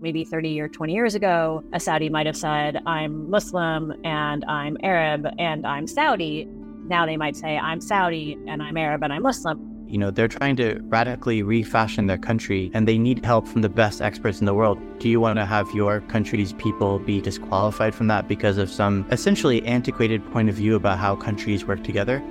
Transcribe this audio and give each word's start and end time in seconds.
maybe 0.00 0.24
30 0.24 0.60
or 0.60 0.68
20 0.68 0.92
years 0.92 1.14
ago, 1.14 1.62
a 1.72 1.80
Saudi 1.80 2.08
might 2.08 2.26
have 2.26 2.36
said, 2.36 2.80
I'm 2.86 3.28
Muslim 3.30 3.94
and 4.04 4.44
I'm 4.46 4.76
Arab 4.82 5.26
and 5.38 5.66
I'm 5.66 5.86
Saudi. 5.86 6.46
Now 6.86 7.04
they 7.06 7.16
might 7.16 7.36
say, 7.36 7.58
I'm 7.58 7.80
Saudi 7.80 8.38
and 8.46 8.62
I'm 8.62 8.76
Arab 8.76 9.02
and 9.02 9.12
I'm 9.12 9.22
Muslim. 9.22 9.74
You 9.88 9.98
know, 9.98 10.10
they're 10.10 10.28
trying 10.28 10.56
to 10.56 10.78
radically 10.84 11.42
refashion 11.42 12.06
their 12.06 12.18
country 12.18 12.70
and 12.74 12.86
they 12.86 12.98
need 12.98 13.24
help 13.24 13.48
from 13.48 13.62
the 13.62 13.68
best 13.70 14.02
experts 14.02 14.40
in 14.40 14.46
the 14.46 14.54
world. 14.54 14.78
Do 14.98 15.08
you 15.08 15.18
want 15.18 15.38
to 15.38 15.46
have 15.46 15.66
your 15.74 16.00
country's 16.02 16.52
people 16.52 16.98
be 16.98 17.20
disqualified 17.20 17.94
from 17.94 18.06
that 18.08 18.28
because 18.28 18.58
of 18.58 18.70
some 18.70 19.06
essentially 19.10 19.64
antiquated 19.66 20.24
point 20.30 20.50
of 20.50 20.54
view 20.54 20.76
about 20.76 20.98
how 20.98 21.16
countries 21.16 21.64
work 21.64 21.82
together? 21.82 22.22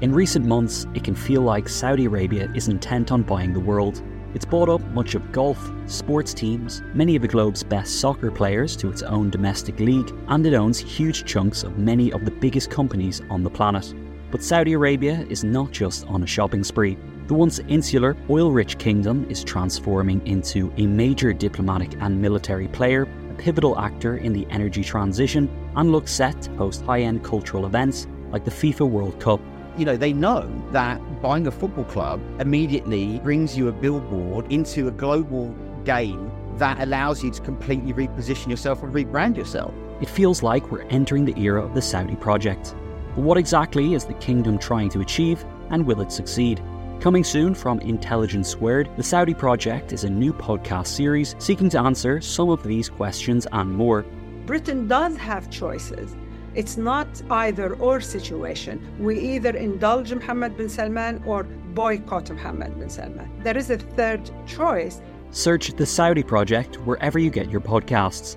In 0.00 0.12
recent 0.12 0.44
months, 0.44 0.84
it 0.94 1.04
can 1.04 1.14
feel 1.14 1.42
like 1.42 1.68
Saudi 1.68 2.06
Arabia 2.06 2.50
is 2.56 2.66
intent 2.66 3.12
on 3.12 3.22
buying 3.22 3.52
the 3.52 3.60
world. 3.60 4.02
It's 4.34 4.46
bought 4.46 4.70
up 4.70 4.80
much 4.92 5.14
of 5.14 5.30
golf, 5.30 5.70
sports 5.84 6.32
teams, 6.32 6.82
many 6.94 7.16
of 7.16 7.22
the 7.22 7.28
globe's 7.28 7.62
best 7.62 8.00
soccer 8.00 8.30
players 8.30 8.74
to 8.76 8.88
its 8.88 9.02
own 9.02 9.28
domestic 9.28 9.78
league, 9.78 10.10
and 10.28 10.46
it 10.46 10.54
owns 10.54 10.78
huge 10.78 11.26
chunks 11.26 11.64
of 11.64 11.76
many 11.76 12.10
of 12.12 12.24
the 12.24 12.30
biggest 12.30 12.70
companies 12.70 13.20
on 13.28 13.42
the 13.42 13.50
planet. 13.50 13.94
But 14.30 14.42
Saudi 14.42 14.72
Arabia 14.72 15.26
is 15.28 15.44
not 15.44 15.70
just 15.70 16.06
on 16.06 16.22
a 16.22 16.26
shopping 16.26 16.64
spree. 16.64 16.96
The 17.26 17.34
once 17.34 17.58
insular, 17.68 18.16
oil 18.30 18.52
rich 18.52 18.78
kingdom 18.78 19.26
is 19.28 19.44
transforming 19.44 20.26
into 20.26 20.72
a 20.78 20.86
major 20.86 21.34
diplomatic 21.34 21.92
and 22.00 22.18
military 22.18 22.68
player, 22.68 23.02
a 23.02 23.34
pivotal 23.34 23.78
actor 23.78 24.16
in 24.16 24.32
the 24.32 24.46
energy 24.48 24.82
transition, 24.82 25.50
and 25.76 25.92
looks 25.92 26.10
set 26.10 26.40
to 26.42 26.56
host 26.56 26.82
high 26.86 27.02
end 27.02 27.22
cultural 27.22 27.66
events 27.66 28.06
like 28.30 28.46
the 28.46 28.50
FIFA 28.50 28.88
World 28.88 29.20
Cup. 29.20 29.40
You 29.78 29.86
know, 29.86 29.96
they 29.96 30.12
know 30.12 30.50
that 30.72 31.00
buying 31.22 31.46
a 31.46 31.50
football 31.50 31.84
club 31.84 32.20
immediately 32.40 33.18
brings 33.20 33.56
you 33.56 33.68
a 33.68 33.72
billboard 33.72 34.52
into 34.52 34.88
a 34.88 34.90
global 34.90 35.54
game 35.84 36.30
that 36.58 36.80
allows 36.80 37.24
you 37.24 37.30
to 37.30 37.40
completely 37.40 37.94
reposition 37.94 38.48
yourself 38.48 38.82
and 38.82 38.92
rebrand 38.92 39.36
yourself. 39.36 39.72
It 40.02 40.08
feels 40.08 40.42
like 40.42 40.70
we're 40.70 40.82
entering 40.82 41.24
the 41.24 41.38
era 41.40 41.64
of 41.64 41.74
the 41.74 41.80
Saudi 41.80 42.16
project. 42.16 42.74
But 43.14 43.22
what 43.22 43.38
exactly 43.38 43.94
is 43.94 44.04
the 44.04 44.14
kingdom 44.14 44.58
trying 44.58 44.90
to 44.90 45.00
achieve, 45.00 45.44
and 45.70 45.86
will 45.86 46.02
it 46.02 46.12
succeed? 46.12 46.62
Coming 47.00 47.24
soon 47.24 47.54
from 47.54 47.80
Intelligence 47.80 48.48
Squared, 48.48 48.90
the 48.96 49.02
Saudi 49.02 49.34
Project 49.34 49.92
is 49.92 50.04
a 50.04 50.10
new 50.10 50.32
podcast 50.32 50.88
series 50.88 51.34
seeking 51.38 51.68
to 51.70 51.80
answer 51.80 52.20
some 52.20 52.50
of 52.50 52.62
these 52.62 52.88
questions 52.88 53.46
and 53.52 53.72
more. 53.72 54.04
Britain 54.44 54.86
does 54.86 55.16
have 55.16 55.50
choices. 55.50 56.14
It's 56.54 56.76
not 56.76 57.08
either 57.30 57.74
or 57.76 58.00
situation. 58.00 58.80
We 58.98 59.18
either 59.18 59.56
indulge 59.56 60.12
Mohammed 60.12 60.56
bin 60.56 60.68
Salman 60.68 61.22
or 61.24 61.44
boycott 61.44 62.30
Mohammed 62.30 62.78
bin 62.78 62.90
Salman. 62.90 63.30
There 63.42 63.56
is 63.56 63.70
a 63.70 63.78
third 63.78 64.30
choice. 64.46 65.00
Search 65.30 65.72
the 65.72 65.86
Saudi 65.86 66.22
Project 66.22 66.76
wherever 66.86 67.18
you 67.18 67.30
get 67.30 67.50
your 67.50 67.62
podcasts. 67.62 68.36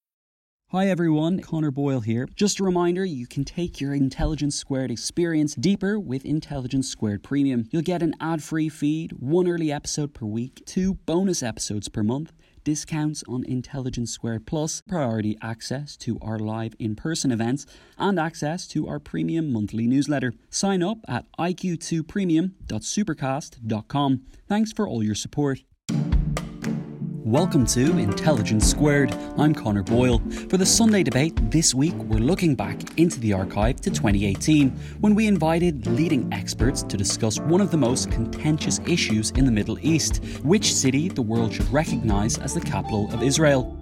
Hi 0.71 0.87
everyone, 0.87 1.41
Conor 1.41 1.69
Boyle 1.69 1.99
here. 1.99 2.25
Just 2.33 2.61
a 2.61 2.63
reminder 2.63 3.03
you 3.03 3.27
can 3.27 3.43
take 3.43 3.81
your 3.81 3.93
Intelligence 3.93 4.55
Squared 4.55 4.89
experience 4.89 5.53
deeper 5.53 5.99
with 5.99 6.23
Intelligence 6.23 6.87
Squared 6.87 7.23
Premium. 7.23 7.67
You'll 7.71 7.81
get 7.81 8.01
an 8.01 8.15
ad 8.21 8.41
free 8.41 8.69
feed, 8.69 9.11
one 9.19 9.49
early 9.49 9.69
episode 9.69 10.13
per 10.13 10.25
week, 10.25 10.63
two 10.65 10.93
bonus 10.93 11.43
episodes 11.43 11.89
per 11.89 12.03
month 12.03 12.31
discounts 12.63 13.21
on 13.27 13.43
Intelligence 13.43 14.11
Squared 14.11 14.47
Plus, 14.47 14.81
priority 14.87 15.37
access 15.41 15.97
to 15.97 16.17
our 16.21 16.39
live 16.39 16.73
in 16.79 16.95
person 16.95 17.33
events, 17.33 17.65
and 17.97 18.17
access 18.17 18.65
to 18.67 18.87
our 18.87 18.99
premium 18.99 19.51
monthly 19.51 19.87
newsletter. 19.87 20.31
Sign 20.49 20.81
up 20.81 20.99
at 21.05 21.25
iq2premium.supercast.com. 21.37 24.21
Thanks 24.47 24.71
for 24.71 24.87
all 24.87 25.03
your 25.03 25.15
support. 25.15 25.63
Welcome 27.25 27.67
to 27.67 27.99
Intelligence 27.99 28.67
Squared. 28.67 29.13
I'm 29.37 29.53
Conor 29.53 29.83
Boyle. 29.83 30.19
For 30.49 30.57
the 30.57 30.65
Sunday 30.65 31.03
debate 31.03 31.51
this 31.51 31.75
week, 31.75 31.93
we're 31.93 32.17
looking 32.17 32.55
back 32.55 32.97
into 32.97 33.19
the 33.19 33.31
archive 33.31 33.79
to 33.81 33.91
2018 33.91 34.71
when 35.01 35.13
we 35.13 35.27
invited 35.27 35.85
leading 35.85 36.27
experts 36.33 36.81
to 36.81 36.97
discuss 36.97 37.39
one 37.39 37.61
of 37.61 37.69
the 37.69 37.77
most 37.77 38.09
contentious 38.09 38.79
issues 38.87 39.29
in 39.31 39.45
the 39.45 39.51
Middle 39.51 39.77
East 39.85 40.23
which 40.41 40.73
city 40.73 41.09
the 41.09 41.21
world 41.21 41.53
should 41.53 41.71
recognize 41.71 42.39
as 42.39 42.55
the 42.55 42.61
capital 42.61 43.07
of 43.13 43.21
Israel. 43.21 43.79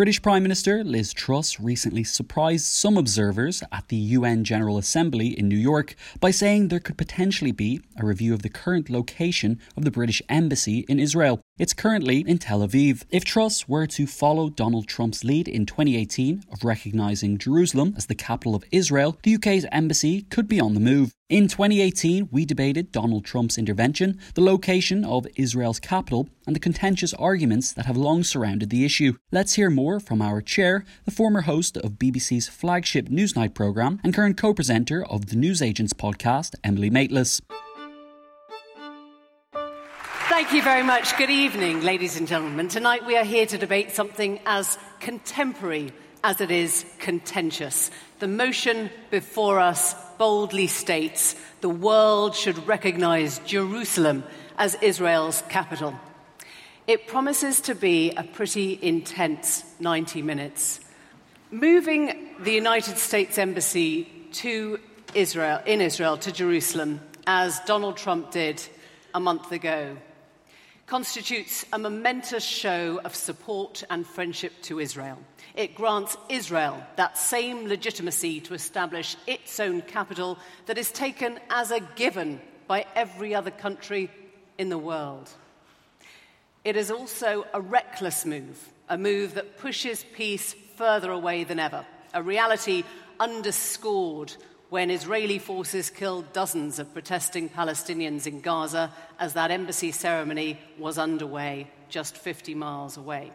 British 0.00 0.22
Prime 0.22 0.42
Minister 0.42 0.82
Liz 0.82 1.12
Truss 1.12 1.60
recently 1.60 2.04
surprised 2.04 2.64
some 2.64 2.96
observers 2.96 3.62
at 3.70 3.88
the 3.88 3.96
UN 3.96 4.44
General 4.44 4.78
Assembly 4.78 5.38
in 5.38 5.46
New 5.46 5.58
York 5.58 5.94
by 6.20 6.30
saying 6.30 6.68
there 6.68 6.80
could 6.80 6.96
potentially 6.96 7.52
be 7.52 7.82
a 7.98 8.06
review 8.06 8.32
of 8.32 8.40
the 8.40 8.48
current 8.48 8.88
location 8.88 9.60
of 9.76 9.84
the 9.84 9.90
British 9.90 10.22
Embassy 10.26 10.86
in 10.88 10.98
Israel. 10.98 11.42
It's 11.58 11.74
currently 11.74 12.24
in 12.26 12.38
Tel 12.38 12.66
Aviv. 12.66 13.02
If 13.10 13.26
Truss 13.26 13.68
were 13.68 13.86
to 13.88 14.06
follow 14.06 14.48
Donald 14.48 14.88
Trump's 14.88 15.22
lead 15.22 15.46
in 15.46 15.66
2018 15.66 16.44
of 16.50 16.64
recognising 16.64 17.36
Jerusalem 17.36 17.92
as 17.94 18.06
the 18.06 18.14
capital 18.14 18.54
of 18.54 18.64
Israel, 18.72 19.18
the 19.22 19.34
UK's 19.34 19.66
embassy 19.70 20.22
could 20.22 20.48
be 20.48 20.58
on 20.58 20.72
the 20.72 20.80
move. 20.80 21.12
In 21.30 21.46
2018, 21.46 22.30
we 22.32 22.44
debated 22.44 22.90
Donald 22.90 23.24
Trump's 23.24 23.56
intervention, 23.56 24.18
the 24.34 24.40
location 24.40 25.04
of 25.04 25.28
Israel's 25.36 25.78
capital, 25.78 26.28
and 26.44 26.56
the 26.56 26.60
contentious 26.60 27.14
arguments 27.14 27.72
that 27.72 27.86
have 27.86 27.96
long 27.96 28.24
surrounded 28.24 28.68
the 28.68 28.84
issue. 28.84 29.12
Let's 29.30 29.52
hear 29.52 29.70
more 29.70 30.00
from 30.00 30.20
our 30.20 30.40
chair, 30.40 30.84
the 31.04 31.12
former 31.12 31.42
host 31.42 31.76
of 31.76 32.00
BBC's 32.00 32.48
flagship 32.48 33.08
Newsnight 33.08 33.54
programme 33.54 34.00
and 34.02 34.12
current 34.12 34.36
co 34.38 34.52
presenter 34.52 35.04
of 35.04 35.26
the 35.26 35.36
Newsagents 35.36 35.92
podcast, 35.92 36.56
Emily 36.64 36.90
Maitlis. 36.90 37.40
Thank 40.30 40.52
you 40.52 40.64
very 40.64 40.82
much. 40.82 41.16
Good 41.16 41.30
evening, 41.30 41.82
ladies 41.82 42.18
and 42.18 42.26
gentlemen. 42.26 42.66
Tonight 42.66 43.06
we 43.06 43.16
are 43.16 43.24
here 43.24 43.46
to 43.46 43.56
debate 43.56 43.92
something 43.92 44.40
as 44.46 44.78
contemporary 44.98 45.92
as 46.24 46.40
it 46.40 46.50
is 46.50 46.84
contentious. 46.98 47.92
The 48.18 48.26
motion 48.26 48.90
before 49.12 49.60
us 49.60 49.94
boldly 50.20 50.66
states 50.66 51.34
the 51.62 51.68
world 51.70 52.36
should 52.36 52.66
recognize 52.66 53.38
Jerusalem 53.46 54.22
as 54.58 54.76
Israel's 54.82 55.42
capital. 55.48 55.98
It 56.86 57.06
promises 57.06 57.62
to 57.62 57.74
be 57.74 58.10
a 58.10 58.22
pretty 58.22 58.78
intense 58.82 59.64
90 59.80 60.20
minutes. 60.20 60.80
Moving 61.50 62.34
the 62.38 62.52
United 62.52 62.98
States 62.98 63.38
Embassy 63.38 64.12
to 64.32 64.78
Israel, 65.14 65.62
in 65.64 65.80
Israel, 65.80 66.18
to 66.18 66.30
Jerusalem, 66.30 67.00
as 67.26 67.58
Donald 67.60 67.96
Trump 67.96 68.30
did 68.30 68.62
a 69.14 69.20
month 69.20 69.52
ago, 69.52 69.96
constitutes 70.90 71.64
a 71.72 71.78
momentous 71.78 72.42
show 72.42 73.00
of 73.04 73.14
support 73.14 73.84
and 73.90 74.04
friendship 74.04 74.52
to 74.60 74.80
Israel. 74.80 75.16
It 75.54 75.76
grants 75.76 76.16
Israel 76.28 76.84
that 76.96 77.16
same 77.16 77.68
legitimacy 77.68 78.40
to 78.40 78.54
establish 78.54 79.14
its 79.24 79.60
own 79.60 79.82
capital 79.82 80.36
that 80.66 80.78
is 80.78 80.90
taken 80.90 81.38
as 81.48 81.70
a 81.70 81.78
given 81.94 82.40
by 82.66 82.86
every 82.96 83.36
other 83.36 83.52
country 83.52 84.10
in 84.58 84.68
the 84.68 84.78
world. 84.78 85.30
It 86.64 86.74
is 86.74 86.90
also 86.90 87.46
a 87.54 87.60
reckless 87.60 88.26
move, 88.26 88.58
a 88.88 88.98
move 88.98 89.34
that 89.34 89.58
pushes 89.58 90.04
peace 90.16 90.56
further 90.74 91.12
away 91.12 91.44
than 91.44 91.60
ever, 91.60 91.86
a 92.14 92.20
reality 92.20 92.82
underscored 93.20 94.34
when 94.70 94.88
Israeli 94.88 95.40
forces 95.40 95.90
killed 95.90 96.32
dozens 96.32 96.78
of 96.78 96.92
protesting 96.92 97.48
Palestinians 97.48 98.26
in 98.28 98.40
Gaza 98.40 98.92
as 99.18 99.34
that 99.34 99.50
embassy 99.50 99.90
ceremony 99.90 100.58
was 100.78 100.96
underway 100.96 101.68
just 101.88 102.16
50 102.16 102.54
miles 102.54 102.96
away. 102.96 103.32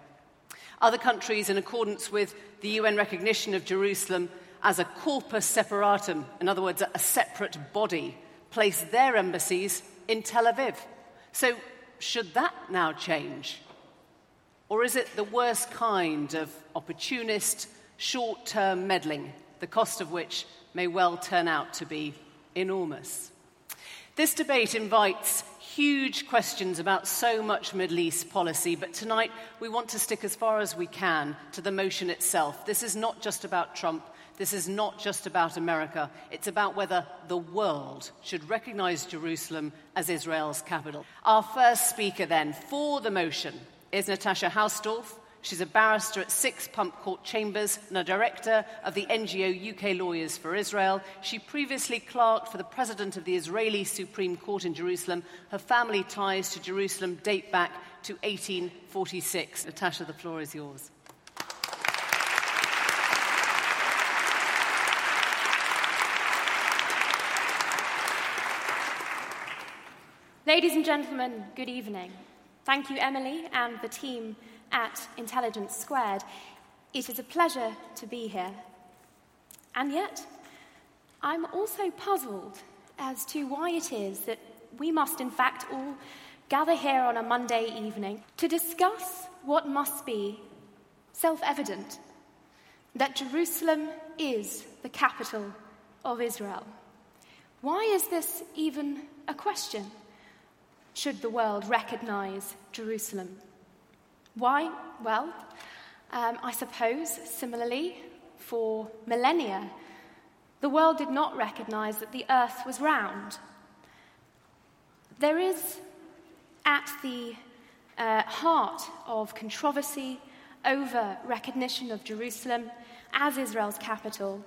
Other 0.81 0.97
countries, 0.97 1.49
in 1.49 1.57
accordance 1.57 2.09
with 2.09 2.33
the 2.61 2.69
UN 2.69 2.95
recognition 2.95 3.53
of 3.53 3.65
Jerusalem 3.65 4.29
as 4.63 4.79
a 4.79 4.85
corpus 4.85 5.45
separatum, 5.45 6.25
in 6.39 6.47
other 6.47 6.61
words, 6.61 6.81
a 6.81 6.99
separate 6.99 7.57
body, 7.73 8.17
placed 8.49 8.91
their 8.91 9.17
embassies 9.17 9.83
in 10.07 10.23
Tel 10.23 10.45
Aviv. 10.45 10.77
So, 11.33 11.55
should 11.99 12.33
that 12.33 12.53
now 12.69 12.93
change? 12.93 13.61
Or 14.69 14.85
is 14.85 14.95
it 14.95 15.13
the 15.17 15.23
worst 15.25 15.69
kind 15.71 16.33
of 16.33 16.49
opportunist, 16.75 17.67
short 17.97 18.45
term 18.45 18.87
meddling, 18.87 19.33
the 19.59 19.67
cost 19.67 19.99
of 19.99 20.11
which 20.11 20.45
may 20.75 20.87
well 20.87 21.17
turn 21.17 21.47
out 21.47 21.73
to 21.75 21.85
be 21.85 22.13
enormous. 22.53 23.31
This 24.17 24.33
debate 24.33 24.75
invites 24.75 25.43
huge 25.59 26.27
questions 26.27 26.79
about 26.79 27.07
so 27.07 27.41
much 27.41 27.73
Middle 27.73 27.99
East 27.99 28.29
policy, 28.29 28.75
but 28.75 28.93
tonight 28.93 29.31
we 29.59 29.69
want 29.69 29.89
to 29.89 29.99
stick 29.99 30.23
as 30.23 30.35
far 30.35 30.59
as 30.59 30.75
we 30.75 30.85
can 30.85 31.35
to 31.53 31.61
the 31.61 31.71
motion 31.71 32.09
itself. 32.09 32.65
This 32.65 32.83
is 32.83 32.95
not 32.95 33.21
just 33.21 33.45
about 33.45 33.75
Trump. 33.75 34.05
This 34.37 34.51
is 34.51 34.67
not 34.67 34.99
just 34.99 35.27
about 35.27 35.55
America. 35.55 36.11
It's 36.29 36.47
about 36.47 36.75
whether 36.75 37.05
the 37.29 37.37
world 37.37 38.11
should 38.21 38.49
recognize 38.49 39.05
Jerusalem 39.05 39.71
as 39.95 40.09
Israel's 40.09 40.61
capital. 40.61 41.05
Our 41.23 41.43
first 41.43 41.89
speaker, 41.89 42.25
then, 42.25 42.51
for 42.51 42.99
the 42.99 43.11
motion 43.11 43.53
is 43.93 44.09
Natasha 44.09 44.49
Hausdorff. 44.49 45.13
She's 45.45 45.61
a 45.61 45.67
barrister 45.67 46.21
at 46.21 46.31
Six 46.31 46.67
Pump 46.67 46.99
Court 47.03 47.23
Chambers 47.23 47.77
and 47.89 47.99
a 47.99 48.03
director 48.03 48.65
of 48.83 48.95
the 48.95 49.05
NGO 49.05 49.73
UK 49.73 49.95
Lawyers 49.95 50.39
for 50.39 50.55
Israel. 50.55 51.01
She 51.21 51.37
previously 51.37 51.99
clerked 51.99 52.47
for 52.47 52.57
the 52.57 52.63
president 52.63 53.15
of 53.15 53.25
the 53.25 53.35
Israeli 53.35 53.83
Supreme 53.83 54.37
Court 54.37 54.65
in 54.65 54.73
Jerusalem. 54.73 55.21
Her 55.49 55.59
family 55.59 56.01
ties 56.01 56.49
to 56.53 56.59
Jerusalem 56.59 57.19
date 57.21 57.51
back 57.51 57.71
to 58.05 58.13
1846. 58.23 59.67
Natasha, 59.67 60.05
the 60.05 60.13
floor 60.13 60.41
is 60.41 60.55
yours. 60.55 60.89
Ladies 70.47 70.73
and 70.73 70.83
gentlemen, 70.83 71.43
good 71.55 71.69
evening. 71.69 72.11
Thank 72.65 72.89
you, 72.89 72.97
Emily, 72.97 73.45
and 73.53 73.79
the 73.83 73.87
team 73.87 74.35
at 74.75 75.07
Intelligence 75.17 75.75
Squared. 75.75 76.21
It 76.93 77.09
is 77.09 77.17
a 77.17 77.23
pleasure 77.23 77.71
to 77.95 78.05
be 78.05 78.27
here. 78.27 78.51
And 79.73 79.91
yet, 79.91 80.23
I'm 81.23 81.45
also 81.45 81.89
puzzled 81.91 82.59
as 82.99 83.25
to 83.27 83.47
why 83.47 83.71
it 83.71 83.91
is 83.91 84.19
that 84.21 84.39
we 84.77 84.91
must, 84.91 85.21
in 85.21 85.31
fact, 85.31 85.65
all 85.71 85.95
gather 86.49 86.75
here 86.75 86.99
on 86.99 87.17
a 87.17 87.23
Monday 87.23 87.73
evening 87.87 88.21
to 88.37 88.47
discuss 88.47 89.27
what 89.43 89.67
must 89.67 90.05
be 90.05 90.39
self 91.13 91.41
evident 91.43 91.99
that 92.95 93.15
Jerusalem 93.15 93.89
is 94.17 94.65
the 94.83 94.89
capital 94.89 95.53
of 96.03 96.21
Israel. 96.21 96.65
Why 97.61 97.81
is 97.93 98.07
this 98.09 98.43
even 98.55 99.01
a 99.27 99.33
question? 99.33 99.85
Should 100.93 101.21
the 101.21 101.29
world 101.29 101.67
recognize 101.67 102.55
Jerusalem? 102.71 103.37
Why? 104.35 104.71
Well, 105.03 105.33
um, 106.11 106.37
I 106.43 106.51
suppose 106.51 107.09
similarly, 107.09 107.97
for 108.37 108.89
millennia, 109.05 109.69
the 110.61 110.69
world 110.69 110.97
did 110.97 111.09
not 111.09 111.35
recognize 111.35 111.97
that 111.97 112.11
the 112.11 112.25
earth 112.29 112.65
was 112.65 112.79
round. 112.79 113.37
There 115.19 115.39
is 115.39 115.79
at 116.65 116.89
the 117.01 117.35
uh, 117.97 118.23
heart 118.23 118.81
of 119.07 119.33
controversy 119.35 120.19
over 120.65 121.17
recognition 121.25 121.91
of 121.91 122.03
Jerusalem 122.03 122.71
as 123.13 123.37
Israel's 123.37 123.77
capital 123.77 124.43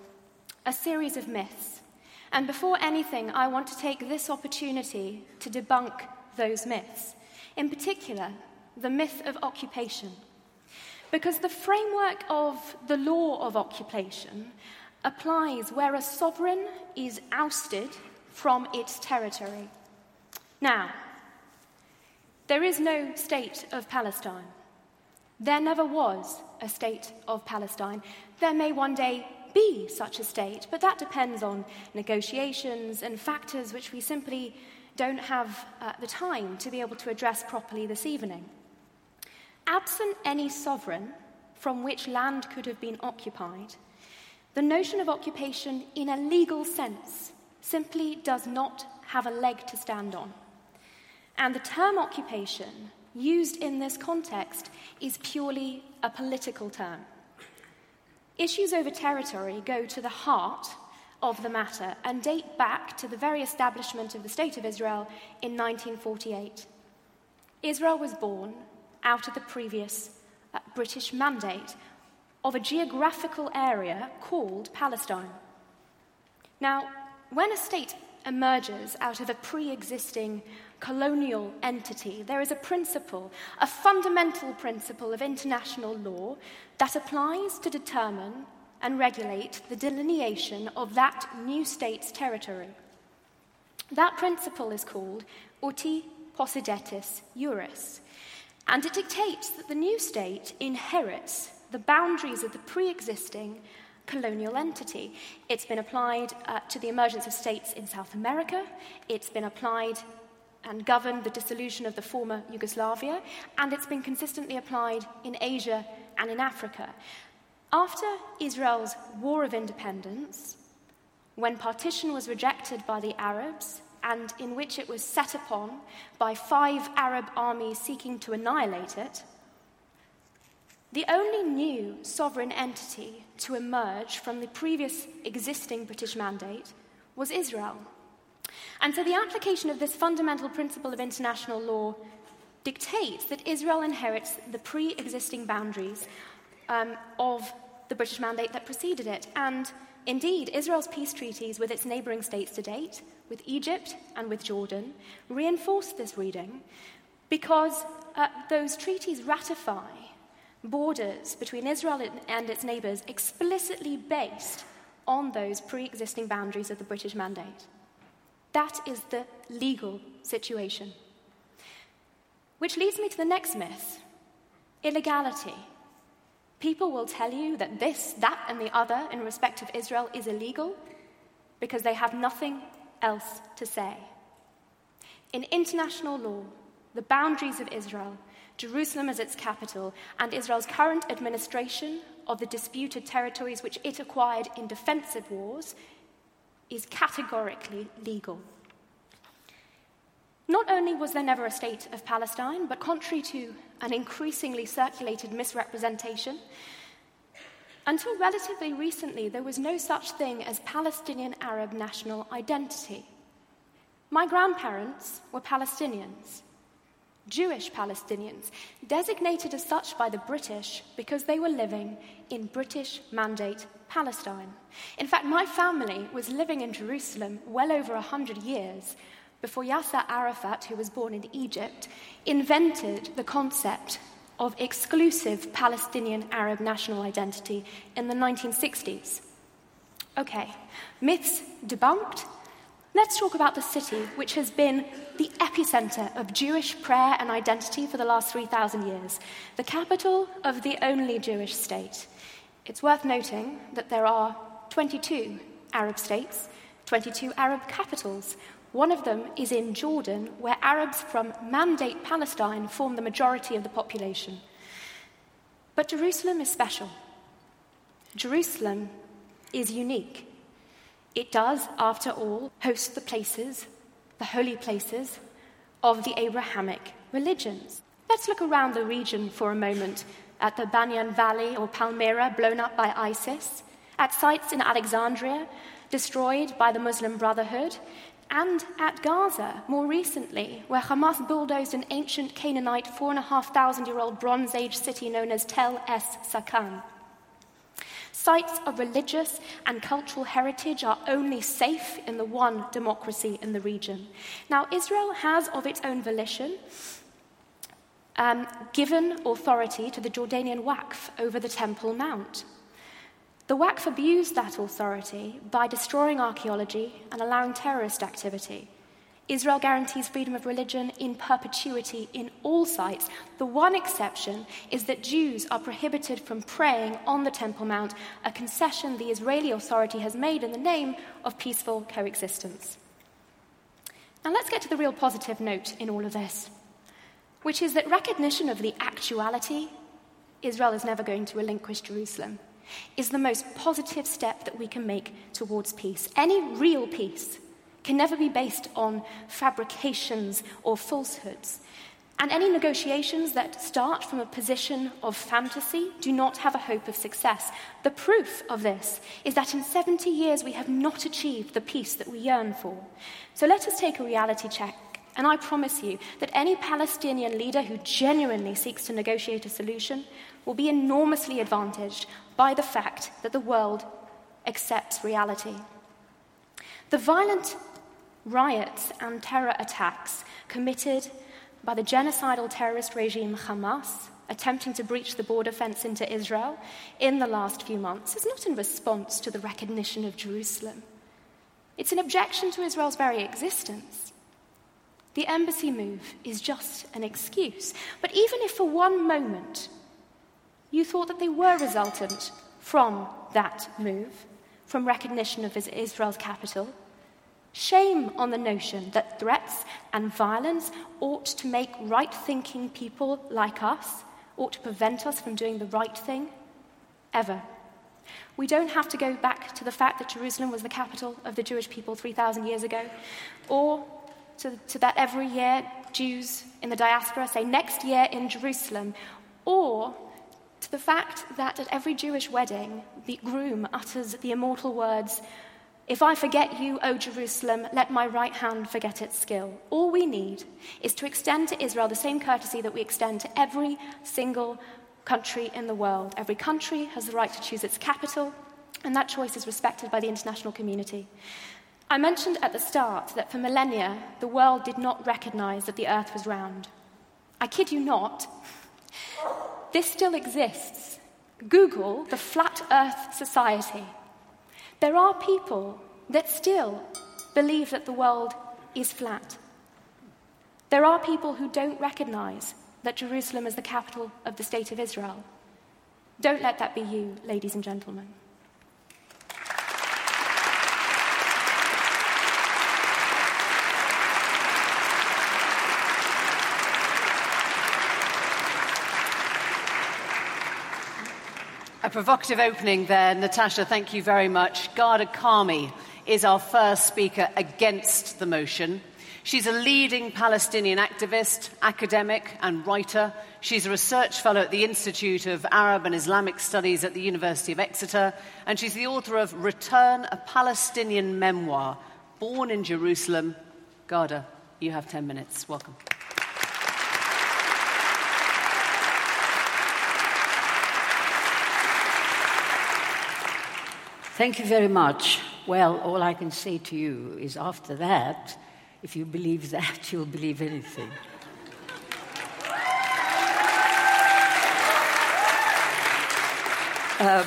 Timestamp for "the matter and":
61.43-62.23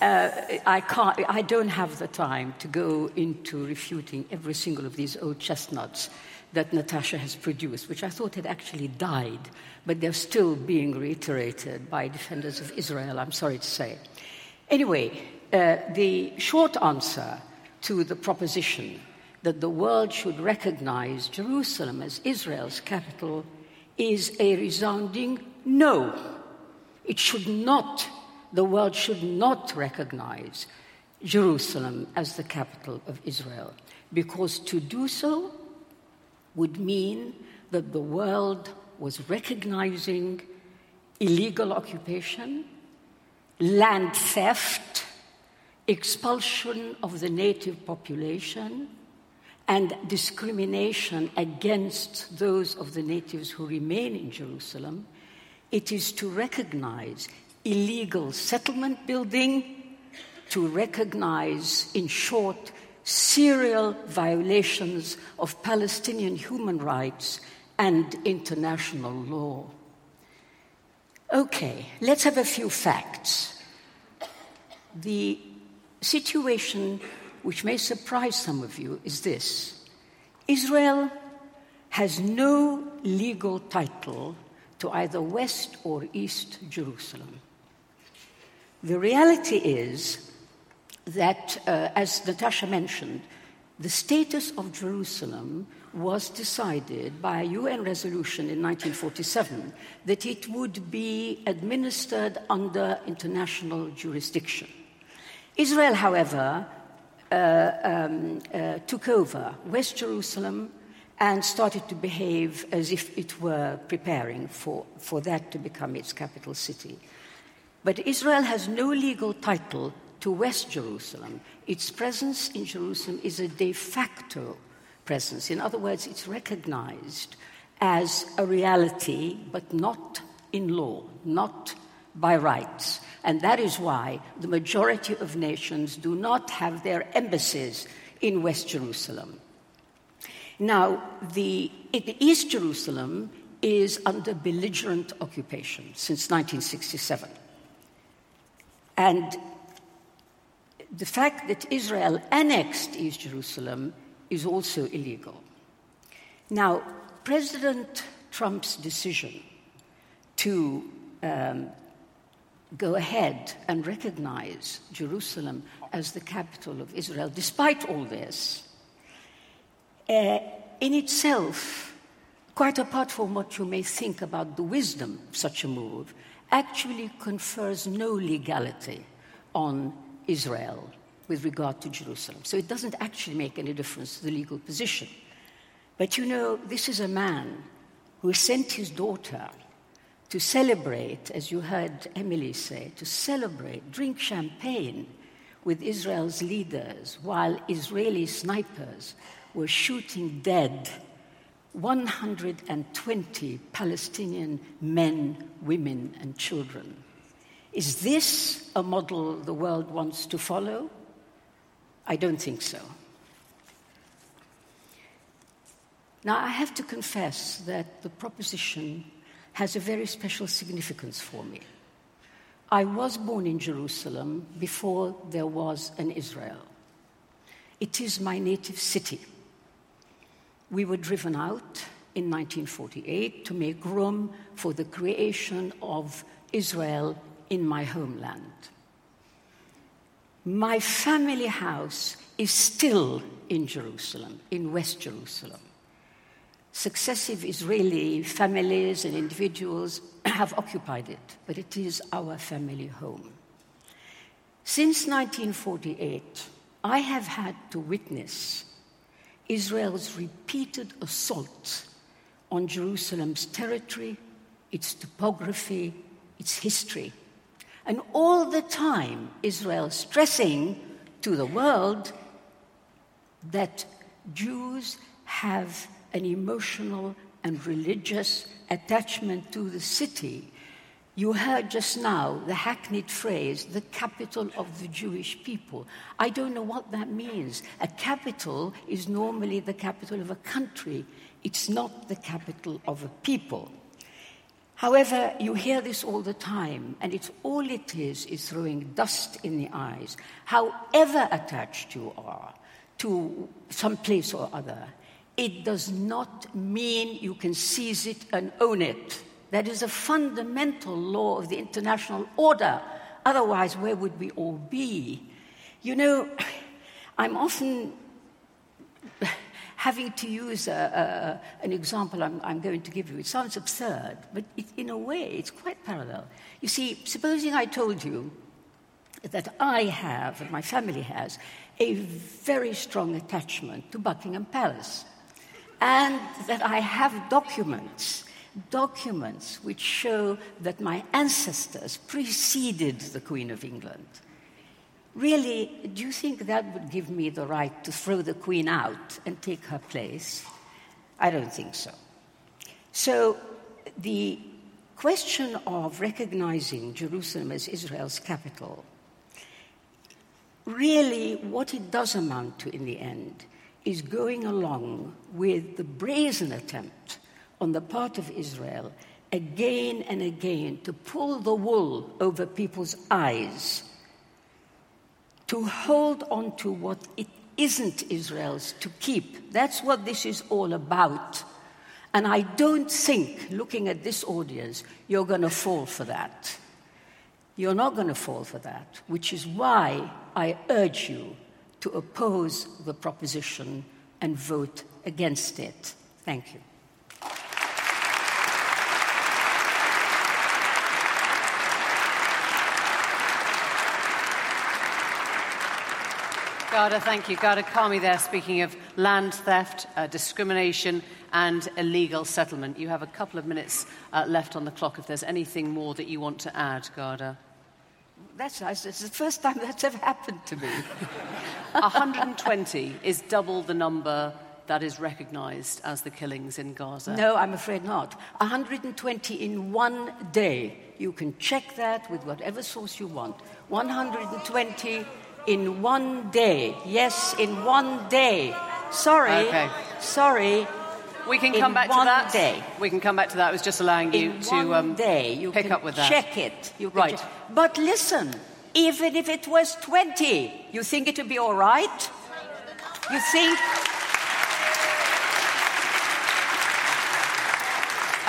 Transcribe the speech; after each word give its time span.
uh, 0.00 0.30
I, 0.66 0.82
can't, 0.88 1.20
I 1.28 1.40
don't 1.42 1.68
have 1.68 1.96
the 2.00 2.08
time 2.08 2.52
to 2.58 2.66
go 2.66 3.08
into 3.14 3.64
refuting 3.64 4.24
every 4.32 4.54
single 4.54 4.86
of 4.86 4.96
these 4.96 5.16
old 5.18 5.38
chestnuts 5.38 6.10
that 6.52 6.72
Natasha 6.72 7.16
has 7.16 7.36
produced, 7.36 7.88
which 7.88 8.02
I 8.02 8.10
thought 8.10 8.34
had 8.34 8.46
actually 8.46 8.88
died, 8.88 9.50
but 9.86 10.00
they're 10.00 10.12
still 10.12 10.56
being 10.56 10.98
reiterated 10.98 11.88
by 11.88 12.08
defenders 12.08 12.58
of 12.58 12.72
Israel, 12.72 13.20
I'm 13.20 13.30
sorry 13.30 13.58
to 13.58 13.70
say. 13.70 13.98
Anyway, 14.68 15.22
uh, 15.52 15.76
the 15.94 16.32
short 16.38 16.76
answer 16.82 17.38
to 17.82 18.04
the 18.04 18.16
proposition 18.16 19.00
that 19.42 19.60
the 19.60 19.68
world 19.68 20.12
should 20.12 20.38
recognize 20.40 21.28
Jerusalem 21.28 22.00
as 22.00 22.20
Israel's 22.24 22.80
capital 22.80 23.44
is 23.98 24.36
a 24.40 24.56
resounding 24.56 25.40
no. 25.64 26.14
It 27.04 27.18
should 27.18 27.48
not, 27.48 28.08
the 28.52 28.64
world 28.64 28.94
should 28.94 29.22
not 29.22 29.74
recognize 29.76 30.66
Jerusalem 31.24 32.06
as 32.16 32.36
the 32.36 32.44
capital 32.44 33.02
of 33.06 33.20
Israel, 33.24 33.74
because 34.12 34.58
to 34.60 34.80
do 34.80 35.08
so 35.08 35.52
would 36.54 36.78
mean 36.78 37.34
that 37.70 37.92
the 37.92 38.00
world 38.00 38.70
was 38.98 39.28
recognizing 39.28 40.40
illegal 41.20 41.72
occupation, 41.72 42.64
land 43.58 44.14
theft, 44.14 45.04
expulsion 45.86 46.96
of 47.02 47.20
the 47.20 47.30
native 47.30 47.84
population, 47.84 48.88
and 49.68 49.96
discrimination 50.08 51.30
against 51.36 52.38
those 52.38 52.76
of 52.76 52.94
the 52.94 53.02
natives 53.02 53.50
who 53.50 53.66
remain 53.66 54.16
in 54.16 54.30
Jerusalem, 54.30 55.06
it 55.70 55.92
is 55.92 56.12
to 56.12 56.28
recognize 56.28 57.28
illegal 57.64 58.32
settlement 58.32 59.06
building, 59.06 59.96
to 60.50 60.66
recognize, 60.66 61.90
in 61.94 62.06
short, 62.06 62.72
serial 63.04 63.96
violations 64.06 65.16
of 65.38 65.60
Palestinian 65.62 66.36
human 66.36 66.78
rights 66.78 67.40
and 67.78 68.14
international 68.24 69.12
law. 69.12 69.64
Okay, 71.32 71.86
let's 72.00 72.24
have 72.24 72.36
a 72.36 72.44
few 72.44 72.68
facts. 72.68 73.62
The 74.94 75.38
situation 76.02 77.00
which 77.42 77.64
may 77.64 77.76
surprise 77.76 78.36
some 78.36 78.62
of 78.62 78.78
you 78.78 79.00
is 79.04 79.22
this 79.22 79.84
Israel 80.48 81.10
has 81.90 82.20
no 82.20 82.82
legal 83.02 83.60
title 83.60 84.36
to 84.78 84.90
either 84.90 85.20
West 85.20 85.76
or 85.84 86.08
East 86.12 86.58
Jerusalem. 86.68 87.40
The 88.82 88.98
reality 88.98 89.56
is 89.56 90.32
that, 91.04 91.58
uh, 91.66 91.90
as 91.94 92.26
Natasha 92.26 92.66
mentioned, 92.66 93.20
the 93.78 93.88
status 93.88 94.52
of 94.56 94.72
Jerusalem 94.72 95.66
was 95.92 96.30
decided 96.30 97.20
by 97.20 97.42
a 97.42 97.52
UN 97.60 97.84
resolution 97.84 98.48
in 98.48 98.62
1947 98.62 99.72
that 100.06 100.24
it 100.24 100.48
would 100.48 100.90
be 100.90 101.42
administered 101.46 102.38
under 102.48 102.98
international 103.06 103.88
jurisdiction. 103.90 104.68
Israel, 105.56 105.94
however, 105.94 106.66
uh, 107.30 107.70
um, 107.82 108.40
uh, 108.52 108.78
took 108.86 109.08
over 109.08 109.54
West 109.66 109.96
Jerusalem 109.96 110.70
and 111.18 111.44
started 111.44 111.88
to 111.88 111.94
behave 111.94 112.66
as 112.72 112.90
if 112.90 113.16
it 113.16 113.40
were 113.40 113.78
preparing 113.88 114.48
for, 114.48 114.84
for 114.98 115.20
that 115.20 115.50
to 115.52 115.58
become 115.58 115.94
its 115.94 116.12
capital 116.12 116.54
city. 116.54 116.98
But 117.84 117.98
Israel 118.00 118.42
has 118.42 118.68
no 118.68 118.88
legal 118.88 119.34
title 119.34 119.92
to 120.20 120.30
West 120.30 120.70
Jerusalem. 120.70 121.40
Its 121.66 121.90
presence 121.90 122.48
in 122.50 122.64
Jerusalem 122.64 123.20
is 123.22 123.40
a 123.40 123.48
de 123.48 123.72
facto 123.72 124.56
presence. 125.04 125.50
In 125.50 125.60
other 125.60 125.78
words, 125.78 126.06
it's 126.06 126.28
recognized 126.28 127.36
as 127.80 128.26
a 128.38 128.46
reality, 128.46 129.36
but 129.50 129.72
not 129.72 130.20
in 130.52 130.68
law, 130.68 131.02
not 131.24 131.74
by 132.14 132.36
rights. 132.36 133.00
And 133.24 133.40
that 133.42 133.60
is 133.60 133.78
why 133.78 134.20
the 134.40 134.48
majority 134.48 135.14
of 135.16 135.36
nations 135.36 135.96
do 135.96 136.14
not 136.14 136.50
have 136.50 136.82
their 136.82 137.08
embassies 137.16 137.86
in 138.20 138.42
West 138.42 138.68
Jerusalem. 138.68 139.40
Now, 140.58 141.02
the, 141.34 141.70
East 141.92 142.50
Jerusalem 142.50 143.30
is 143.62 144.00
under 144.06 144.34
belligerent 144.34 145.12
occupation 145.20 145.90
since 145.94 146.30
1967. 146.30 147.30
And 148.96 149.36
the 150.96 151.06
fact 151.06 151.48
that 151.48 151.66
Israel 151.72 152.20
annexed 152.30 152.96
East 152.96 153.20
Jerusalem 153.20 153.94
is 154.30 154.44
also 154.44 154.86
illegal. 154.86 155.42
Now, 156.50 156.82
President 157.24 158.04
Trump's 158.30 158.76
decision 158.76 159.42
to 160.36 160.90
um, 161.22 161.70
go 162.78 162.94
ahead 162.94 163.52
and 163.68 163.86
recognize 163.86 164.80
Jerusalem 164.92 165.62
as 165.92 166.12
the 166.12 166.20
capital 166.20 166.80
of 166.80 166.94
Israel, 166.94 167.30
despite 167.32 167.88
all 167.88 168.04
this, 168.04 168.68
uh, 170.08 170.38
in 170.80 170.94
itself, 170.94 171.96
quite 172.54 172.78
apart 172.78 173.10
from 173.10 173.34
what 173.34 173.58
you 173.58 173.64
may 173.64 173.82
think 173.82 174.22
about 174.22 174.56
the 174.56 174.62
wisdom 174.62 175.20
of 175.28 175.36
such 175.36 175.64
a 175.64 175.68
move, 175.68 176.14
actually 176.50 177.10
confers 177.18 177.86
no 177.86 178.12
legality 178.12 179.04
on 179.54 179.92
Israel 180.26 180.90
with 181.28 181.44
regard 181.44 181.80
to 181.80 181.88
Jerusalem. 181.88 182.40
So 182.44 182.56
it 182.56 182.68
doesn't 182.68 182.94
actually 183.00 183.36
make 183.36 183.58
any 183.58 183.72
difference 183.72 184.18
to 184.18 184.24
the 184.24 184.30
legal 184.30 184.58
position. 184.58 185.08
But 185.98 186.18
you 186.18 186.26
know, 186.26 186.56
this 186.66 186.88
is 186.88 187.00
a 187.00 187.08
man 187.08 187.62
who 188.20 188.32
sent 188.32 188.72
his 188.72 188.90
daughter 188.90 189.48
to 190.32 190.40
celebrate, 190.40 191.30
as 191.32 191.52
you 191.52 191.60
heard 191.60 192.08
Emily 192.16 192.54
say, 192.54 192.90
to 192.96 193.04
celebrate, 193.04 193.92
drink 193.92 194.18
champagne 194.18 195.06
with 195.62 195.82
Israel's 195.82 196.40
leaders 196.40 197.18
while 197.22 197.60
Israeli 197.68 198.24
snipers 198.24 199.14
were 199.52 199.66
shooting 199.66 200.40
dead 200.40 200.88
120 201.74 203.60
Palestinian 203.74 204.58
men, 204.80 205.50
women, 205.60 206.16
and 206.22 206.38
children. 206.38 206.96
Is 207.74 208.00
this 208.00 208.70
a 208.74 208.82
model 208.82 209.36
the 209.36 209.52
world 209.52 209.90
wants 209.90 210.24
to 210.24 210.38
follow? 210.38 210.88
I 212.06 212.16
don't 212.16 212.40
think 212.40 212.62
so. 212.62 212.80
Now, 216.24 216.38
I 216.38 216.48
have 216.48 216.72
to 216.76 216.82
confess 216.82 217.58
that 217.66 218.00
the 218.00 218.08
proposition 218.08 219.04
has 219.54 219.76
a 219.76 219.80
very 219.80 220.06
special 220.06 220.46
significance 220.46 221.20
for 221.20 221.44
me. 221.44 221.60
I 222.70 222.84
was 222.84 223.18
born 223.18 223.46
in 223.46 223.58
Jerusalem 223.58 224.46
before 224.58 225.14
there 225.30 225.46
was 225.46 225.92
an 225.98 226.10
Israel. 226.10 226.64
It 227.80 228.00
is 228.00 228.20
my 228.20 228.38
native 228.38 228.78
city. 228.78 229.20
We 230.70 230.84
were 230.84 230.96
driven 230.96 231.36
out 231.36 231.84
in 232.14 232.30
1948 232.30 233.44
to 233.44 233.54
make 233.54 233.84
room 233.84 234.32
for 234.54 234.72
the 234.72 234.84
creation 234.84 235.72
of 235.82 236.24
Israel 236.52 237.20
in 237.50 237.66
my 237.66 237.84
homeland. 237.84 238.52
My 240.44 240.78
family 240.80 241.46
house 241.46 242.16
is 242.38 242.50
still 242.50 243.22
in 243.48 243.66
Jerusalem, 243.66 244.40
in 244.50 244.72
West 244.72 245.00
Jerusalem 245.00 245.60
successive 246.72 247.44
Israeli 247.44 248.22
families 248.22 249.04
and 249.04 249.14
individuals 249.14 250.00
have 250.24 250.54
occupied 250.58 251.08
it, 251.08 251.36
but 251.46 251.58
it 251.58 251.76
is 251.76 252.02
our 252.12 252.38
family 252.38 252.86
home. 252.86 253.32
Since 254.64 255.06
1948, 255.06 256.44
I 256.84 256.98
have 256.98 257.26
had 257.26 257.54
to 257.70 257.78
witness 257.78 258.64
Israel's 259.48 260.16
repeated 260.16 260.94
assault 261.02 261.86
on 262.50 262.66
Jerusalem's 262.66 263.46
territory, 263.46 264.16
its 264.70 264.94
topography, 264.94 265.94
its 266.38 266.58
history. 266.58 267.12
And 267.84 268.00
all 268.12 268.46
the 268.46 268.62
time, 268.62 269.30
Israel 269.42 269.90
stressing 269.90 270.80
to 271.22 271.36
the 271.36 271.46
world 271.46 272.12
that 273.50 273.84
Jews 274.32 274.98
have 275.24 275.88
an 276.12 276.24
emotional 276.24 277.14
and 277.44 277.64
religious 277.66 278.46
attachment 278.70 279.52
to 279.52 279.68
the 279.68 279.80
city. 279.80 280.52
You 281.14 281.34
heard 281.34 281.70
just 281.70 281.98
now 281.98 282.40
the 282.46 282.54
hackneyed 282.54 283.10
phrase, 283.10 283.66
the 283.66 283.82
capital 283.82 284.48
of 284.56 284.80
the 284.80 284.88
Jewish 284.88 285.42
people. 285.44 285.86
I 286.18 286.30
don't 286.30 286.54
know 286.54 286.62
what 286.62 286.90
that 286.92 287.08
means. 287.08 287.62
A 287.80 287.88
capital 287.88 288.72
is 288.88 289.08
normally 289.08 289.60
the 289.60 289.74
capital 289.74 290.20
of 290.20 290.30
a 290.30 290.36
country, 290.36 291.04
it's 291.44 291.68
not 291.68 292.08
the 292.08 292.16
capital 292.16 292.80
of 292.86 293.04
a 293.04 293.08
people. 293.22 293.70
However, 294.82 295.32
you 295.38 295.54
hear 295.54 295.80
this 295.80 296.02
all 296.02 296.22
the 296.22 296.34
time, 296.34 296.96
and 297.00 297.14
it's 297.14 297.30
all 297.44 297.70
it 297.70 297.94
is 297.94 298.26
is 298.26 298.48
throwing 298.48 298.92
dust 298.94 299.38
in 299.44 299.56
the 299.56 299.68
eyes. 299.72 300.16
However 300.44 301.28
attached 301.30 301.94
you 301.94 302.12
are 302.16 302.52
to 302.98 303.48
some 303.70 303.96
place 303.98 304.34
or 304.34 304.48
other, 304.52 304.88
it 305.36 305.64
does 305.64 305.90
not 305.90 306.54
mean 306.54 307.18
you 307.20 307.34
can 307.34 307.54
seize 307.54 308.06
it 308.06 308.24
and 308.32 308.52
own 308.60 308.82
it. 308.82 309.22
That 309.50 309.68
is 309.68 309.82
a 309.82 309.88
fundamental 309.88 310.96
law 310.96 311.38
of 311.38 311.48
the 311.48 311.56
international 311.56 312.26
order. 312.36 312.80
Otherwise, 313.24 313.76
where 313.76 313.96
would 313.96 314.18
we 314.18 314.30
all 314.30 314.58
be? 314.58 315.28
You 315.82 315.96
know, 315.96 316.28
I'm 317.18 317.36
often 317.36 317.92
having 319.76 320.12
to 320.12 320.28
use 320.28 320.68
a, 320.68 321.40
a, 321.62 321.64
an 321.64 321.72
example 321.72 322.22
I'm, 322.22 322.40
I'm, 322.44 322.60
going 322.60 322.82
to 322.82 322.90
give 322.90 323.10
you. 323.10 323.18
It 323.18 323.26
sounds 323.26 323.56
absurd, 323.56 324.18
but 324.32 324.44
it, 324.56 324.66
in 324.76 324.90
a 324.90 324.98
way, 324.98 325.24
it's 325.24 325.50
quite 325.50 325.84
parallel. 325.84 326.26
You 326.60 326.68
see, 326.68 327.02
supposing 327.04 327.54
I 327.54 327.64
told 327.64 328.04
you 328.04 328.30
that 329.30 329.54
I 329.60 329.84
have, 329.84 330.40
and 330.40 330.50
my 330.50 330.62
family 330.62 331.02
has, 331.02 331.38
a 331.78 331.94
very 331.94 332.74
strong 332.74 333.14
attachment 333.16 333.92
to 333.92 333.98
Buckingham 333.98 334.44
Palace, 334.46 335.04
and 335.82 336.20
that 336.46 336.62
I 336.64 336.78
have 336.78 337.28
documents, 337.28 338.24
documents 338.70 339.58
which 339.64 339.80
show 339.80 340.38
that 340.60 340.80
my 340.80 341.02
ancestors 341.12 341.96
preceded 341.96 343.00
the 343.00 343.20
Queen 343.20 343.50
of 343.50 343.64
England. 343.64 344.06
Really, 345.16 345.90
do 345.92 346.04
you 346.04 346.12
think 346.12 346.46
that 346.46 346.72
would 346.72 346.88
give 346.90 347.10
me 347.10 347.30
the 347.30 347.44
right 347.44 347.74
to 347.82 347.90
throw 347.90 348.22
the 348.22 348.32
Queen 348.32 348.68
out 348.68 349.18
and 349.26 349.42
take 349.42 349.64
her 349.64 349.80
place? 349.80 350.46
I 351.18 351.30
don't 351.30 351.52
think 351.52 351.74
so. 351.74 351.90
So, 352.92 353.36
the 353.98 354.38
question 354.94 355.58
of 355.66 356.00
recognizing 356.00 356.94
Jerusalem 356.94 357.50
as 357.50 357.66
Israel's 357.66 358.20
capital 358.20 358.84
really, 360.64 361.34
what 361.34 361.74
it 361.74 361.90
does 361.90 362.14
amount 362.14 362.60
to 362.60 362.72
in 362.72 362.84
the 362.84 363.00
end 363.00 363.46
is 363.84 364.02
going 364.02 364.44
along 364.44 365.14
with 365.32 365.76
the 365.76 365.84
brazen 365.84 366.52
attempt 366.52 367.18
on 367.60 367.72
the 367.72 367.80
part 367.80 368.18
of 368.18 368.30
Israel 368.30 368.92
again 369.32 370.02
and 370.08 370.22
again 370.22 370.78
to 370.84 370.92
pull 370.92 371.38
the 371.38 371.54
wool 371.54 372.14
over 372.20 372.46
people's 372.46 372.96
eyes 373.10 373.82
to 375.46 375.64
hold 375.64 376.24
on 376.30 376.56
to 376.56 376.70
what 376.70 376.98
it 377.16 377.28
isn't 377.56 378.10
Israel's 378.10 378.72
to 378.80 378.88
keep. 379.00 379.52
That's 379.52 379.82
what 379.82 380.04
this 380.04 380.24
is 380.24 380.42
all 380.48 380.72
about. 380.72 381.44
And 382.14 382.26
I 382.26 382.40
don't 382.40 382.90
think, 382.90 383.48
looking 383.50 383.88
at 383.88 384.02
this 384.02 384.24
audience, 384.24 384.82
you're 385.08 385.26
going 385.26 385.42
to 385.42 385.50
fall 385.50 385.86
for 385.86 386.04
that. 386.04 386.56
You're 387.56 387.74
not 387.74 387.94
going 387.94 388.08
to 388.08 388.14
fall 388.14 388.44
for 388.44 388.58
that, 388.60 389.00
which 389.08 389.32
is 389.32 389.46
why 389.46 390.10
I 390.34 390.56
urge 390.70 391.10
you 391.10 391.36
to 391.82 391.90
oppose 391.90 392.66
the 392.84 392.94
proposition 392.94 393.84
and 394.20 394.36
vote 394.36 394.84
against 395.04 395.58
it. 395.58 395.94
Thank 396.24 396.54
you. 396.54 396.60
Ghada, 406.70 407.02
thank 407.02 407.28
you. 407.28 407.36
Ghada 407.36 407.62
Karmi 407.64 408.00
there, 408.00 408.18
speaking 408.18 408.62
of 408.62 408.74
land 408.96 409.34
theft, 409.34 409.86
uh, 409.96 410.06
discrimination, 410.06 411.02
and 411.32 411.68
illegal 411.76 412.24
settlement. 412.24 412.78
You 412.78 412.88
have 412.88 413.02
a 413.02 413.06
couple 413.06 413.38
of 413.38 413.44
minutes 413.44 413.86
uh, 414.12 414.24
left 414.26 414.56
on 414.56 414.64
the 414.64 414.70
clock 414.70 414.98
if 414.98 415.06
there's 415.06 415.22
anything 415.22 415.70
more 415.70 415.94
that 415.94 416.06
you 416.06 416.18
want 416.18 416.38
to 416.40 416.56
add, 416.56 416.88
Ghada. 416.96 417.36
That's 418.42 418.60
nice. 418.60 418.86
It's 418.86 418.98
the 419.02 419.08
first 419.08 419.40
time 419.40 419.60
that's 419.62 419.84
ever 419.84 419.98
happened 419.98 420.44
to 420.46 420.56
me. 420.56 420.66
120 421.72 422.96
is 423.04 423.20
double 423.28 423.62
the 423.62 423.72
number 423.72 424.32
that 424.66 424.82
is 424.82 424.98
recognized 424.98 425.80
as 425.84 426.00
the 426.00 426.10
killings 426.10 426.58
in 426.58 426.74
Gaza? 426.74 427.14
No, 427.14 427.36
I'm 427.36 427.52
afraid 427.52 427.84
not. 427.84 428.14
120 428.38 429.34
in 429.36 429.70
one 429.70 430.12
day. 430.32 430.76
You 430.98 431.12
can 431.12 431.38
check 431.38 431.76
that 431.76 432.10
with 432.10 432.26
whatever 432.26 432.64
source 432.64 432.98
you 432.98 433.06
want. 433.06 433.36
120 433.68 435.04
in 435.46 435.80
one 435.80 436.28
day. 436.32 436.74
Yes, 436.84 437.36
in 437.38 437.64
one 437.64 438.08
day. 438.08 438.56
Sorry. 438.90 439.46
Okay. 439.46 439.70
Sorry. 440.00 440.66
We 441.28 441.38
can 441.38 441.52
come 441.54 441.72
back 441.74 441.88
to 441.88 441.94
that. 442.04 442.32
Day. 442.32 442.62
We 442.80 442.90
can 442.90 443.00
come 443.00 443.16
back 443.16 443.30
to 443.30 443.36
that. 443.36 443.48
I 443.48 443.52
was 443.52 443.62
just 443.62 443.80
allowing 443.80 444.12
you 444.12 444.32
in 444.32 444.40
to 444.40 444.74
um, 444.74 444.94
day. 444.94 445.34
You 445.34 445.52
pick 445.52 445.70
up 445.70 445.82
with 445.84 445.94
that. 445.96 446.08
Check 446.10 446.36
it. 446.36 446.72
You 446.78 446.90
can 446.90 446.98
Right. 446.98 447.16
check- 447.18 447.30
But 447.54 447.78
listen, 447.78 448.34
even 448.74 449.14
if 449.16 449.28
it 449.28 449.46
was 449.46 449.76
20, 449.82 450.52
you 450.72 450.82
think 450.82 451.08
it 451.08 451.16
would 451.18 451.28
be 451.28 451.38
all 451.38 451.54
right? 451.54 452.10
You 453.10 453.20
think? 453.32 453.58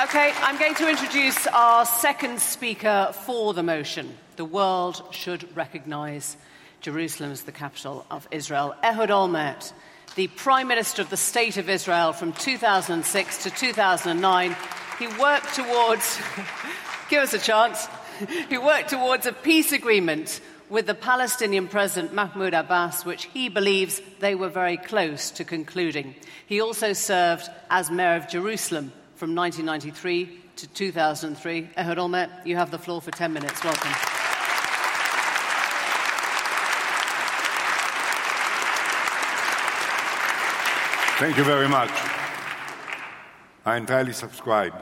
Okay, 0.04 0.34
I'm 0.42 0.58
going 0.58 0.76
to 0.76 0.90
introduce 0.90 1.48
our 1.48 1.86
second 1.86 2.42
speaker 2.42 3.12
for 3.26 3.54
the 3.54 3.64
motion. 3.64 4.18
The 4.36 4.44
world 4.46 5.02
should 5.12 5.56
recognize 5.56 6.36
Jerusalem 6.82 7.32
as 7.32 7.44
the 7.44 7.52
capital 7.52 8.06
of 8.12 8.28
Israel. 8.32 8.76
Ehud 8.84 9.10
Olmert, 9.10 9.72
the 10.16 10.28
Prime 10.28 10.68
Minister 10.68 11.02
of 11.02 11.10
the 11.10 11.18
State 11.18 11.58
of 11.58 11.70
Israel 11.70 12.14
from 12.14 12.34
2006 12.34 13.44
to 13.44 13.50
2009. 13.50 14.56
He 15.00 15.08
worked 15.08 15.56
towards, 15.56 16.20
give 17.10 17.24
us 17.24 17.34
a 17.34 17.40
chance, 17.40 17.88
he 18.50 18.58
worked 18.58 18.90
towards 18.90 19.26
a 19.26 19.34
peace 19.34 19.72
agreement 19.72 20.40
with 20.70 20.86
the 20.86 20.96
Palestinian 20.96 21.68
President 21.68 22.14
Mahmoud 22.14 22.54
Abbas, 22.54 23.06
which 23.06 23.26
he 23.26 23.50
believes 23.50 24.02
they 24.20 24.36
were 24.36 24.50
very 24.50 24.78
close 24.78 25.32
to 25.32 25.44
concluding. 25.44 26.16
He 26.46 26.62
also 26.62 26.94
served 26.94 27.50
as 27.70 27.90
Mayor 27.90 28.16
of 28.16 28.30
Jerusalem 28.30 28.92
from 29.16 29.36
1993 29.36 30.42
to 30.58 30.68
2003. 30.68 31.70
Ehud 31.76 31.98
Olmert, 31.98 32.30
you 32.46 32.56
have 32.56 32.72
the 32.72 32.80
floor 32.80 33.02
for 33.02 33.12
10 33.12 33.34
minutes. 33.34 33.64
Welcome. 33.64 34.23
Thank 41.18 41.38
you 41.38 41.44
very 41.44 41.70
much. 41.70 41.92
I 43.64 43.78
entirely 43.78 44.14
subscribe 44.14 44.74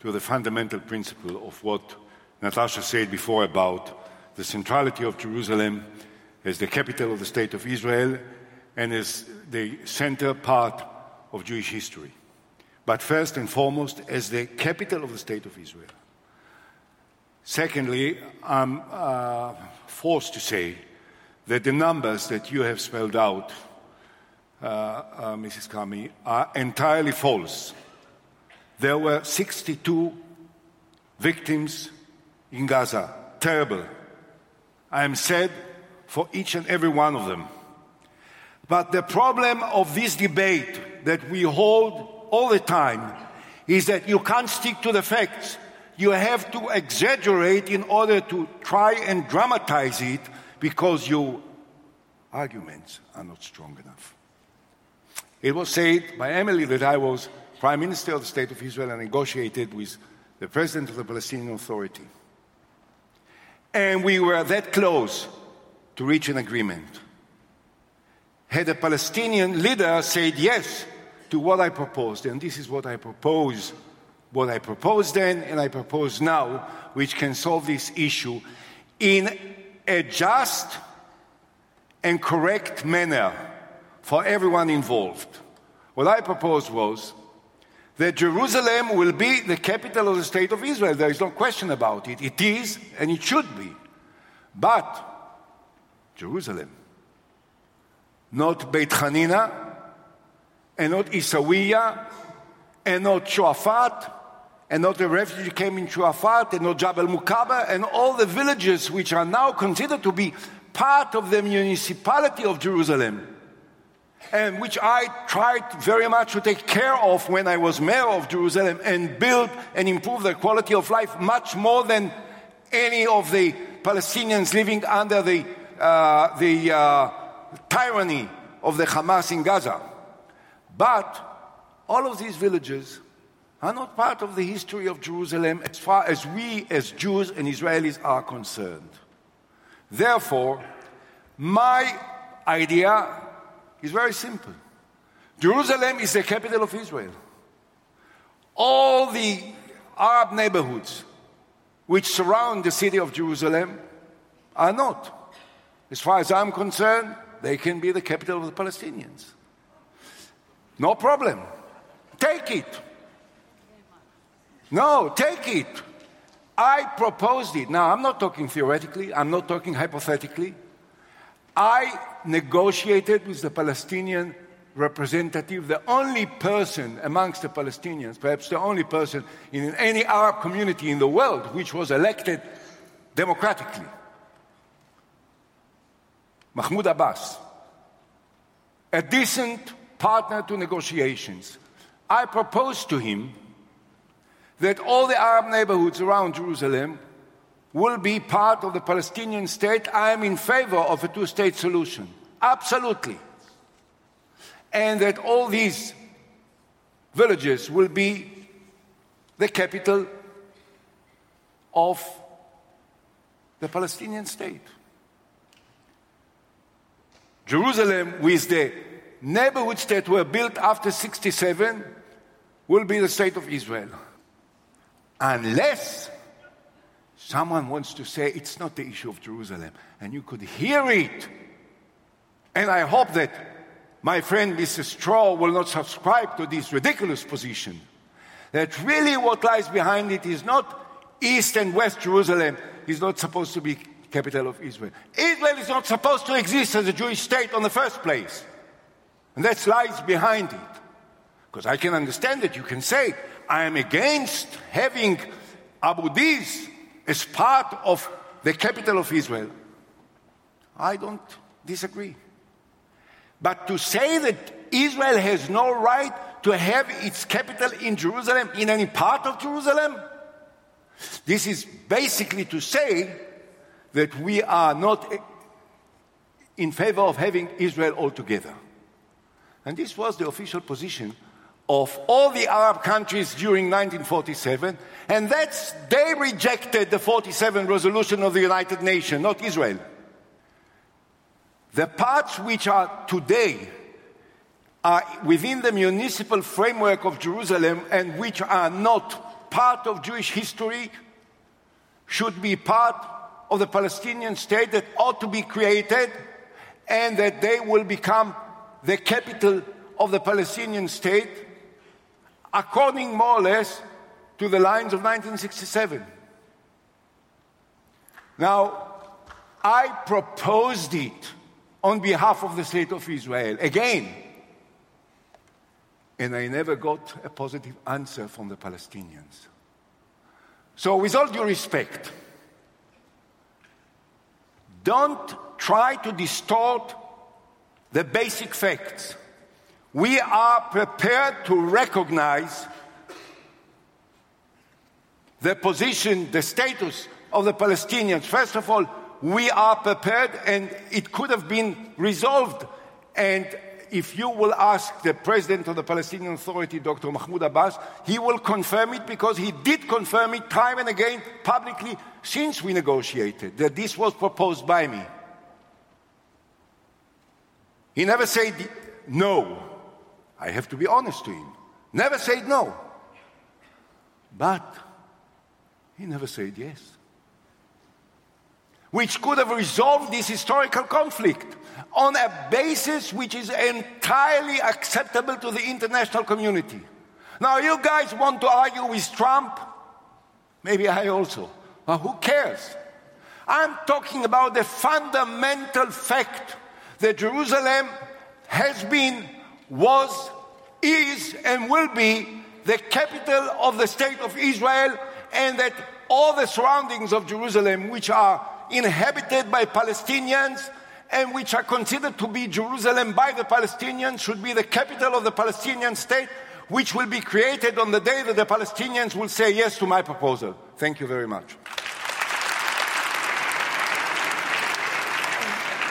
to 0.00 0.10
the 0.10 0.18
fundamental 0.18 0.80
principle 0.80 1.46
of 1.46 1.62
what 1.62 1.96
Natasha 2.40 2.80
said 2.80 3.10
before 3.10 3.44
about 3.44 4.36
the 4.36 4.42
centrality 4.42 5.04
of 5.04 5.18
Jerusalem 5.18 5.84
as 6.46 6.58
the 6.58 6.66
capital 6.66 7.12
of 7.12 7.18
the 7.18 7.26
state 7.26 7.52
of 7.52 7.66
Israel 7.66 8.18
and 8.74 8.94
as 8.94 9.26
the 9.50 9.78
center 9.84 10.32
part 10.32 10.82
of 11.30 11.44
Jewish 11.44 11.70
history. 11.70 12.12
But 12.86 13.02
first 13.02 13.36
and 13.36 13.48
foremost, 13.48 14.00
as 14.08 14.30
the 14.30 14.46
capital 14.46 15.04
of 15.04 15.12
the 15.12 15.18
state 15.18 15.44
of 15.44 15.58
Israel. 15.58 15.92
Secondly, 17.44 18.16
I'm 18.42 18.80
uh, 18.90 19.52
forced 19.86 20.32
to 20.34 20.40
say 20.40 20.78
that 21.46 21.64
the 21.64 21.72
numbers 21.72 22.28
that 22.28 22.50
you 22.50 22.62
have 22.62 22.80
spelled 22.80 23.14
out 23.14 23.52
Uh, 24.62 24.66
uh, 24.66 25.36
Mrs. 25.36 25.68
Karmi, 25.70 26.10
are 26.26 26.50
entirely 26.54 27.12
false. 27.12 27.72
There 28.78 28.98
were 28.98 29.24
62 29.24 30.12
victims 31.18 31.90
in 32.52 32.66
Gaza. 32.66 33.14
Terrible. 33.40 33.84
I 34.90 35.04
am 35.04 35.14
sad 35.14 35.50
for 36.06 36.28
each 36.32 36.54
and 36.54 36.66
every 36.66 36.90
one 36.90 37.16
of 37.16 37.26
them. 37.26 37.44
But 38.68 38.92
the 38.92 39.02
problem 39.02 39.62
of 39.62 39.94
this 39.94 40.16
debate 40.16 41.04
that 41.04 41.30
we 41.30 41.42
hold 41.42 42.26
all 42.30 42.48
the 42.50 42.60
time 42.60 43.14
is 43.66 43.86
that 43.86 44.08
you 44.08 44.18
can't 44.18 44.48
stick 44.48 44.80
to 44.82 44.92
the 44.92 45.02
facts. 45.02 45.56
You 45.96 46.10
have 46.10 46.50
to 46.50 46.68
exaggerate 46.68 47.70
in 47.70 47.84
order 47.84 48.20
to 48.20 48.48
try 48.60 48.92
and 48.92 49.26
dramatize 49.26 50.02
it 50.02 50.20
because 50.58 51.08
your 51.08 51.40
arguments 52.32 53.00
are 53.14 53.24
not 53.24 53.42
strong 53.42 53.78
enough. 53.82 54.14
It 55.42 55.54
was 55.54 55.70
said 55.70 56.18
by 56.18 56.32
Emily 56.32 56.66
that 56.66 56.82
I 56.82 56.98
was 56.98 57.28
Prime 57.60 57.80
Minister 57.80 58.14
of 58.14 58.20
the 58.20 58.26
State 58.26 58.50
of 58.50 58.62
Israel 58.62 58.90
and 58.90 59.00
negotiated 59.00 59.72
with 59.72 59.96
the 60.38 60.48
President 60.48 60.90
of 60.90 60.96
the 60.96 61.04
Palestinian 61.04 61.54
Authority. 61.54 62.06
And 63.72 64.04
we 64.04 64.20
were 64.20 64.42
that 64.44 64.72
close 64.72 65.28
to 65.96 66.04
reach 66.04 66.28
an 66.28 66.36
agreement. 66.36 67.00
Had 68.48 68.68
a 68.68 68.74
Palestinian 68.74 69.62
leader 69.62 70.02
said 70.02 70.38
yes 70.38 70.84
to 71.30 71.38
what 71.38 71.60
I 71.60 71.68
proposed, 71.68 72.26
and 72.26 72.40
this 72.40 72.58
is 72.58 72.68
what 72.68 72.84
I 72.84 72.96
propose, 72.96 73.72
what 74.32 74.50
I 74.50 74.58
proposed 74.58 75.14
then 75.14 75.42
and 75.44 75.58
I 75.58 75.68
propose 75.68 76.20
now, 76.20 76.68
which 76.94 77.14
can 77.14 77.34
solve 77.34 77.66
this 77.66 77.92
issue 77.96 78.40
in 78.98 79.38
a 79.86 80.02
just 80.02 80.76
and 82.02 82.20
correct 82.20 82.84
manner 82.84 83.49
for 84.10 84.24
everyone 84.24 84.68
involved. 84.68 85.28
What 85.94 86.08
I 86.08 86.20
proposed 86.20 86.68
was 86.68 87.12
that 87.96 88.16
Jerusalem 88.16 88.96
will 88.96 89.12
be 89.12 89.38
the 89.38 89.56
capital 89.56 90.08
of 90.08 90.16
the 90.16 90.24
state 90.24 90.50
of 90.50 90.64
Israel. 90.64 90.96
There 90.96 91.12
is 91.12 91.20
no 91.20 91.30
question 91.30 91.70
about 91.70 92.08
it. 92.08 92.20
It 92.20 92.40
is, 92.40 92.80
and 92.98 93.08
it 93.08 93.22
should 93.22 93.46
be. 93.56 93.70
But 94.52 94.88
Jerusalem, 96.16 96.70
not 98.32 98.72
Beit 98.72 98.90
Hanina, 98.90 99.52
and 100.76 100.90
not 100.90 101.06
Isawiya, 101.12 102.06
and 102.84 103.04
not 103.04 103.26
Shuafat, 103.26 104.10
and 104.70 104.82
not 104.82 104.98
the 104.98 105.06
refugee 105.06 105.52
camp 105.52 105.78
in 105.78 105.86
Shuafat, 105.86 106.54
and 106.54 106.62
not 106.62 106.78
Jabal 106.78 107.06
Mukaber, 107.06 107.64
and 107.68 107.84
all 107.84 108.14
the 108.14 108.26
villages 108.26 108.90
which 108.90 109.12
are 109.12 109.24
now 109.24 109.52
considered 109.52 110.02
to 110.02 110.10
be 110.10 110.34
part 110.72 111.14
of 111.14 111.30
the 111.30 111.40
municipality 111.42 112.42
of 112.42 112.58
Jerusalem, 112.58 113.36
and 114.32 114.60
which 114.60 114.78
I 114.80 115.08
tried 115.26 115.82
very 115.82 116.08
much 116.08 116.32
to 116.32 116.40
take 116.40 116.66
care 116.66 116.94
of 116.94 117.28
when 117.28 117.48
I 117.48 117.56
was 117.56 117.80
mayor 117.80 118.08
of 118.08 118.28
Jerusalem 118.28 118.80
and 118.84 119.18
build 119.18 119.50
and 119.74 119.88
improve 119.88 120.22
their 120.22 120.34
quality 120.34 120.74
of 120.74 120.90
life 120.90 121.18
much 121.18 121.56
more 121.56 121.84
than 121.84 122.12
any 122.72 123.06
of 123.06 123.30
the 123.30 123.52
Palestinians 123.82 124.54
living 124.54 124.84
under 124.84 125.22
the, 125.22 125.44
uh, 125.78 126.38
the 126.38 126.72
uh, 126.72 127.10
tyranny 127.68 128.28
of 128.62 128.76
the 128.76 128.86
Hamas 128.86 129.32
in 129.32 129.42
Gaza. 129.42 129.80
But 130.76 131.26
all 131.88 132.06
of 132.06 132.18
these 132.18 132.36
villages 132.36 133.00
are 133.62 133.74
not 133.74 133.96
part 133.96 134.22
of 134.22 134.36
the 134.36 134.44
history 134.44 134.86
of 134.86 135.00
Jerusalem 135.00 135.60
as 135.68 135.78
far 135.78 136.04
as 136.04 136.26
we 136.26 136.66
as 136.70 136.92
Jews 136.92 137.30
and 137.30 137.48
Israelis 137.48 137.98
are 138.04 138.22
concerned. 138.22 138.88
Therefore, 139.90 140.64
my 141.36 141.98
idea 142.46 143.29
is 143.82 143.90
very 143.90 144.12
simple 144.12 144.54
Jerusalem 145.40 146.00
is 146.00 146.12
the 146.12 146.22
capital 146.22 146.62
of 146.62 146.74
Israel. 146.74 147.12
All 148.54 149.10
the 149.10 149.42
Arab 149.96 150.32
neighborhoods 150.32 151.04
which 151.86 152.06
surround 152.06 152.62
the 152.62 152.70
city 152.70 152.98
of 152.98 153.12
Jerusalem 153.12 153.80
are 154.54 154.72
not. 154.72 155.32
As 155.90 156.00
far 156.00 156.18
as 156.18 156.30
I'm 156.30 156.52
concerned, 156.52 157.16
they 157.40 157.56
can 157.56 157.80
be 157.80 157.90
the 157.90 158.02
capital 158.02 158.38
of 158.38 158.46
the 158.46 158.52
Palestinians. 158.52 159.24
No 160.78 160.94
problem. 160.94 161.40
Take 162.18 162.50
it. 162.50 162.80
No, 164.70 165.08
take 165.16 165.48
it. 165.48 165.82
I 166.56 166.84
proposed 166.96 167.56
it. 167.56 167.70
Now, 167.70 167.90
I'm 167.90 168.02
not 168.02 168.20
talking 168.20 168.46
theoretically, 168.46 169.12
I'm 169.12 169.30
not 169.30 169.48
talking 169.48 169.72
hypothetically. 169.74 170.54
I 171.56 171.98
negotiated 172.24 173.26
with 173.26 173.42
the 173.42 173.50
Palestinian 173.50 174.34
representative, 174.74 175.68
the 175.68 175.82
only 175.86 176.26
person 176.26 176.98
amongst 177.02 177.42
the 177.42 177.48
Palestinians, 177.48 178.18
perhaps 178.18 178.48
the 178.48 178.58
only 178.58 178.84
person 178.84 179.24
in 179.52 179.74
any 179.74 180.04
Arab 180.04 180.40
community 180.40 180.90
in 180.90 180.98
the 180.98 181.08
world 181.08 181.54
which 181.54 181.74
was 181.74 181.90
elected 181.90 182.40
democratically. 183.14 183.86
Mahmoud 186.54 186.86
Abbas, 186.86 187.38
a 188.92 189.02
decent 189.02 189.72
partner 189.98 190.42
to 190.42 190.56
negotiations. 190.56 191.58
I 192.08 192.26
proposed 192.26 192.88
to 192.90 192.98
him 192.98 193.32
that 194.58 194.80
all 194.80 195.06
the 195.06 195.20
Arab 195.20 195.46
neighborhoods 195.50 196.00
around 196.00 196.34
Jerusalem 196.34 196.98
will 197.72 197.98
be 197.98 198.20
part 198.20 198.64
of 198.64 198.72
the 198.72 198.80
Palestinian 198.80 199.46
state. 199.46 199.88
I 199.94 200.10
am 200.10 200.24
in 200.24 200.36
favor 200.36 200.76
of 200.76 201.04
a 201.04 201.08
two 201.08 201.26
state 201.26 201.54
solution. 201.56 202.08
Absolutely. 202.42 203.18
And 204.72 205.00
that 205.00 205.18
all 205.18 205.48
these 205.48 205.94
villages 207.14 207.70
will 207.70 207.88
be 207.88 208.30
the 209.38 209.48
capital 209.48 210.06
of 211.74 212.02
the 213.60 213.68
Palestinian 213.68 214.26
state. 214.26 214.62
Jerusalem, 217.46 218.20
with 218.22 218.48
the 218.48 218.72
neighborhoods 219.20 219.84
that 219.86 220.08
were 220.08 220.24
built 220.24 220.56
after 220.58 220.90
67, 220.90 221.84
will 222.68 222.84
be 222.84 223.00
the 223.00 223.08
state 223.08 223.36
of 223.36 223.48
Israel 223.48 223.88
unless 225.20 226.10
someone 227.30 227.68
wants 227.68 227.94
to 227.94 228.04
say 228.04 228.26
it's 228.32 228.58
not 228.58 228.74
the 228.74 228.86
issue 228.86 229.08
of 229.08 229.20
Jerusalem, 229.20 229.70
and 230.00 230.12
you 230.12 230.20
could 230.22 230.42
hear 230.42 230.90
it. 230.90 231.28
And 232.56 232.68
I 232.68 232.80
hope 232.80 233.12
that 233.12 233.32
my 234.02 234.20
friend 234.20 234.58
Mrs. 234.58 234.86
Straw 234.86 235.34
will 235.34 235.52
not 235.52 235.68
subscribe 235.68 236.36
to 236.38 236.46
this 236.46 236.72
ridiculous 236.72 237.22
position. 237.22 237.80
That 238.50 238.82
really 238.82 239.16
what 239.16 239.44
lies 239.44 239.68
behind 239.68 240.10
it 240.10 240.26
is 240.26 240.44
not 240.44 240.64
East 241.20 241.56
and 241.56 241.72
West 241.72 242.00
Jerusalem 242.00 242.56
is 242.88 243.00
not 243.00 243.20
supposed 243.20 243.54
to 243.54 243.60
be 243.60 243.78
capital 244.10 244.48
of 244.48 244.60
Israel. 244.60 244.90
Israel 245.16 245.58
is 245.58 245.68
not 245.68 245.86
supposed 245.86 246.26
to 246.26 246.34
exist 246.34 246.74
as 246.74 246.88
a 246.88 246.92
Jewish 246.92 247.20
state 247.20 247.54
on 247.54 247.62
the 247.62 247.70
first 247.70 248.02
place. 248.02 248.44
And 249.36 249.44
that 249.44 249.64
lies 249.68 250.00
behind 250.00 250.52
it. 250.52 250.80
Because 251.52 251.66
I 251.66 251.76
can 251.76 251.94
understand 251.94 252.42
that 252.42 252.56
you 252.56 252.62
can 252.64 252.80
say, 252.80 253.14
I 253.48 253.64
am 253.64 253.76
against 253.76 254.48
having 254.72 255.20
Abu 255.80 256.12
Dis 256.12 256.68
as 257.06 257.24
part 257.24 257.78
of 257.84 258.08
the 258.42 258.52
capital 258.52 258.98
of 258.98 259.12
Israel. 259.12 259.50
I 260.76 260.96
don't 260.96 261.20
disagree. 261.64 262.16
But 263.40 263.66
to 263.68 263.78
say 263.78 264.18
that 264.18 264.36
Israel 264.70 265.18
has 265.18 265.48
no 265.48 265.72
right 265.72 266.12
to 266.42 266.56
have 266.56 266.86
its 267.04 267.24
capital 267.24 267.70
in 267.80 267.96
Jerusalem, 267.96 268.50
in 268.56 268.70
any 268.70 268.86
part 268.86 269.26
of 269.26 269.40
Jerusalem, 269.40 269.96
this 271.24 271.46
is 271.46 271.64
basically 271.64 272.44
to 272.46 272.60
say 272.60 273.14
that 273.92 274.18
we 274.20 274.42
are 274.42 274.74
not 274.74 275.12
in 276.56 276.72
favor 276.72 277.00
of 277.00 277.16
having 277.16 277.48
Israel 277.58 277.94
altogether. 277.96 278.54
And 279.64 279.76
this 279.76 279.96
was 279.96 280.16
the 280.16 280.28
official 280.28 280.60
position 280.60 281.14
of 281.70 282.00
all 282.08 282.30
the 282.30 282.48
Arab 282.48 282.82
countries 282.82 283.32
during 283.32 283.66
1947, 283.70 284.76
and 285.08 285.30
that's 285.30 285.70
they 285.88 286.14
rejected 286.18 286.90
the 286.90 286.98
47 286.98 287.68
resolution 287.68 288.24
of 288.24 288.34
the 288.34 288.40
United 288.40 288.82
Nations, 288.82 289.22
not 289.22 289.40
Israel. 289.40 289.78
The 291.74 291.86
parts 291.86 292.40
which 292.40 292.66
are 292.66 293.06
today 293.06 293.68
are 294.82 295.04
within 295.24 295.62
the 295.62 295.70
municipal 295.70 296.42
framework 296.42 297.04
of 297.04 297.20
Jerusalem 297.20 297.82
and 297.92 298.18
which 298.18 298.42
are 298.42 298.68
not 298.68 299.48
part 299.52 299.86
of 299.86 300.02
Jewish 300.02 300.32
history 300.32 300.90
should 302.06 302.42
be 302.42 302.56
part 302.56 302.96
of 303.48 303.60
the 303.60 303.68
Palestinian 303.68 304.34
state 304.34 304.72
that 304.72 304.86
ought 304.96 305.20
to 305.20 305.28
be 305.28 305.42
created 305.42 306.10
and 306.88 307.16
that 307.16 307.40
they 307.40 307.60
will 307.60 307.84
become 307.84 308.34
the 308.82 308.96
capital 308.96 309.62
of 310.00 310.10
the 310.10 310.18
Palestinian 310.18 310.88
state 310.88 311.46
according 312.52 313.16
more 313.16 313.38
or 313.38 313.42
less 313.42 313.82
to 314.38 314.48
the 314.48 314.58
lines 314.58 314.92
of 314.92 315.02
1967. 315.02 316.04
Now, 318.38 318.86
I 319.62 319.88
proposed 320.06 320.94
it 320.94 321.32
on 321.84 322.00
behalf 322.00 322.42
of 322.42 322.56
the 322.56 322.64
state 322.64 322.92
of 322.92 323.08
Israel 323.08 323.56
again, 323.60 324.08
and 326.18 326.34
I 326.34 326.48
never 326.48 326.76
got 326.76 327.14
a 327.24 327.30
positive 327.30 327.74
answer 327.86 328.28
from 328.28 328.48
the 328.48 328.56
Palestinians. 328.56 329.46
So, 330.76 330.96
with 330.96 331.14
all 331.14 331.26
due 331.26 331.44
respect, 331.44 332.10
don't 334.82 335.58
try 335.58 335.96
to 335.96 336.12
distort 336.12 336.94
the 337.92 338.04
basic 338.04 338.54
facts 338.54 339.14
we 339.92 340.20
are 340.20 340.60
prepared 340.70 341.44
to 341.46 341.60
recognize 341.60 342.66
the 345.40 345.54
position, 345.54 346.30
the 346.30 346.42
status 346.42 347.08
of 347.32 347.44
the 347.44 347.54
Palestinians, 347.54 348.22
first 348.22 348.56
of 348.56 348.68
all, 348.68 348.86
we 349.22 349.50
are 349.50 349.76
prepared 349.76 350.30
and 350.46 350.74
it 350.90 351.12
could 351.12 351.30
have 351.30 351.48
been 351.48 351.92
resolved. 351.96 352.66
And 353.16 353.46
if 353.90 354.16
you 354.16 354.30
will 354.30 354.54
ask 354.54 355.02
the 355.02 355.14
president 355.14 355.66
of 355.68 355.76
the 355.76 355.82
Palestinian 355.82 356.34
Authority, 356.34 356.78
Dr. 356.78 357.10
Mahmoud 357.10 357.42
Abbas, 357.42 357.78
he 358.06 358.18
will 358.18 358.38
confirm 358.38 358.94
it 358.94 359.06
because 359.06 359.36
he 359.36 359.50
did 359.50 359.88
confirm 359.88 360.34
it 360.34 360.48
time 360.48 360.78
and 360.78 360.88
again 360.88 361.22
publicly 361.42 361.96
since 362.22 362.62
we 362.62 362.72
negotiated 362.72 363.56
that 363.58 363.74
this 363.74 363.98
was 363.98 364.14
proposed 364.14 364.66
by 364.66 364.86
me. 364.86 365.02
He 367.94 368.04
never 368.04 368.26
said 368.26 368.54
no. 369.08 369.69
I 370.40 370.50
have 370.50 370.68
to 370.70 370.76
be 370.76 370.86
honest 370.86 371.24
to 371.26 371.30
him. 371.30 371.46
Never 371.92 372.18
said 372.18 372.48
no. 372.48 372.74
But 374.36 374.74
he 375.98 376.06
never 376.06 376.26
said 376.26 376.54
yes. 376.56 376.80
Which 378.90 379.20
could 379.20 379.38
have 379.38 379.50
resolved 379.50 380.12
this 380.12 380.26
historical 380.26 380.84
conflict 380.84 381.56
on 381.92 382.16
a 382.16 382.48
basis 382.50 383.12
which 383.12 383.34
is 383.34 383.50
entirely 383.50 384.60
acceptable 384.60 385.36
to 385.36 385.50
the 385.50 385.62
international 385.62 386.24
community. 386.24 386.80
Now, 387.40 387.58
you 387.58 387.78
guys 387.82 388.14
want 388.14 388.40
to 388.40 388.48
argue 388.48 388.86
with 388.86 389.10
Trump? 389.12 389.60
Maybe 390.62 390.88
I 390.88 391.08
also. 391.08 391.50
Well, 391.86 391.98
who 391.98 392.14
cares? 392.20 392.74
I'm 393.46 393.76
talking 393.86 394.24
about 394.24 394.54
the 394.54 394.64
fundamental 394.64 395.86
fact 395.86 396.56
that 396.98 397.16
Jerusalem 397.18 397.88
has 398.46 398.84
been, 398.84 399.28
was, 399.70 400.30
is, 400.82 401.34
and 401.44 401.70
will 401.70 401.88
be 401.94 402.26
the 402.64 402.76
capital 402.76 403.50
of 403.60 403.78
the 403.78 403.86
state 403.86 404.20
of 404.20 404.36
Israel, 404.36 404.98
and 405.32 405.58
that 405.58 405.72
all 406.08 406.34
the 406.34 406.46
surroundings 406.46 407.12
of 407.12 407.26
Jerusalem, 407.26 407.88
which 407.88 408.10
are 408.10 408.46
inhabited 408.70 409.50
by 409.50 409.64
Palestinians, 409.64 410.68
and 411.12 411.34
which 411.34 411.54
are 411.54 411.62
considered 411.62 412.18
to 412.18 412.28
be 412.28 412.46
Jerusalem 412.46 413.12
by 413.12 413.32
the 413.32 413.44
Palestinians 413.44 414.20
should 414.20 414.42
be 414.42 414.52
the 414.52 414.64
capital 414.64 415.14
of 415.14 415.24
the 415.24 415.32
Palestinian 415.32 415.96
state, 415.96 416.28
which 416.68 416.94
will 416.94 417.06
be 417.06 417.20
created 417.20 417.78
on 417.78 417.90
the 417.90 418.00
day 418.00 418.22
that 418.24 418.36
the 418.36 418.46
Palestinians 418.46 419.14
will 419.14 419.28
say 419.28 419.52
yes 419.52 419.78
to 419.78 419.86
my 419.86 420.02
proposal. 420.02 420.56
Thank 420.76 421.00
you 421.00 421.06
very 421.06 421.26
much. 421.26 421.56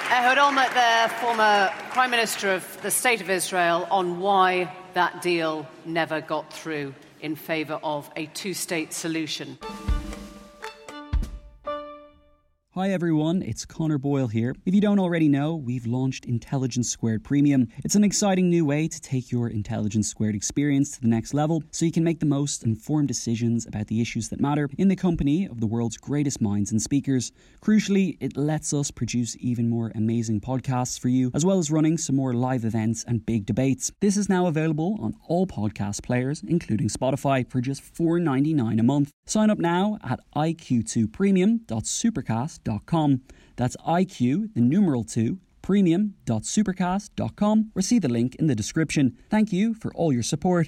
Uh, 0.09 0.15
Ehud 0.15 0.37
Olmert, 0.39 0.73
the 0.73 1.13
former 1.17 1.71
Prime 1.91 2.09
Minister 2.09 2.51
of 2.51 2.81
the 2.81 2.89
State 2.89 3.21
of 3.21 3.29
Israel, 3.29 3.87
on 3.91 4.19
why 4.19 4.73
that 4.93 5.21
deal 5.21 5.67
never 5.85 6.19
got 6.19 6.51
through 6.51 6.95
in 7.21 7.35
favour 7.35 7.79
of 7.83 8.09
a 8.15 8.25
two 8.27 8.55
state 8.55 8.91
solution. 8.91 9.59
Hi 12.79 12.91
everyone, 12.91 13.41
it's 13.41 13.65
Conor 13.65 13.97
Boyle 13.97 14.29
here. 14.29 14.55
If 14.65 14.73
you 14.73 14.79
don't 14.79 14.99
already 14.99 15.27
know, 15.27 15.53
we've 15.53 15.85
launched 15.85 16.23
Intelligence 16.23 16.89
Squared 16.89 17.25
Premium. 17.25 17.67
It's 17.83 17.95
an 17.95 18.05
exciting 18.05 18.49
new 18.49 18.63
way 18.63 18.87
to 18.87 19.01
take 19.01 19.33
your 19.33 19.49
Intelligence 19.49 20.07
Squared 20.07 20.33
experience 20.33 20.91
to 20.91 21.01
the 21.01 21.09
next 21.09 21.33
level 21.33 21.61
so 21.71 21.83
you 21.83 21.91
can 21.91 22.05
make 22.05 22.21
the 22.21 22.25
most 22.25 22.63
informed 22.63 23.09
decisions 23.09 23.65
about 23.65 23.87
the 23.87 23.99
issues 23.99 24.29
that 24.29 24.39
matter 24.39 24.69
in 24.77 24.87
the 24.87 24.95
company 24.95 25.45
of 25.45 25.59
the 25.59 25.67
world's 25.67 25.97
greatest 25.97 26.39
minds 26.39 26.71
and 26.71 26.81
speakers. 26.81 27.33
Crucially, 27.61 28.15
it 28.21 28.37
lets 28.37 28.73
us 28.73 28.91
produce 28.91 29.35
even 29.41 29.67
more 29.67 29.91
amazing 29.93 30.39
podcasts 30.39 30.97
for 30.97 31.09
you, 31.09 31.31
as 31.33 31.45
well 31.45 31.59
as 31.59 31.69
running 31.69 31.97
some 31.97 32.15
more 32.15 32.33
live 32.33 32.63
events 32.63 33.03
and 33.05 33.25
big 33.25 33.45
debates. 33.45 33.91
This 33.99 34.15
is 34.15 34.29
now 34.29 34.47
available 34.47 34.97
on 35.01 35.15
all 35.27 35.45
podcast 35.45 36.01
players, 36.01 36.41
including 36.47 36.87
Spotify, 36.87 37.45
for 37.51 37.59
just 37.59 37.83
$4.99 37.93 38.79
a 38.79 38.83
month. 38.83 39.11
Sign 39.25 39.49
up 39.49 39.59
now 39.59 39.97
at 40.01 40.21
iq2premium.supercast.com 40.33 42.68
premium.supercast.com. 42.69 43.21
That's 43.55 43.75
IQ, 43.77 44.53
the 44.53 44.61
numeral 44.61 45.03
2, 45.03 45.39
premium.supercast.com, 45.61 47.71
or 47.75 47.81
see 47.81 47.99
the 47.99 48.09
link 48.09 48.35
in 48.35 48.47
the 48.47 48.55
description. 48.55 49.17
Thank 49.29 49.53
you 49.53 49.73
for 49.73 49.93
all 49.93 50.13
your 50.13 50.23
support. 50.23 50.67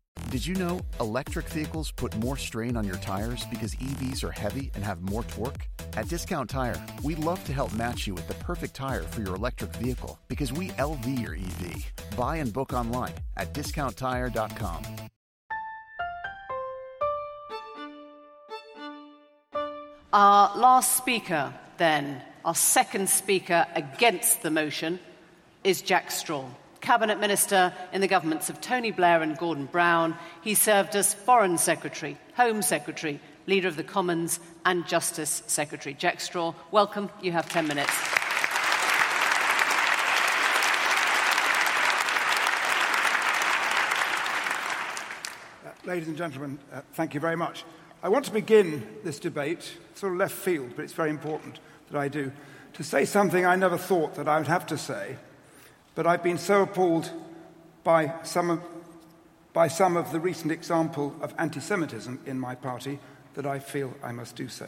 Did 0.31 0.47
you 0.47 0.55
know 0.55 0.79
electric 1.01 1.49
vehicles 1.49 1.91
put 1.91 2.15
more 2.19 2.37
strain 2.37 2.77
on 2.77 2.85
your 2.85 2.95
tires 2.95 3.45
because 3.49 3.75
EVs 3.75 4.23
are 4.23 4.31
heavy 4.31 4.71
and 4.75 4.81
have 4.81 5.01
more 5.01 5.23
torque? 5.23 5.67
At 5.97 6.07
Discount 6.07 6.49
Tire, 6.49 6.81
we 7.03 7.15
love 7.15 7.43
to 7.43 7.51
help 7.51 7.73
match 7.73 8.07
you 8.07 8.13
with 8.13 8.29
the 8.29 8.33
perfect 8.35 8.73
tire 8.73 9.03
for 9.03 9.19
your 9.19 9.35
electric 9.35 9.75
vehicle 9.75 10.17
because 10.29 10.53
we 10.53 10.69
LV 10.69 11.19
your 11.19 11.35
EV. 11.35 11.83
Buy 12.15 12.37
and 12.37 12.53
book 12.53 12.71
online 12.71 13.11
at 13.35 13.53
discounttire.com. 13.53 14.83
Our 20.13 20.57
last 20.57 20.95
speaker, 20.95 21.53
then, 21.75 22.21
our 22.45 22.55
second 22.55 23.09
speaker 23.09 23.67
against 23.75 24.43
the 24.43 24.49
motion, 24.49 24.99
is 25.65 25.81
Jack 25.81 26.09
Straw. 26.09 26.45
Cabinet 26.81 27.19
Minister 27.19 27.71
in 27.93 28.01
the 28.01 28.07
governments 28.07 28.49
of 28.49 28.59
Tony 28.59 28.91
Blair 28.91 29.21
and 29.21 29.37
Gordon 29.37 29.65
Brown. 29.65 30.17
He 30.41 30.55
served 30.55 30.95
as 30.95 31.13
Foreign 31.13 31.57
Secretary, 31.57 32.17
Home 32.35 32.63
Secretary, 32.63 33.19
Leader 33.45 33.67
of 33.67 33.75
the 33.75 33.83
Commons, 33.83 34.39
and 34.65 34.87
Justice 34.87 35.43
Secretary. 35.45 35.93
Jack 35.93 36.19
Straw, 36.19 36.53
welcome. 36.71 37.09
You 37.21 37.31
have 37.33 37.47
10 37.47 37.67
minutes. 37.67 37.93
Uh, 45.63 45.69
ladies 45.85 46.07
and 46.07 46.17
gentlemen, 46.17 46.57
uh, 46.73 46.81
thank 46.93 47.13
you 47.13 47.19
very 47.19 47.37
much. 47.37 47.63
I 48.01 48.09
want 48.09 48.25
to 48.25 48.31
begin 48.31 48.97
this 49.03 49.19
debate, 49.19 49.77
sort 49.93 50.13
of 50.13 50.17
left 50.17 50.33
field, 50.33 50.71
but 50.75 50.81
it's 50.83 50.93
very 50.93 51.11
important 51.11 51.59
that 51.91 51.99
I 51.99 52.07
do, 52.07 52.31
to 52.73 52.83
say 52.83 53.05
something 53.05 53.45
I 53.45 53.55
never 53.55 53.77
thought 53.77 54.15
that 54.15 54.27
I 54.27 54.39
would 54.39 54.47
have 54.47 54.65
to 54.67 54.77
say 54.77 55.17
but 56.01 56.09
I've 56.09 56.23
been 56.23 56.39
so 56.39 56.63
appalled 56.63 57.11
by 57.83 58.11
some 58.23 58.49
of, 58.49 58.59
by 59.53 59.67
some 59.67 59.95
of 59.95 60.11
the 60.11 60.19
recent 60.19 60.51
example 60.51 61.15
of 61.21 61.31
anti 61.37 61.59
Semitism 61.59 62.21
in 62.25 62.39
my 62.39 62.55
party 62.55 62.97
that 63.35 63.45
I 63.45 63.59
feel 63.59 63.93
I 64.01 64.11
must 64.11 64.35
do 64.35 64.47
so. 64.47 64.65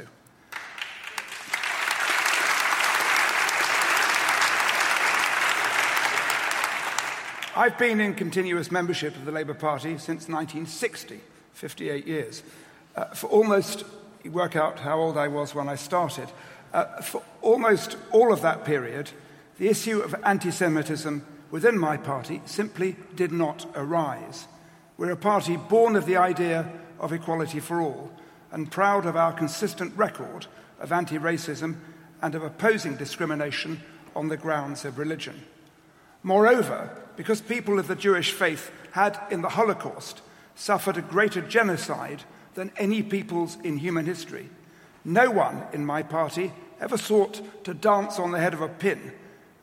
I've 7.56 7.80
been 7.80 8.00
in 8.00 8.14
continuous 8.14 8.70
membership 8.70 9.16
of 9.16 9.26
the 9.26 9.32
Labour 9.32 9.56
Party 9.56 9.98
since 9.98 10.28
1960, 10.30 11.20
58 11.54 12.06
years. 12.06 12.44
Uh, 12.96 13.06
for 13.06 13.26
almost, 13.26 13.86
you 14.24 14.30
work 14.30 14.56
out 14.56 14.78
how 14.78 15.00
old 15.00 15.18
I 15.18 15.30
was 15.30 15.56
when 15.56 15.68
I 15.68 15.78
started, 15.78 16.30
uh, 16.76 17.02
for 17.02 17.24
almost 17.42 17.98
all 18.12 18.32
of 18.32 18.44
that 18.44 18.66
period, 18.66 19.10
the 19.58 19.70
issue 19.70 20.00
of 20.00 20.16
anti 20.24 20.52
Semitism 20.52 21.26
within 21.54 21.78
my 21.78 21.96
party 21.96 22.42
simply 22.46 22.96
did 23.16 23.32
not 23.32 23.64
arise. 23.76 24.48
We're 24.98 25.12
a 25.12 25.16
party 25.16 25.56
born 25.56 25.96
of 25.96 26.08
the 26.08 26.18
idea 26.18 26.68
of 27.00 27.14
equality 27.14 27.60
for 27.60 27.80
all 27.80 28.12
and 28.52 28.72
proud 28.72 29.06
of 29.06 29.16
our 29.16 29.32
consistent 29.32 29.96
record 29.96 30.48
of 30.80 30.92
anti 30.92 31.20
racism 31.20 31.76
and 32.24 32.34
of 32.34 32.42
opposing 32.42 32.96
discrimination 32.96 33.80
on 34.16 34.30
the 34.30 34.38
grounds 34.38 34.84
of 34.84 34.98
religion. 34.98 35.44
Moreover, 36.24 36.90
because 37.18 37.40
people 37.40 37.78
of 37.78 37.88
the 37.88 37.96
Jewish 37.96 38.32
faith 38.32 38.72
had, 38.94 39.20
in 39.30 39.44
the 39.44 39.50
Holocaust, 39.50 40.24
suffered 40.56 40.98
a 40.98 41.04
greater 41.04 41.42
genocide 41.42 42.24
than 42.56 42.72
any 42.78 43.04
peoples 43.04 43.60
in 43.64 43.78
human 43.78 44.08
history, 44.08 44.50
no 45.06 45.30
one 45.30 45.62
in 45.72 45.86
my 45.86 46.02
party 46.02 46.52
ever 46.82 46.98
sought 46.98 47.64
to 47.64 47.76
dance 47.76 48.18
on 48.18 48.32
the 48.32 48.40
head 48.40 48.56
of 48.56 48.62
a 48.62 48.68
pin 48.68 49.12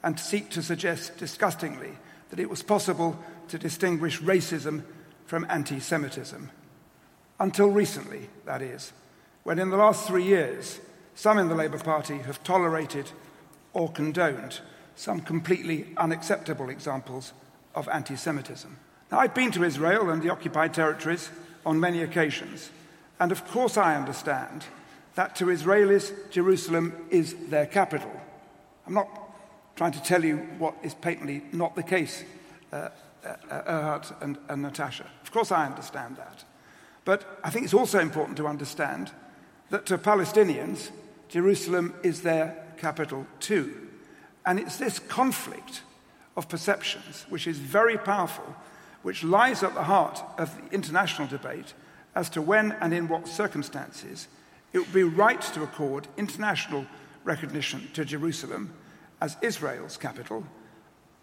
and 0.03 0.19
seek 0.19 0.51
to 0.51 0.63
suggest 0.63 1.17
disgustingly 1.19 1.93
that 2.31 2.41
it 2.41 2.49
was 2.49 2.63
possible 2.63 3.19
to 3.49 3.59
distinguish 3.59 4.21
racism 4.21 4.83
from 5.27 5.47
anti 5.49 5.81
Semitism. 5.81 6.51
Until 7.39 7.69
recently, 7.69 8.29
that 8.45 8.63
is, 8.63 8.93
when 9.43 9.59
in 9.59 9.71
the 9.71 9.77
last 9.77 10.07
three 10.07 10.25
years, 10.25 10.81
some 11.15 11.39
in 11.39 11.49
the 11.49 11.55
Labour 11.55 11.79
Party 11.79 12.19
have 12.19 12.43
tolerated 12.45 13.11
or 13.73 13.91
condoned 13.91 14.61
some 14.97 15.21
completely 15.21 15.87
unacceptable 15.97 16.69
examples 16.69 17.33
of 17.75 17.89
anti 17.89 18.17
Semitism. 18.17 18.77
Now, 19.11 19.21
I've 19.21 19.35
been 19.35 19.51
to 19.53 19.65
Israel 19.65 20.11
and 20.11 20.23
the 20.23 20.31
occupied 20.31 20.75
territories 20.75 21.31
on 21.67 21.81
many 21.81 22.03
occasions, 22.03 22.71
and 23.19 23.33
of 23.33 23.47
course, 23.49 23.77
I 23.77 23.97
understand 23.97 24.65
that 25.15 25.37
to 25.37 25.47
Israelis, 25.47 26.13
Jerusalem 26.31 26.95
is 27.11 27.35
their 27.49 27.67
capital. 27.67 28.13
I'm 28.87 28.95
not 28.95 29.30
trying 29.77 29.93
to 29.93 30.03
tell 30.03 30.25
you 30.25 30.37
what 30.59 30.75
is 30.83 30.95
patently 30.95 31.43
not 31.53 31.75
the 31.75 31.83
case, 31.83 32.25
uh, 32.73 32.91
uh, 33.25 33.37
Ehud 33.51 34.07
and, 34.21 34.39
and 34.49 34.63
Natasha. 34.63 35.07
Of 35.23 35.31
course, 35.33 35.53
I 35.53 35.67
understand 35.67 36.17
that. 36.17 36.45
But 37.05 37.39
I 37.43 37.51
think 37.51 37.65
it's 37.65 37.75
also 37.75 37.99
important 37.99 38.37
to 38.39 38.47
understand 38.47 39.11
that 39.71 39.87
to 39.87 39.99
Palestinians, 39.99 40.91
Jerusalem 41.29 41.95
is 42.03 42.23
their 42.23 42.65
capital 42.77 43.27
too. 43.39 43.89
And 44.45 44.59
it's 44.59 44.77
this 44.77 44.99
conflict 44.99 45.83
of 46.37 46.49
perceptions, 46.49 47.27
which 47.29 47.47
is 47.47 47.59
very 47.59 47.99
powerful, 47.99 48.55
which 49.03 49.25
lies 49.25 49.63
at 49.63 49.75
the 49.75 49.85
heart 49.85 50.23
of 50.39 50.55
the 50.57 50.75
international 50.75 51.29
debate 51.29 51.75
as 52.15 52.29
to 52.31 52.43
when 52.43 52.73
and 52.81 52.93
in 52.93 53.09
what 53.09 53.29
circumstances 53.29 54.29
it 54.73 54.79
would 54.79 54.93
be 54.93 55.03
right 55.03 55.41
to 55.41 55.63
accord 55.63 56.07
international 56.17 56.87
recognition 57.25 57.89
to 57.95 58.05
Jerusalem 58.05 58.73
as 59.21 59.37
Israel's 59.43 59.97
capital, 59.97 60.45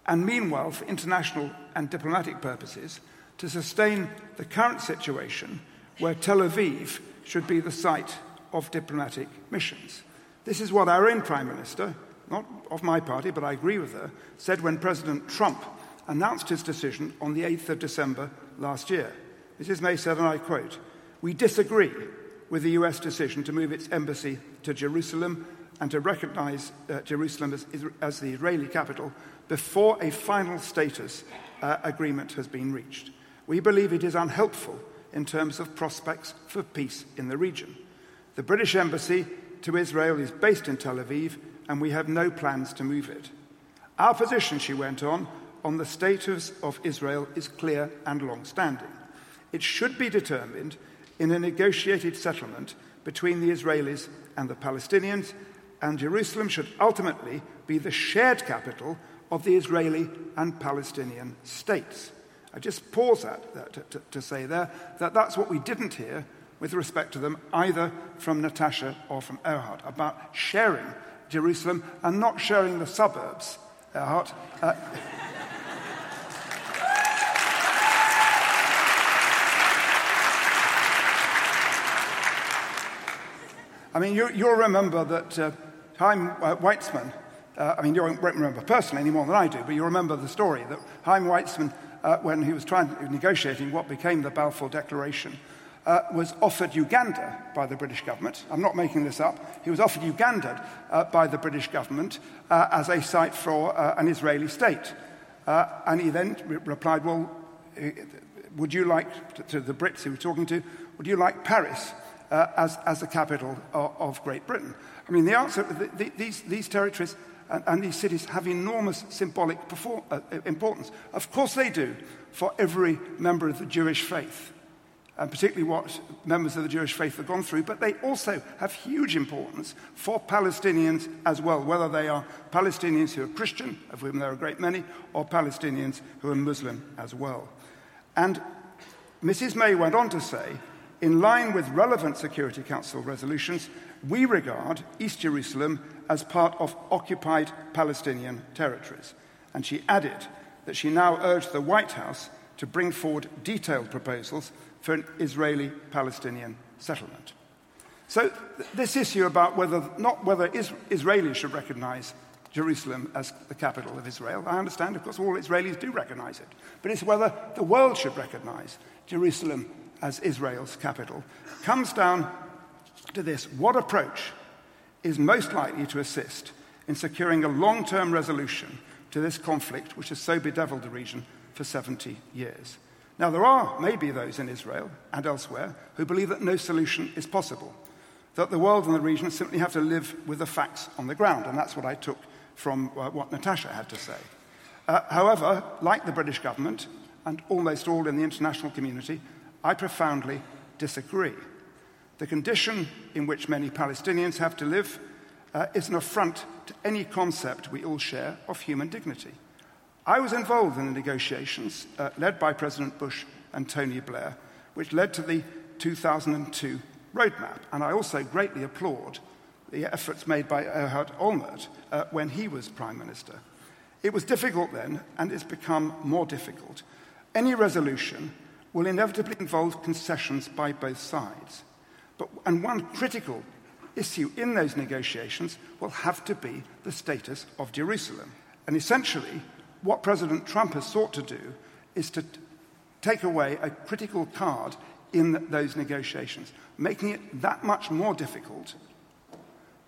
and 0.05 0.25
meanwhile, 0.25 0.71
for 0.71 0.85
international 0.85 1.51
and 1.75 1.89
diplomatic 1.89 2.41
purposes, 2.41 2.99
to 3.37 3.49
sustain 3.49 4.09
the 4.37 4.45
current 4.45 4.81
situation 4.81 5.59
where 5.99 6.15
Tel 6.15 6.37
Aviv 6.37 6.99
should 7.23 7.45
be 7.47 7.59
the 7.59 7.71
site 7.71 8.15
of 8.53 8.71
diplomatic 8.71 9.27
missions. 9.51 10.03
This 10.45 10.61
is 10.61 10.71
what 10.71 10.87
our 10.87 11.09
own 11.09 11.21
Prime 11.21 11.47
Minister, 11.47 11.93
not 12.29 12.45
of 12.71 12.83
my 12.83 12.99
party, 12.99 13.31
but 13.31 13.43
I 13.43 13.53
agree 13.53 13.77
with 13.77 13.93
her, 13.93 14.11
said 14.37 14.61
when 14.61 14.77
President 14.77 15.27
Trump 15.27 15.63
announced 16.07 16.49
his 16.49 16.63
decision 16.63 17.13
on 17.19 17.33
the 17.33 17.43
8th 17.43 17.69
of 17.69 17.79
December 17.79 18.31
last 18.57 18.89
year. 18.89 19.13
Mrs. 19.61 19.81
May 19.81 19.97
said, 19.97 20.17
and 20.17 20.27
I 20.27 20.37
quote, 20.37 20.79
We 21.21 21.33
disagree 21.33 21.91
with 22.49 22.63
the 22.63 22.71
US 22.71 22.99
decision 22.99 23.43
to 23.43 23.51
move 23.51 23.71
its 23.71 23.89
embassy 23.91 24.39
to 24.63 24.73
Jerusalem 24.73 25.45
and 25.79 25.91
to 25.91 25.99
recognize 25.99 26.71
uh, 26.89 27.01
Jerusalem 27.01 27.53
as, 27.53 27.65
as, 28.01 28.19
the 28.19 28.33
Israeli 28.33 28.67
capital 28.67 29.11
before 29.47 29.97
a 30.01 30.11
final 30.11 30.59
status 30.59 31.23
uh, 31.61 31.77
agreement 31.83 32.33
has 32.33 32.47
been 32.47 32.73
reached. 32.73 33.11
We 33.45 33.59
believe 33.59 33.93
it 33.93 34.03
is 34.03 34.15
unhelpful 34.15 34.79
in 35.13 35.25
terms 35.25 35.59
of 35.59 35.75
prospects 35.75 36.33
for 36.47 36.63
peace 36.63 37.05
in 37.15 37.29
the 37.29 37.37
region. 37.37 37.75
The 38.35 38.43
British 38.43 38.75
Embassy 38.75 39.25
to 39.61 39.77
Israel 39.77 40.19
is 40.19 40.31
based 40.31 40.67
in 40.67 40.77
Tel 40.77 40.97
Aviv, 40.97 41.37
and 41.69 41.81
we 41.81 41.91
have 41.91 42.07
no 42.07 42.29
plans 42.29 42.73
to 42.73 42.83
move 42.83 43.09
it. 43.09 43.29
Our 43.97 44.13
position, 44.13 44.59
she 44.59 44.73
went 44.73 45.01
on, 45.03 45.27
on 45.63 45.77
the 45.77 45.85
status 45.85 46.51
of 46.61 46.79
Israel 46.83 47.27
is 47.35 47.47
clear 47.47 47.89
and 48.05 48.21
long 48.21 48.45
standing. 48.45 48.87
It 49.51 49.63
should 49.63 49.97
be 49.97 50.09
determined 50.09 50.77
in 51.19 51.31
a 51.31 51.39
negotiated 51.39 52.15
settlement 52.15 52.75
between 53.03 53.41
the 53.41 53.49
Israelis 53.49 54.07
and 54.35 54.49
the 54.49 54.55
Palestinians, 54.55 55.33
and 55.81 55.99
Jerusalem 55.99 56.47
should 56.47 56.67
ultimately 56.79 57.41
be 57.67 57.77
the 57.77 57.91
shared 57.91 58.45
capital 58.45 58.97
of 59.31 59.43
the 59.43 59.55
Israeli 59.55 60.09
and 60.35 60.59
Palestinian 60.59 61.35
states. 61.43 62.11
I 62.53 62.59
just 62.59 62.91
pause 62.91 63.23
that, 63.23 63.53
that 63.53 63.73
to, 63.73 63.81
to, 63.91 64.01
to 64.11 64.21
say 64.21 64.45
there 64.45 64.71
that 64.99 65.13
that's 65.13 65.37
what 65.37 65.49
we 65.49 65.59
didn't 65.59 65.93
hear 65.93 66.25
with 66.59 66.73
respect 66.73 67.11
to 67.13 67.19
them, 67.19 67.37
either 67.53 67.91
from 68.17 68.41
Natasha 68.41 68.95
or 69.09 69.21
from 69.21 69.39
Ehud, 69.45 69.83
about 69.85 70.17
sharing 70.33 70.87
Jerusalem 71.29 71.83
and 72.01 72.19
not 72.19 72.39
sharing 72.39 72.79
the 72.79 72.87
suburbs. 72.87 73.59
Ehud. 73.93 74.31
Uh, 74.61 74.73
I 83.93 83.99
mean, 83.99 84.13
you, 84.13 84.29
will 84.45 84.55
remember 84.55 85.03
that 85.05 85.39
uh, 85.39 85.51
Chaim 85.97 86.29
uh, 86.41 86.55
Weizmann, 86.57 87.11
uh, 87.57 87.75
I 87.77 87.81
mean, 87.81 87.95
you 87.95 88.03
won't 88.03 88.21
remember 88.21 88.61
personally 88.61 89.01
any 89.01 89.09
more 89.09 89.25
than 89.25 89.35
I 89.35 89.47
do, 89.47 89.59
but 89.65 89.73
you 89.73 89.83
remember 89.83 90.15
the 90.15 90.27
story 90.27 90.63
that 90.69 90.79
Chaim 91.03 91.25
Weizmann, 91.25 91.73
uh, 92.03 92.17
when 92.17 92.43
he 92.43 92.53
was 92.53 92.63
trying 92.63 92.95
negotiating 93.11 93.71
what 93.71 93.89
became 93.89 94.21
the 94.21 94.29
Balfour 94.29 94.69
Declaration, 94.69 95.37
uh, 95.87 96.01
was 96.13 96.35
offered 96.41 96.75
Uganda 96.75 97.41
by 97.55 97.65
the 97.65 97.75
British 97.75 98.05
government. 98.05 98.43
I'm 98.51 98.61
not 98.61 98.75
making 98.75 99.05
this 99.05 99.19
up. 99.19 99.63
He 99.63 99.71
was 99.71 99.79
offered 99.79 100.03
Uganda 100.03 100.63
uh, 100.91 101.05
by 101.05 101.27
the 101.27 101.37
British 101.37 101.69
government 101.69 102.19
uh, 102.51 102.67
as 102.71 102.89
a 102.89 103.01
site 103.01 103.33
for 103.33 103.75
uh, 103.75 103.95
an 103.97 104.07
Israeli 104.07 104.49
state. 104.49 104.93
Uh, 105.47 105.67
and 105.87 106.01
he 106.01 106.09
then 106.09 106.35
re- 106.45 106.57
replied, 106.57 107.05
Well, 107.05 107.31
would 108.57 108.73
you 108.73 108.85
like, 108.85 109.35
to, 109.35 109.43
to, 109.43 109.59
the 109.61 109.73
Brits 109.73 110.03
he 110.03 110.09
was 110.09 110.19
talking 110.19 110.45
to, 110.47 110.61
would 110.97 111.07
you 111.07 111.15
like 111.15 111.43
Paris 111.45 111.93
uh, 112.31 112.47
as, 112.57 112.77
as 112.85 112.99
the 112.99 113.07
capital 113.07 113.57
of, 113.73 113.95
of, 113.99 114.23
Great 114.23 114.45
Britain? 114.47 114.73
I 115.07 115.11
mean, 115.11 115.25
the 115.25 115.37
answer, 115.37 115.63
the, 115.63 115.87
the, 115.95 116.11
these, 116.17 116.41
these 116.41 116.67
territories 116.67 117.15
and, 117.49 117.63
and, 117.67 117.83
these 117.83 117.95
cities 117.95 118.25
have 118.25 118.47
enormous 118.47 119.05
symbolic 119.09 119.67
perform, 119.69 120.03
importance. 120.45 120.91
Of 121.13 121.31
course 121.31 121.53
they 121.53 121.69
do 121.69 121.95
for 122.31 122.53
every 122.59 122.99
member 123.17 123.47
of 123.47 123.59
the 123.59 123.65
Jewish 123.65 124.01
faith 124.01 124.53
and 125.17 125.31
particularly 125.31 125.67
what 125.67 125.99
members 126.25 126.55
of 126.55 126.63
the 126.63 126.69
Jewish 126.69 126.93
faith 126.93 127.17
have 127.17 127.27
gone 127.27 127.41
through, 127.41 127.63
but 127.63 127.79
they 127.79 127.95
also 127.95 128.41
have 128.59 128.71
huge 128.71 129.15
importance 129.15 129.73
for 129.95 130.19
Palestinians 130.19 131.09
as 131.25 131.41
well, 131.41 131.63
whether 131.63 131.89
they 131.89 132.07
are 132.07 132.25
Palestinians 132.51 133.13
who 133.13 133.23
are 133.23 133.27
Christian, 133.27 133.79
of 133.89 134.01
whom 134.01 134.19
there 134.19 134.29
are 134.29 134.33
a 134.33 134.37
great 134.37 134.59
many, 134.59 134.83
or 135.13 135.25
Palestinians 135.25 136.01
who 136.19 136.29
are 136.29 136.35
Muslim 136.35 136.93
as 136.97 137.15
well. 137.15 137.49
And 138.15 138.41
Mrs. 139.23 139.55
May 139.55 139.73
went 139.73 139.95
on 139.95 140.09
to 140.09 140.21
say, 140.21 140.55
in 141.01 141.21
line 141.21 141.53
with 141.53 141.67
relevant 141.69 142.17
Security 142.17 142.63
Council 142.63 143.01
resolutions, 143.01 143.69
we 144.07 144.25
regard 144.25 144.81
East 144.99 145.19
Jerusalem 145.19 145.79
as 146.09 146.23
part 146.23 146.55
of 146.59 146.75
occupied 146.91 147.51
Palestinian 147.73 148.43
territories. 148.55 149.13
And 149.53 149.65
she 149.65 149.83
added 149.87 150.27
that 150.65 150.75
she 150.75 150.89
now 150.89 151.17
urged 151.21 151.51
the 151.51 151.61
White 151.61 151.93
House 151.93 152.29
to 152.57 152.67
bring 152.67 152.91
forward 152.91 153.29
detailed 153.43 153.91
proposals 153.91 154.51
for 154.81 154.93
an 154.93 155.05
Israeli 155.19 155.71
Palestinian 155.91 156.57
settlement. 156.79 157.33
So, 158.07 158.29
th- 158.29 158.69
this 158.73 158.95
issue 158.95 159.25
about 159.25 159.57
whether, 159.57 159.89
not 159.97 160.25
whether 160.25 160.47
is- 160.47 160.71
Israelis 160.89 161.35
should 161.35 161.53
recognize 161.53 162.13
Jerusalem 162.51 163.11
as 163.13 163.33
the 163.49 163.55
capital 163.55 163.97
of 163.97 164.07
Israel, 164.07 164.43
I 164.47 164.57
understand, 164.57 164.95
of 164.95 165.03
course, 165.03 165.19
all 165.19 165.35
Israelis 165.35 165.79
do 165.79 165.91
recognize 165.91 166.39
it, 166.39 166.47
but 166.81 166.91
it's 166.91 167.03
whether 167.03 167.33
the 167.55 167.63
world 167.63 167.97
should 167.97 168.15
recognize 168.15 168.77
Jerusalem 169.05 169.69
as 170.01 170.19
Israel's 170.19 170.75
capital, 170.75 171.23
comes 171.63 171.93
down 171.93 172.29
to 173.13 173.23
this 173.23 173.45
what 173.53 173.75
approach 173.75 174.31
is 175.03 175.19
most 175.19 175.53
likely 175.53 175.85
to 175.87 175.99
assist 175.99 176.51
in 176.87 176.95
securing 176.95 177.43
a 177.43 177.47
long 177.47 177.85
term 177.85 178.11
resolution 178.11 178.77
to 179.11 179.19
this 179.19 179.37
conflict, 179.37 179.97
which 179.97 180.09
has 180.09 180.19
so 180.19 180.39
bedeviled 180.39 180.83
the 180.83 180.89
region 180.89 181.25
for 181.53 181.63
70 181.63 182.17
years? 182.33 182.77
Now, 183.19 183.31
there 183.31 183.45
are 183.45 183.79
maybe 183.79 184.11
those 184.11 184.39
in 184.39 184.47
Israel 184.47 184.91
and 185.11 185.25
elsewhere 185.25 185.75
who 185.95 186.05
believe 186.05 186.29
that 186.29 186.41
no 186.41 186.55
solution 186.55 187.11
is 187.15 187.25
possible, 187.25 187.73
that 188.35 188.51
the 188.51 188.59
world 188.59 188.85
and 188.85 188.93
the 188.93 188.99
region 188.99 189.31
simply 189.31 189.57
have 189.57 189.73
to 189.73 189.81
live 189.81 190.15
with 190.27 190.39
the 190.39 190.45
facts 190.45 190.89
on 190.97 191.07
the 191.07 191.15
ground, 191.15 191.45
and 191.45 191.57
that's 191.57 191.75
what 191.75 191.85
I 191.85 191.95
took 191.95 192.19
from 192.55 192.91
uh, 192.97 193.09
what 193.09 193.31
Natasha 193.31 193.69
had 193.69 193.89
to 193.89 193.95
say. 193.95 194.17
Uh, 194.87 195.01
however, 195.09 195.63
like 195.81 196.05
the 196.05 196.11
British 196.11 196.39
government 196.39 196.87
and 197.25 197.41
almost 197.49 197.87
all 197.87 198.07
in 198.07 198.17
the 198.17 198.23
international 198.23 198.71
community, 198.71 199.19
I 199.63 199.73
profoundly 199.73 200.41
disagree. 200.77 201.33
The 202.17 202.27
condition 202.27 202.87
in 203.13 203.27
which 203.27 203.49
many 203.49 203.69
Palestinians 203.69 204.37
have 204.37 204.55
to 204.57 204.65
live 204.65 204.99
uh, 205.53 205.67
is 205.73 205.89
an 205.89 205.95
affront 205.95 206.45
to 206.65 206.73
any 206.83 207.03
concept 207.03 207.71
we 207.71 207.83
all 207.83 207.97
share 207.97 208.37
of 208.47 208.61
human 208.61 208.89
dignity. 208.89 209.31
I 210.05 210.19
was 210.19 210.33
involved 210.33 210.77
in 210.77 210.85
the 210.85 210.91
negotiations 210.91 211.85
uh, 211.99 212.09
led 212.17 212.39
by 212.39 212.53
President 212.53 212.97
Bush 212.97 213.25
and 213.53 213.67
Tony 213.69 213.99
Blair, 213.99 214.37
which 214.73 214.93
led 214.93 215.13
to 215.15 215.21
the 215.21 215.43
2002 215.79 216.79
roadmap. 217.13 217.59
And 217.71 217.83
I 217.83 217.91
also 217.91 218.23
greatly 218.23 218.63
applaud 218.63 219.19
the 219.71 219.85
efforts 219.85 220.27
made 220.27 220.47
by 220.47 220.63
Ehud 220.63 221.11
Olmert 221.19 221.67
uh, 221.91 222.05
when 222.11 222.29
he 222.29 222.47
was 222.47 222.69
Prime 222.69 222.97
Minister. 222.97 223.39
It 224.01 224.13
was 224.13 224.23
difficult 224.23 224.71
then, 224.71 225.01
and 225.17 225.31
it's 225.31 225.43
become 225.43 225.93
more 226.03 226.25
difficult. 226.25 226.83
Any 227.35 227.55
resolution 227.55 228.31
will 228.73 228.87
inevitably 228.87 229.35
involve 229.39 229.83
concessions 229.83 230.47
by 230.47 230.71
both 230.71 230.99
sides. 230.99 231.63
But, 232.17 232.29
and 232.45 232.63
one 232.63 232.81
critical 232.87 233.43
issue 233.95 234.31
in 234.37 234.53
those 234.53 234.77
negotiations 234.77 235.57
will 235.79 235.89
have 235.89 236.23
to 236.25 236.35
be 236.35 236.63
the 236.83 236.91
status 236.91 237.45
of 237.59 237.71
Jerusalem. 237.71 238.31
And 238.67 238.75
essentially, 238.75 239.41
what 239.81 240.03
President 240.03 240.45
Trump 240.45 240.73
has 240.73 240.85
sought 240.85 241.13
to 241.13 241.21
do 241.21 241.53
is 241.95 242.09
to 242.11 242.21
t- 242.21 242.39
take 243.01 243.23
away 243.23 243.57
a 243.61 243.69
critical 243.69 244.25
card 244.27 244.75
in 245.13 245.47
those 245.49 245.75
negotiations, 245.75 246.51
making 246.77 247.09
it 247.09 247.41
that 247.41 247.63
much 247.63 247.89
more 247.89 248.13
difficult 248.13 248.75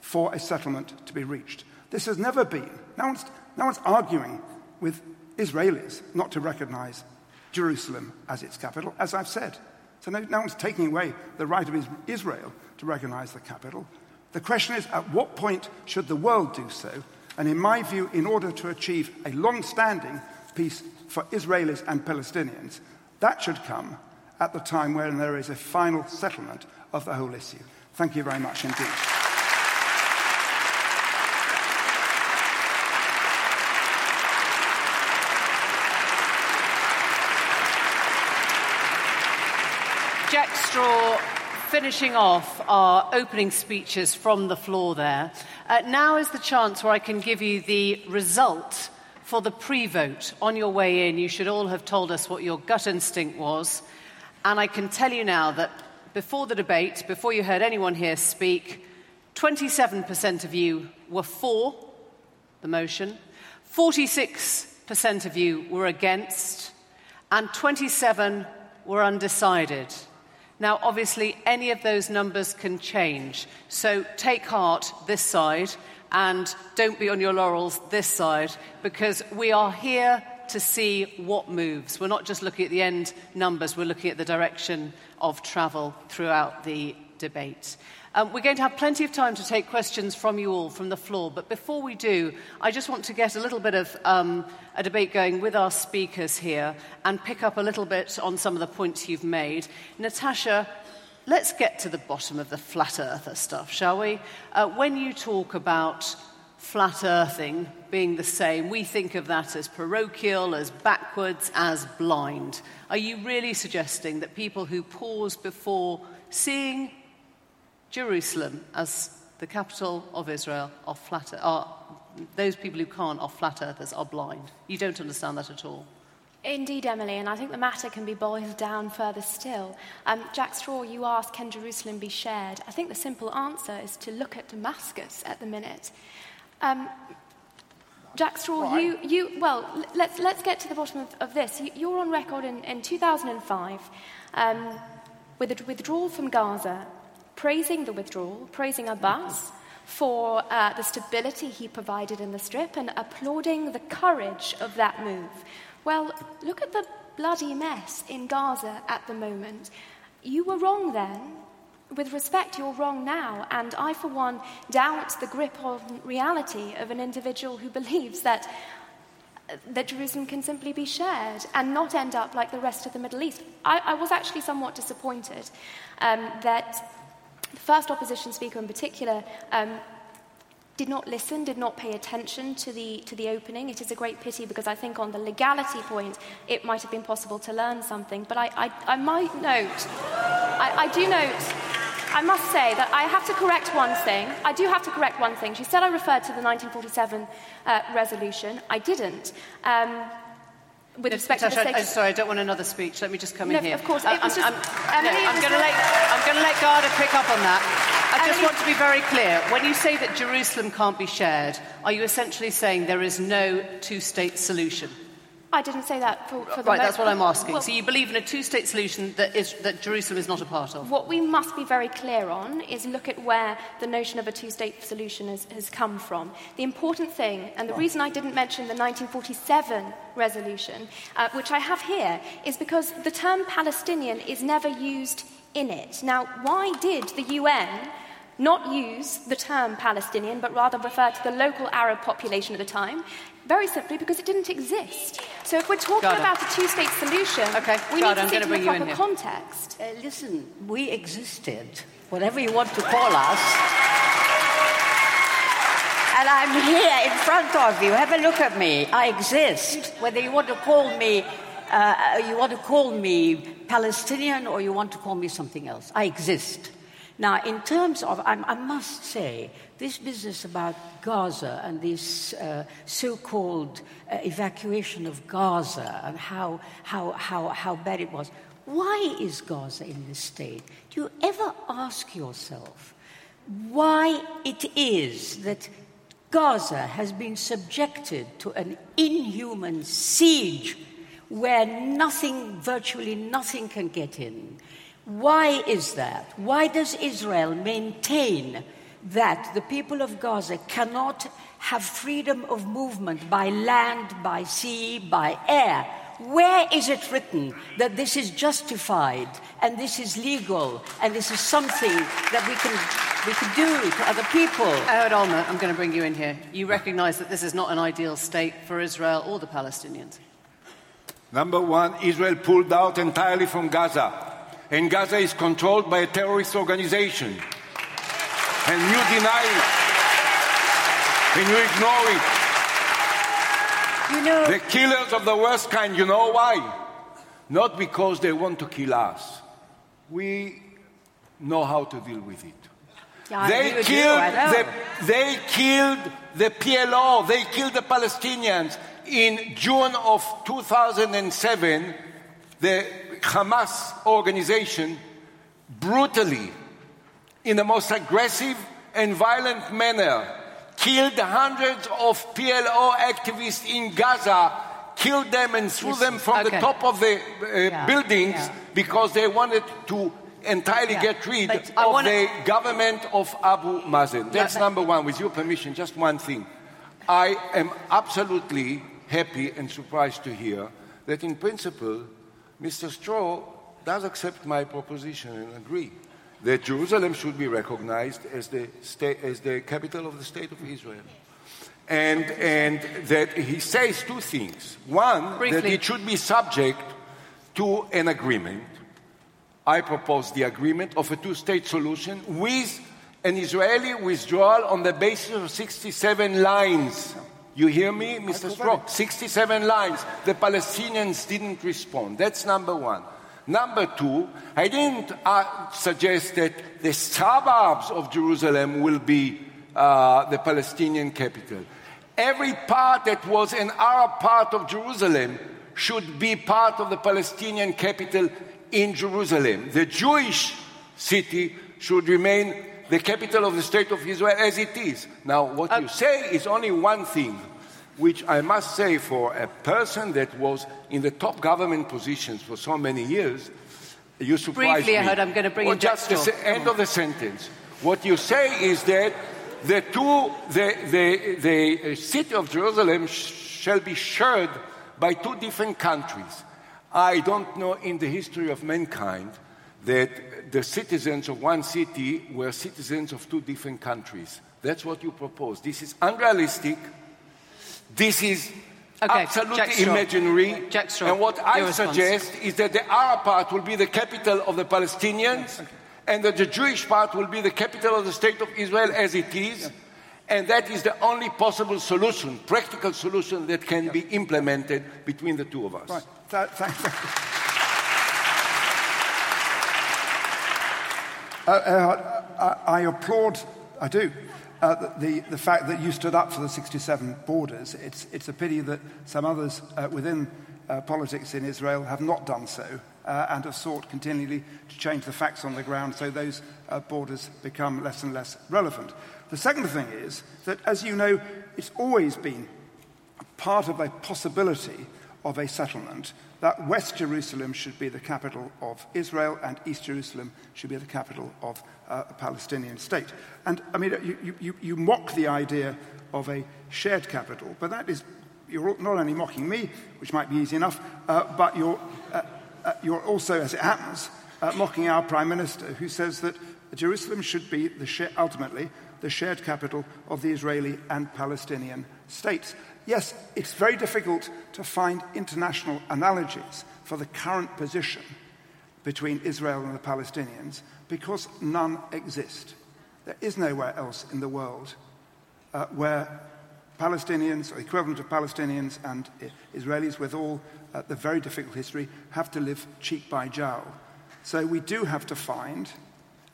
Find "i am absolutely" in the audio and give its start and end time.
377.07-378.83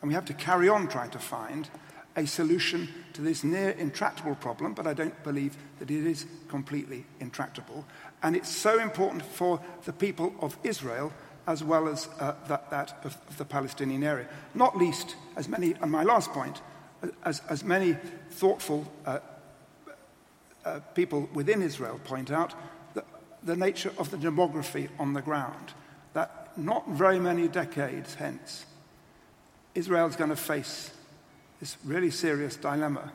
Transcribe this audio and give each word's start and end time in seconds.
and 0.01 0.07
we 0.07 0.13
have 0.13 0.25
to 0.27 0.33
carry 0.33 0.69
on 0.69 0.87
trying 0.87 1.11
to 1.11 1.19
find, 1.19 1.69
a 2.15 2.25
solution 2.25 2.87
to 3.13 3.21
this 3.21 3.43
near 3.43 3.71
intractable 3.71 4.35
problem, 4.35 4.73
but 4.73 4.87
I 4.87 4.93
don't 4.93 5.23
believe 5.23 5.57
that 5.79 5.91
it 5.91 6.05
is 6.05 6.25
completely 6.47 7.05
intractable. 7.19 7.85
And 8.23 8.35
it's 8.35 8.49
so 8.49 8.79
important 8.79 9.23
for 9.23 9.59
the 9.85 9.93
people 9.93 10.33
of 10.39 10.57
Israel 10.63 11.11
as 11.47 11.63
well 11.63 11.87
as 11.87 12.09
uh, 12.19 12.33
that, 12.47 12.69
that 12.71 12.99
of, 13.03 13.17
of 13.29 13.37
the 13.37 13.45
Palestinian 13.45 14.03
area. 14.03 14.27
Not 14.53 14.77
least, 14.77 15.15
as 15.35 15.47
many, 15.47 15.75
and 15.81 15.91
my 15.91 16.03
last 16.03 16.31
point, 16.31 16.61
as, 17.23 17.41
as 17.49 17.63
many 17.63 17.97
thoughtful 18.31 18.91
uh, 19.05 19.19
uh, 20.63 20.79
people 20.95 21.29
within 21.33 21.61
Israel 21.61 21.99
point 22.03 22.31
out, 22.31 22.53
the, 22.93 23.03
the 23.43 23.55
nature 23.55 23.93
of 23.97 24.09
the 24.09 24.17
demography 24.17 24.89
on 24.97 25.13
the 25.13 25.21
ground. 25.21 25.73
That 26.13 26.57
not 26.57 26.89
very 26.89 27.19
many 27.19 27.47
decades 27.47 28.15
hence, 28.15 28.65
Israel's 29.75 30.15
going 30.15 30.31
to 30.31 30.35
face 30.35 30.91
this 31.59 31.77
really 31.85 32.11
serious 32.11 32.55
dilemma 32.55 33.11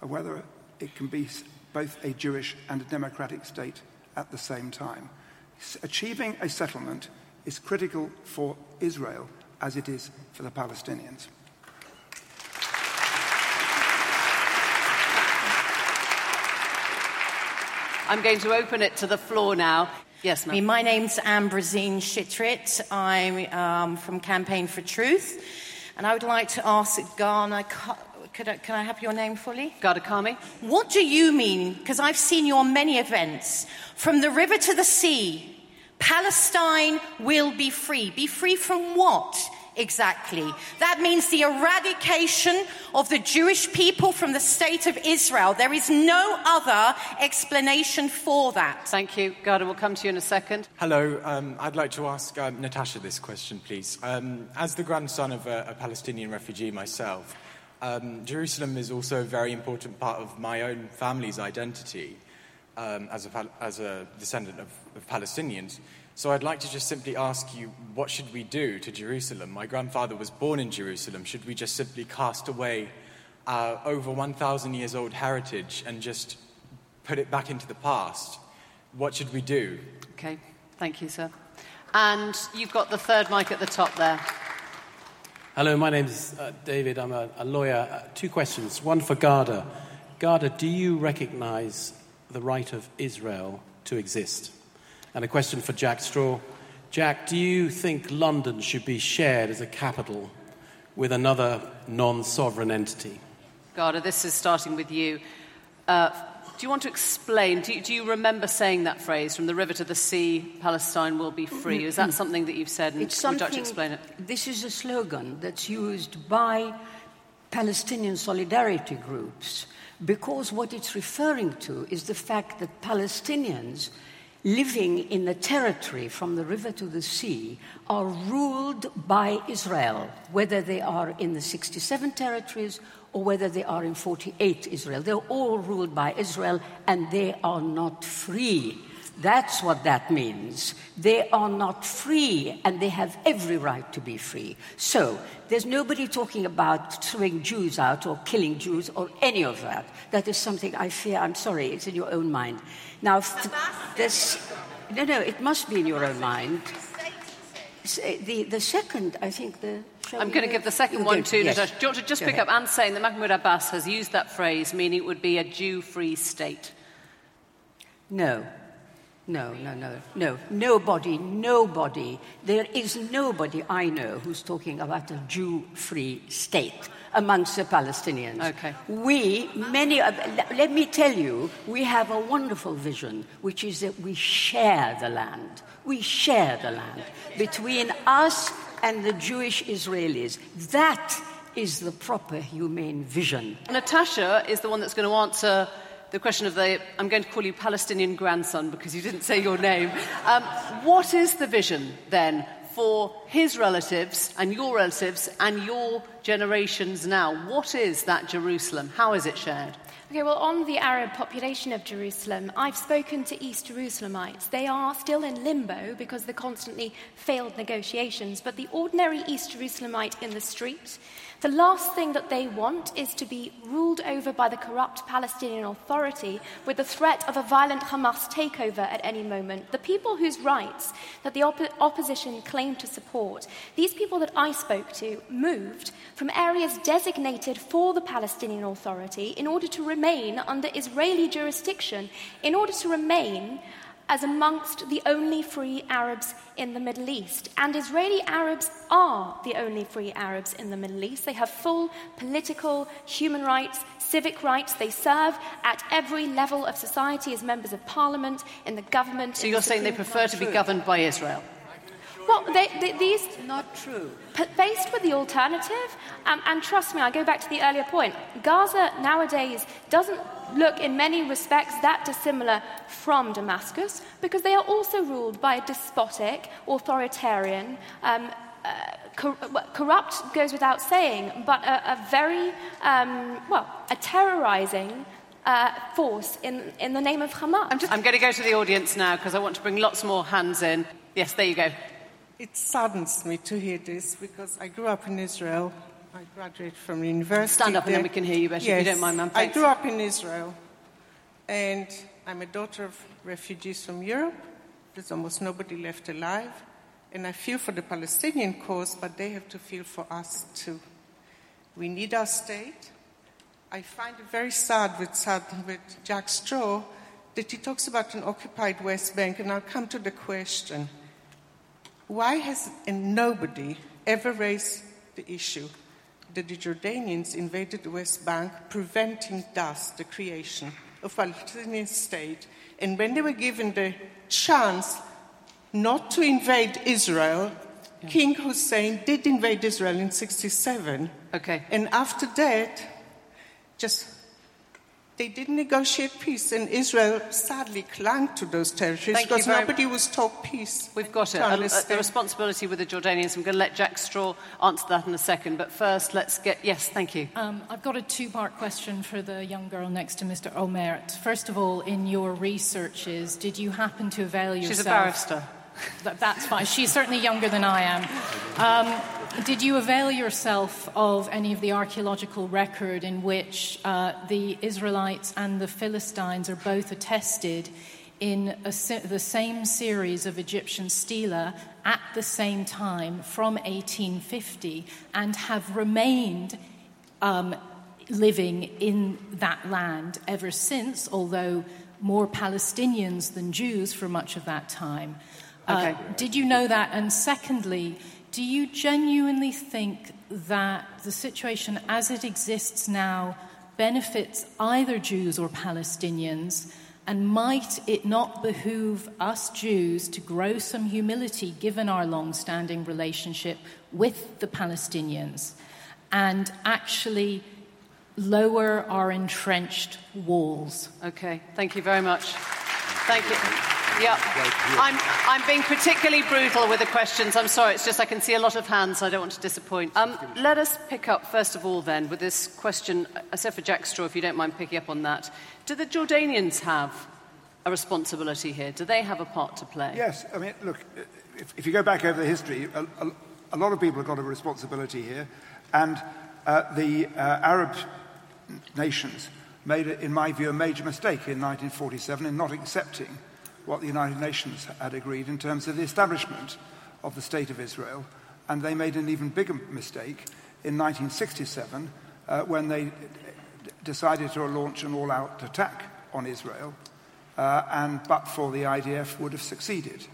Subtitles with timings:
[0.00, 0.42] of whether
[0.80, 1.28] it can be
[1.72, 3.80] both a Jewish and a democratic state
[4.16, 5.08] at the same time.
[5.82, 7.08] Achieving a settlement
[7.46, 9.28] is critical for Israel
[9.60, 11.28] as it is for the Palestinians.
[18.08, 19.88] I'm going to open it to the floor now.
[20.22, 20.64] Yes, ma'am.
[20.66, 22.80] My name's Ambrosine Shitrit.
[22.90, 25.71] I'm um, from Campaign for Truth.
[25.96, 27.64] And I would like to ask Ghada,
[28.32, 29.74] could I, can I have your name fully?
[29.80, 30.36] Ghada Karmi.
[30.60, 31.74] What do you mean?
[31.74, 33.66] Because I've seen you on many events.
[33.94, 35.56] From the river to the sea,
[35.98, 38.10] Palestine will be free.
[38.10, 39.36] Be free from what?
[39.76, 40.52] Exactly.
[40.80, 45.54] That means the eradication of the Jewish people from the state of Israel.
[45.54, 48.86] There is no other explanation for that.
[48.88, 49.34] Thank you.
[49.44, 50.68] Ghada, we'll come to you in a second.
[50.76, 51.20] Hello.
[51.24, 53.98] Um, I'd like to ask um, Natasha this question, please.
[54.02, 57.34] Um, as the grandson of a, a Palestinian refugee myself,
[57.80, 62.16] um, Jerusalem is also a very important part of my own family's identity
[62.76, 65.80] um, as, a, as a descendant of, of Palestinians.
[66.14, 69.50] So I'd like to just simply ask you, what should we do to Jerusalem?
[69.50, 71.24] My grandfather was born in Jerusalem.
[71.24, 72.90] Should we just simply cast away
[73.46, 76.36] our over 1,000 years old heritage and just
[77.04, 78.38] put it back into the past?
[78.92, 79.78] What should we do?
[80.12, 80.38] Okay,
[80.76, 81.30] thank you, sir.
[81.94, 84.20] And you've got the third mic at the top there.
[85.56, 86.98] Hello, my name is uh, David.
[86.98, 87.88] I'm a, a lawyer.
[87.90, 88.82] Uh, two questions.
[88.82, 89.66] One for Ghada.
[90.20, 91.94] Ghada, do you recognize
[92.30, 94.50] the right of Israel to exist?
[95.14, 96.40] And a question for Jack Straw.
[96.90, 100.30] Jack, do you think London should be shared as a capital
[100.96, 103.20] with another non sovereign entity?
[103.76, 105.20] Ghada, this is starting with you.
[105.88, 106.10] Uh,
[106.58, 107.60] do you want to explain?
[107.60, 111.18] Do you, do you, remember saying that phrase, from the river to the sea, Palestine
[111.18, 111.84] will be free?
[111.84, 112.92] Is that something that you've said?
[112.92, 114.00] And it's would you like to explain it?
[114.18, 116.74] This is a slogan that's used by
[117.50, 119.66] Palestinian solidarity groups
[120.04, 123.90] because what it's referring to is the fact that Palestinians
[124.44, 130.60] living in the territory from the river to the sea are ruled by Israel, whether
[130.60, 132.80] they are in the 67 territories
[133.12, 135.02] or whether they are in 48 Israel.
[135.02, 138.78] They're all ruled by Israel and they are not free.
[139.18, 140.74] That's what that means.
[140.96, 144.56] They are not free and they have every right to be free.
[144.76, 149.84] So, there's nobody talking about throwing Jews out or killing Jews or any of that.
[150.10, 152.60] That is something I fear, I'm sorry, it's in your own mind.
[153.02, 153.22] Now,
[153.96, 154.38] this,
[154.90, 156.62] no, no, it must be in your own mind.
[158.02, 159.82] Eh, the, the second, I think the.
[160.12, 161.56] I'm going to give the second one to yes.
[161.56, 161.74] Natasha.
[161.80, 162.48] Do you want to just Go pick ahead.
[162.48, 165.44] up and saying that Mahmoud Abbas has used that phrase, meaning it would be a
[165.44, 166.72] Jew free state?
[168.10, 168.44] No.
[169.28, 170.38] No, no, no, no.
[170.50, 172.18] Nobody, nobody.
[172.44, 178.42] There is nobody I know who's talking about a Jew free state amongst the Palestinians.
[178.50, 178.74] Okay.
[178.88, 180.12] We, many, uh,
[180.56, 185.08] let me tell you, we have a wonderful vision, which is that we share the
[185.08, 185.62] land.
[185.84, 187.02] We share the land
[187.38, 188.50] between us
[188.82, 190.38] and the Jewish Israelis.
[190.72, 191.16] That
[191.54, 193.58] is the proper humane vision.
[193.70, 195.68] Natasha is the one that's going to answer
[196.12, 199.42] the question of the I'm going to call you Palestinian grandson because you didn't say
[199.42, 199.90] your name.
[200.26, 200.42] Um,
[200.84, 207.34] what is the vision then for his relatives and your relatives and your generations now.
[207.48, 208.90] What is that Jerusalem?
[208.96, 209.76] How is it shared?
[210.10, 214.50] Okay, well, on the Arab population of Jerusalem, I've spoken to East Jerusalemites.
[214.50, 219.52] They are still in limbo because of the constantly failed negotiations, but the ordinary East
[219.52, 220.98] Jerusalemite in the street
[221.42, 225.64] the last thing that they want is to be ruled over by the corrupt Palestinian
[225.64, 229.72] Authority with the threat of a violent Hamas takeover at any moment.
[229.72, 230.92] The people whose rights
[231.24, 236.30] that the op- opposition claimed to support, these people that I spoke to, moved from
[236.30, 242.08] areas designated for the Palestinian Authority in order to remain under Israeli jurisdiction,
[242.44, 243.58] in order to remain
[244.08, 247.48] as amongst the only free Arabs in the Middle East.
[247.56, 251.24] And Israeli Arabs are the only free Arabs in the Middle East.
[251.24, 254.74] They have full political, human rights, civic rights.
[254.74, 255.34] They serve
[255.64, 259.36] at every level of society as members of parliament, in the government.
[259.36, 261.42] So you're saying they prefer to be governed by Israel?
[262.28, 264.10] Well, they, they, these not true.
[264.56, 265.96] Faced with the alternative,
[266.26, 268.14] um, and trust me, I go back to the earlier point.
[268.42, 270.20] Gaza nowadays doesn't
[270.56, 275.66] look in many respects that dissimilar from Damascus because they are also ruled by a
[275.66, 278.30] despotic, authoritarian, um,
[278.64, 278.72] uh,
[279.16, 279.36] cor-
[279.74, 285.04] corrupt goes without saying, but a, a very, um, well, a terrorizing
[285.46, 287.66] uh, force in, in the name of Hamas.
[287.70, 289.76] I'm, just, I'm going to go to the audience now because I want to bring
[289.76, 290.86] lots more hands in.
[291.14, 291.70] Yes, there you go.
[292.38, 295.72] It saddens me to hear this because I grew up in Israel.
[296.14, 297.62] I graduated from university.
[297.62, 297.94] Stand up there.
[297.94, 298.80] and then we can hear you better yes.
[298.80, 299.30] if you don't mind, ma'am.
[299.34, 300.54] I grew up in Israel
[301.48, 301.86] and
[302.26, 304.34] I'm a daughter of refugees from Europe.
[304.94, 306.52] There's almost nobody left alive.
[307.12, 310.80] And I feel for the Palestinian cause, but they have to feel for us too.
[311.76, 312.90] We need our state.
[313.70, 316.82] I find it very sad with, sad with Jack Straw
[317.34, 320.90] that he talks about an occupied West Bank, and I'll come to the question
[322.06, 324.82] why has nobody ever raised
[325.14, 325.68] the issue
[326.34, 330.72] the Jordanians invaded the West Bank, preventing thus the creation
[331.02, 332.46] of a Palestinian state?
[332.78, 333.94] And when they were given the
[334.28, 334.98] chance
[335.72, 337.52] not to invade Israel,
[338.02, 338.08] yeah.
[338.08, 341.10] King Hussein did invade Israel in 67.
[341.34, 341.62] Okay.
[341.70, 342.82] And after that,
[343.78, 344.06] just
[345.22, 350.08] they didn't negotiate peace, and Israel sadly clung to those territories Thank because nobody was
[350.08, 350.90] taught peace.
[350.96, 351.40] We've got it.
[351.40, 353.36] Uh, the responsibility with the Jordanians.
[353.36, 356.58] I'm going to let Jack Straw answer that in a second, but first, let's get.
[356.64, 357.28] Yes, thank you.
[357.36, 360.52] Um, I've got a two part question for the young girl next to Mr.
[360.56, 361.00] Omer.
[361.22, 364.76] First of all, in your researches, did you happen to avail yourself?
[364.76, 365.42] She's a barrister.
[366.02, 366.66] That, that's fine.
[366.66, 368.02] She's certainly younger than I am.
[368.58, 369.02] Um,
[369.40, 375.32] did you avail yourself of any of the archaeological record in which uh, the Israelites
[375.36, 377.70] and the Philistines are both attested
[378.20, 378.72] in a,
[379.06, 381.54] the same series of Egyptian stela
[381.84, 386.58] at the same time from 1850 and have remained
[387.22, 387.56] um,
[388.10, 391.64] living in that land ever since, although
[392.00, 395.16] more Palestinians than Jews for much of that time?
[395.68, 395.92] Okay.
[395.92, 396.90] Uh, did you know that?
[396.92, 397.98] And secondly,
[398.32, 403.36] do you genuinely think that the situation as it exists now
[403.76, 406.72] benefits either Jews or Palestinians?
[407.06, 412.84] And might it not behoove us Jews to grow some humility given our long standing
[412.84, 413.58] relationship
[413.92, 415.52] with the Palestinians
[416.10, 417.42] and actually
[418.16, 420.88] lower our entrenched walls?
[421.04, 422.32] Okay, thank you very much.
[422.32, 423.81] Thank you.
[424.00, 424.18] Yeah,
[424.78, 427.36] I'm, I'm being particularly brutal with the questions.
[427.36, 429.02] I'm sorry, it's just I can see a lot of hands.
[429.02, 429.96] I don't want to disappoint.
[429.96, 433.62] Um, let us pick up, first of all, then, with this question, I except for
[433.62, 435.32] Jack Straw, if you don't mind picking up on that.
[435.66, 437.06] Do the Jordanians have
[437.64, 438.72] a responsibility here?
[438.72, 439.92] Do they have a part to play?
[439.96, 440.24] Yes.
[440.34, 440.78] I mean, look,
[441.36, 443.12] if, if you go back over the history, a, a,
[443.52, 445.28] a, lot of people have got a responsibility here.
[445.72, 446.00] And
[446.46, 447.74] uh, the uh, Arab
[448.76, 449.28] nations
[449.64, 453.18] made, in my view, a major mistake in 1947 in not accepting
[453.66, 456.56] what the United Nations had agreed in terms of the establishment
[457.02, 458.04] of the State of Israel.
[458.48, 460.24] And they made an even bigger mistake
[460.64, 461.90] in 1967
[462.28, 462.90] uh, when they d-
[463.84, 466.74] decided to launch an all out attack on Israel.
[467.36, 470.06] Uh, and but for the IDF would have succeeded.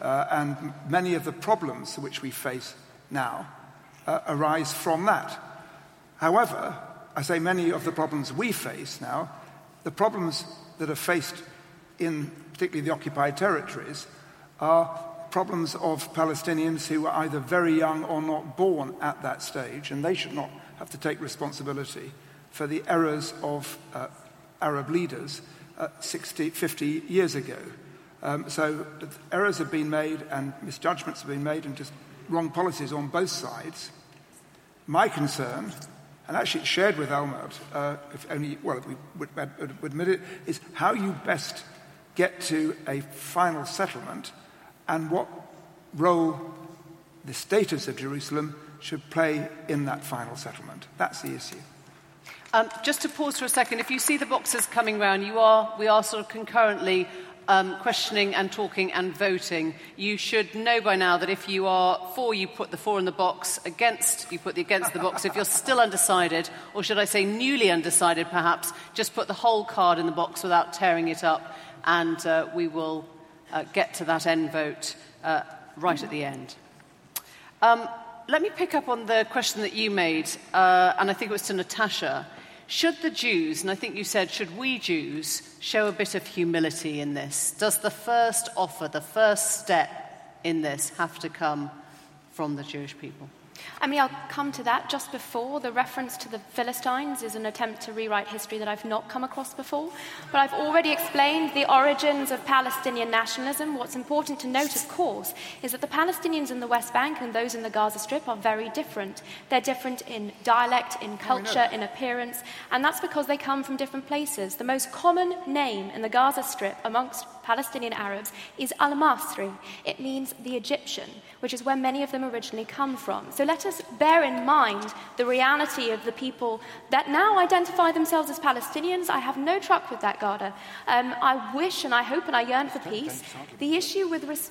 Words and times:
Uh, 0.00 0.26
and 0.30 0.72
many 0.88 1.14
of 1.14 1.24
the 1.24 1.32
problems 1.32 1.98
which 1.98 2.22
we 2.22 2.30
face 2.30 2.74
now 3.10 3.46
uh, 4.06 4.20
arise 4.28 4.72
from 4.72 5.04
that. 5.06 5.38
However, 6.16 6.76
I 7.16 7.22
say 7.22 7.38
many 7.38 7.70
of 7.70 7.84
the 7.84 7.92
problems 7.92 8.32
we 8.32 8.52
face 8.52 9.00
now, 9.00 9.30
the 9.84 9.90
problems 9.90 10.44
that 10.78 10.90
are 10.90 10.94
faced 10.94 11.42
in 12.00 12.30
particularly 12.52 12.86
the 12.86 12.92
occupied 12.92 13.36
territories, 13.36 14.06
are 14.58 14.86
problems 15.30 15.74
of 15.76 16.12
Palestinians 16.12 16.86
who 16.86 17.02
were 17.02 17.10
either 17.10 17.38
very 17.38 17.78
young 17.78 18.04
or 18.04 18.20
not 18.20 18.56
born 18.56 18.94
at 19.00 19.22
that 19.22 19.42
stage, 19.42 19.90
and 19.90 20.04
they 20.04 20.14
should 20.14 20.34
not 20.34 20.50
have 20.78 20.90
to 20.90 20.98
take 20.98 21.20
responsibility 21.20 22.12
for 22.50 22.66
the 22.66 22.82
errors 22.88 23.32
of 23.42 23.78
uh, 23.94 24.08
Arab 24.60 24.90
leaders 24.90 25.42
uh, 25.78 25.88
60, 26.00 26.50
50 26.50 27.04
years 27.08 27.34
ago. 27.34 27.56
Um, 28.22 28.50
so 28.50 28.86
errors 29.32 29.58
have 29.58 29.70
been 29.70 29.88
made 29.88 30.22
and 30.30 30.52
misjudgments 30.62 31.22
have 31.22 31.30
been 31.30 31.44
made 31.44 31.64
and 31.64 31.76
just 31.76 31.92
wrong 32.28 32.50
policies 32.50 32.92
on 32.92 33.08
both 33.08 33.30
sides. 33.30 33.90
My 34.86 35.08
concern, 35.08 35.72
and 36.28 36.36
actually 36.36 36.62
it's 36.62 36.68
shared 36.68 36.98
with 36.98 37.08
Olmert, 37.10 37.58
uh, 37.72 37.96
if 38.12 38.30
only, 38.30 38.58
well, 38.62 38.78
if 38.78 38.86
we 38.86 38.96
would, 39.16 39.30
would 39.80 39.92
admit 39.92 40.08
it, 40.08 40.20
is 40.46 40.60
how 40.74 40.92
you 40.92 41.12
best 41.24 41.64
get 42.14 42.40
to 42.42 42.76
a 42.86 43.00
final 43.00 43.64
settlement 43.64 44.32
and 44.88 45.10
what 45.10 45.28
role 45.94 46.40
the 47.24 47.34
status 47.34 47.88
of 47.88 47.96
Jerusalem 47.96 48.56
should 48.80 49.08
play 49.10 49.48
in 49.68 49.84
that 49.84 50.02
final 50.02 50.36
settlement. 50.36 50.86
That's 50.96 51.22
the 51.22 51.34
issue. 51.34 51.58
Um, 52.52 52.68
just 52.82 53.02
to 53.02 53.08
pause 53.08 53.38
for 53.38 53.44
a 53.44 53.48
second, 53.48 53.78
if 53.78 53.90
you 53.90 53.98
see 53.98 54.16
the 54.16 54.26
boxes 54.26 54.66
coming 54.66 54.98
round, 54.98 55.24
you 55.24 55.38
are, 55.38 55.72
we 55.78 55.86
are 55.86 56.02
sort 56.02 56.24
of 56.24 56.28
concurrently 56.28 57.06
um, 57.46 57.76
questioning 57.80 58.34
and 58.34 58.50
talking 58.50 58.92
and 58.92 59.16
voting. 59.16 59.74
You 59.96 60.16
should 60.16 60.54
know 60.54 60.80
by 60.80 60.96
now 60.96 61.18
that 61.18 61.28
if 61.28 61.48
you 61.48 61.66
are 61.66 61.98
for, 62.14 62.34
you 62.34 62.48
put 62.48 62.70
the 62.70 62.76
for 62.76 62.98
in 62.98 63.04
the 63.04 63.12
box, 63.12 63.60
against, 63.64 64.30
you 64.32 64.38
put 64.38 64.54
the 64.54 64.60
against 64.60 64.92
the 64.92 64.98
box. 64.98 65.24
If 65.24 65.36
you're 65.36 65.44
still 65.44 65.80
undecided, 65.80 66.50
or 66.74 66.82
should 66.82 66.98
I 66.98 67.04
say 67.04 67.24
newly 67.24 67.70
undecided 67.70 68.28
perhaps, 68.28 68.72
just 68.94 69.14
put 69.14 69.28
the 69.28 69.34
whole 69.34 69.64
card 69.64 69.98
in 69.98 70.06
the 70.06 70.12
box 70.12 70.42
without 70.42 70.72
tearing 70.72 71.08
it 71.08 71.22
up 71.22 71.56
and 71.84 72.24
uh, 72.26 72.48
we 72.54 72.68
will 72.68 73.06
uh, 73.52 73.64
get 73.72 73.94
to 73.94 74.04
that 74.04 74.26
end 74.26 74.52
vote 74.52 74.94
uh, 75.24 75.42
right 75.76 76.02
at 76.02 76.10
the 76.10 76.24
end. 76.24 76.54
Um, 77.62 77.88
let 78.28 78.42
me 78.42 78.50
pick 78.54 78.74
up 78.74 78.88
on 78.88 79.06
the 79.06 79.26
question 79.30 79.62
that 79.62 79.72
you 79.72 79.90
made, 79.90 80.30
uh, 80.54 80.94
and 80.98 81.10
I 81.10 81.14
think 81.14 81.30
it 81.30 81.32
was 81.32 81.42
to 81.48 81.54
Natasha. 81.54 82.26
Should 82.66 83.02
the 83.02 83.10
Jews, 83.10 83.62
and 83.62 83.70
I 83.70 83.74
think 83.74 83.96
you 83.96 84.04
said, 84.04 84.30
should 84.30 84.56
we 84.56 84.78
Jews 84.78 85.42
show 85.58 85.88
a 85.88 85.92
bit 85.92 86.14
of 86.14 86.24
humility 86.26 87.00
in 87.00 87.14
this? 87.14 87.52
Does 87.58 87.78
the 87.78 87.90
first 87.90 88.48
offer, 88.56 88.86
the 88.86 89.00
first 89.00 89.60
step 89.60 89.90
in 90.44 90.62
this, 90.62 90.90
have 90.90 91.18
to 91.18 91.28
come 91.28 91.70
from 92.32 92.54
the 92.54 92.62
Jewish 92.62 92.96
people? 92.96 93.28
I 93.80 93.86
mean, 93.86 94.00
I'll 94.00 94.10
come 94.28 94.52
to 94.52 94.62
that 94.64 94.90
just 94.90 95.12
before. 95.12 95.60
The 95.60 95.72
reference 95.72 96.16
to 96.18 96.28
the 96.28 96.38
Philistines 96.38 97.22
is 97.22 97.34
an 97.34 97.46
attempt 97.46 97.82
to 97.82 97.92
rewrite 97.92 98.28
history 98.28 98.58
that 98.58 98.68
I've 98.68 98.84
not 98.84 99.08
come 99.08 99.24
across 99.24 99.54
before. 99.54 99.90
But 100.32 100.38
I've 100.38 100.52
already 100.52 100.92
explained 100.92 101.52
the 101.54 101.70
origins 101.72 102.30
of 102.30 102.44
Palestinian 102.44 103.10
nationalism. 103.10 103.76
What's 103.76 103.96
important 103.96 104.40
to 104.40 104.46
note, 104.48 104.76
of 104.76 104.88
course, 104.88 105.34
is 105.62 105.72
that 105.72 105.80
the 105.80 105.86
Palestinians 105.86 106.50
in 106.50 106.60
the 106.60 106.66
West 106.66 106.92
Bank 106.92 107.18
and 107.20 107.32
those 107.32 107.54
in 107.54 107.62
the 107.62 107.70
Gaza 107.70 107.98
Strip 107.98 108.28
are 108.28 108.36
very 108.36 108.68
different. 108.70 109.22
They're 109.48 109.60
different 109.60 110.02
in 110.02 110.32
dialect, 110.44 111.02
in 111.02 111.18
culture, 111.18 111.68
in 111.72 111.82
appearance, 111.82 112.42
and 112.70 112.84
that's 112.84 113.00
because 113.00 113.26
they 113.26 113.36
come 113.36 113.62
from 113.62 113.76
different 113.76 114.06
places. 114.06 114.56
The 114.56 114.64
most 114.64 114.92
common 114.92 115.34
name 115.46 115.90
in 115.90 116.02
the 116.02 116.08
Gaza 116.08 116.42
Strip 116.42 116.76
amongst 116.84 117.26
Palestinian 117.42 117.92
Arabs 117.92 118.32
is 118.58 118.72
Al 118.78 118.92
Masri. 118.92 119.52
It 119.84 120.00
means 120.00 120.34
the 120.42 120.56
Egyptian, 120.56 121.10
which 121.40 121.52
is 121.52 121.64
where 121.64 121.76
many 121.76 122.02
of 122.02 122.12
them 122.12 122.24
originally 122.24 122.64
come 122.64 122.96
from. 122.96 123.26
So 123.30 123.44
let 123.44 123.66
us 123.66 123.82
bear 123.98 124.22
in 124.24 124.44
mind 124.44 124.94
the 125.16 125.26
reality 125.26 125.90
of 125.90 126.04
the 126.04 126.12
people 126.12 126.60
that 126.90 127.08
now 127.08 127.38
identify 127.38 127.92
themselves 127.92 128.30
as 128.30 128.38
Palestinians. 128.38 129.10
I 129.10 129.18
have 129.18 129.36
no 129.36 129.58
truck 129.58 129.90
with 129.90 130.00
that, 130.00 130.20
Ghada. 130.20 130.52
Um, 130.86 131.14
I 131.22 131.54
wish 131.54 131.84
and 131.84 131.94
I 131.94 132.02
hope 132.02 132.26
and 132.26 132.36
I 132.36 132.42
yearn 132.42 132.68
for 132.68 132.78
peace. 132.80 133.22
The 133.58 133.76
issue 133.76 134.08
with. 134.08 134.24
Res- 134.24 134.50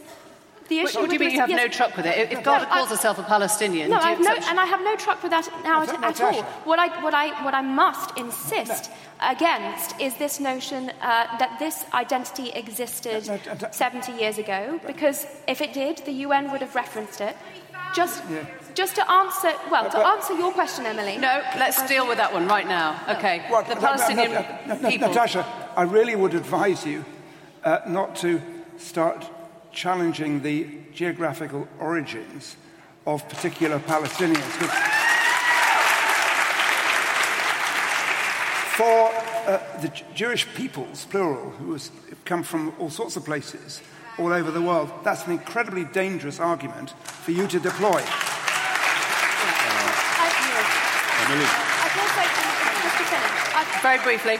the 0.69 0.79
issue 0.79 0.99
what 0.99 1.09
do 1.09 1.13
you 1.13 1.19
mean 1.19 1.31
you 1.31 1.39
have 1.39 1.49
yes, 1.49 1.57
no 1.57 1.67
truck 1.67 1.97
with 1.97 2.05
it? 2.05 2.17
If, 2.17 2.31
if 2.31 2.43
God 2.43 2.61
no, 2.61 2.67
calls 2.67 2.87
I, 2.87 2.95
herself 2.95 3.19
a 3.19 3.23
Palestinian, 3.23 3.89
no, 3.89 3.97
I 3.97 4.11
have 4.11 4.21
no, 4.21 4.33
and 4.49 4.59
I 4.59 4.65
have 4.65 4.81
no 4.81 4.95
truck 4.95 5.21
with 5.21 5.31
that 5.31 5.49
now 5.63 5.81
at, 5.81 6.03
at 6.03 6.21
all. 6.21 6.43
What 6.63 6.79
I, 6.79 7.01
what 7.03 7.13
I, 7.13 7.43
what 7.43 7.53
I 7.53 7.61
must 7.61 8.17
insist 8.17 8.91
against 9.19 9.99
is 9.99 10.15
this 10.15 10.39
notion 10.39 10.91
uh, 11.01 11.37
that 11.39 11.57
this 11.59 11.85
identity 11.93 12.51
existed 12.51 13.23
70 13.71 14.13
years 14.13 14.37
ago, 14.37 14.79
because 14.85 15.25
if 15.47 15.61
it 15.61 15.73
did, 15.73 15.97
the 16.05 16.13
UN 16.25 16.51
would 16.51 16.61
have 16.61 16.75
referenced 16.75 17.19
it. 17.19 17.35
Just, 17.95 18.23
yeah. 18.29 18.45
just 18.75 18.95
to 18.95 19.11
answer, 19.11 19.51
well, 19.71 19.89
to 19.89 19.97
answer 19.97 20.35
your 20.35 20.51
question, 20.51 20.85
Emily. 20.85 21.17
No, 21.17 21.41
let's 21.57 21.85
deal 21.87 22.07
with 22.07 22.17
that 22.19 22.31
one 22.31 22.47
right 22.47 22.67
now. 22.67 23.01
Okay, 23.17 23.45
well, 23.49 23.63
the 23.63 23.75
Palestinian 23.75 24.43
people. 24.87 25.07
Natasha, 25.07 25.45
I 25.75 25.83
really 25.83 26.15
would 26.15 26.35
advise 26.35 26.85
you 26.85 27.03
uh, 27.63 27.79
not 27.87 28.15
to 28.17 28.41
start 28.77 29.27
challenging 29.79 30.41
the 30.41 30.67
geographical 30.93 31.65
origins 31.79 32.57
of 33.07 33.25
particular 33.29 33.79
Palestinians. 33.79 34.43
For 38.75 39.09
uh, 39.47 39.79
the 39.79 39.89
Jewish 40.13 40.53
peoples, 40.53 41.05
plural, 41.05 41.51
who 41.51 41.71
has 41.71 41.91
come 42.25 42.43
from 42.43 42.73
all 42.77 42.89
sorts 42.89 43.15
of 43.15 43.23
places 43.23 43.81
all 44.17 44.33
over 44.33 44.51
the 44.51 44.61
world, 44.61 44.91
that's 45.05 45.25
an 45.27 45.31
incredibly 45.31 45.85
dangerous 45.85 46.41
argument 46.41 46.89
for 47.23 47.31
you 47.31 47.47
to 47.47 47.57
deploy. 47.57 48.03
Very 53.81 54.03
briefly. 54.03 54.39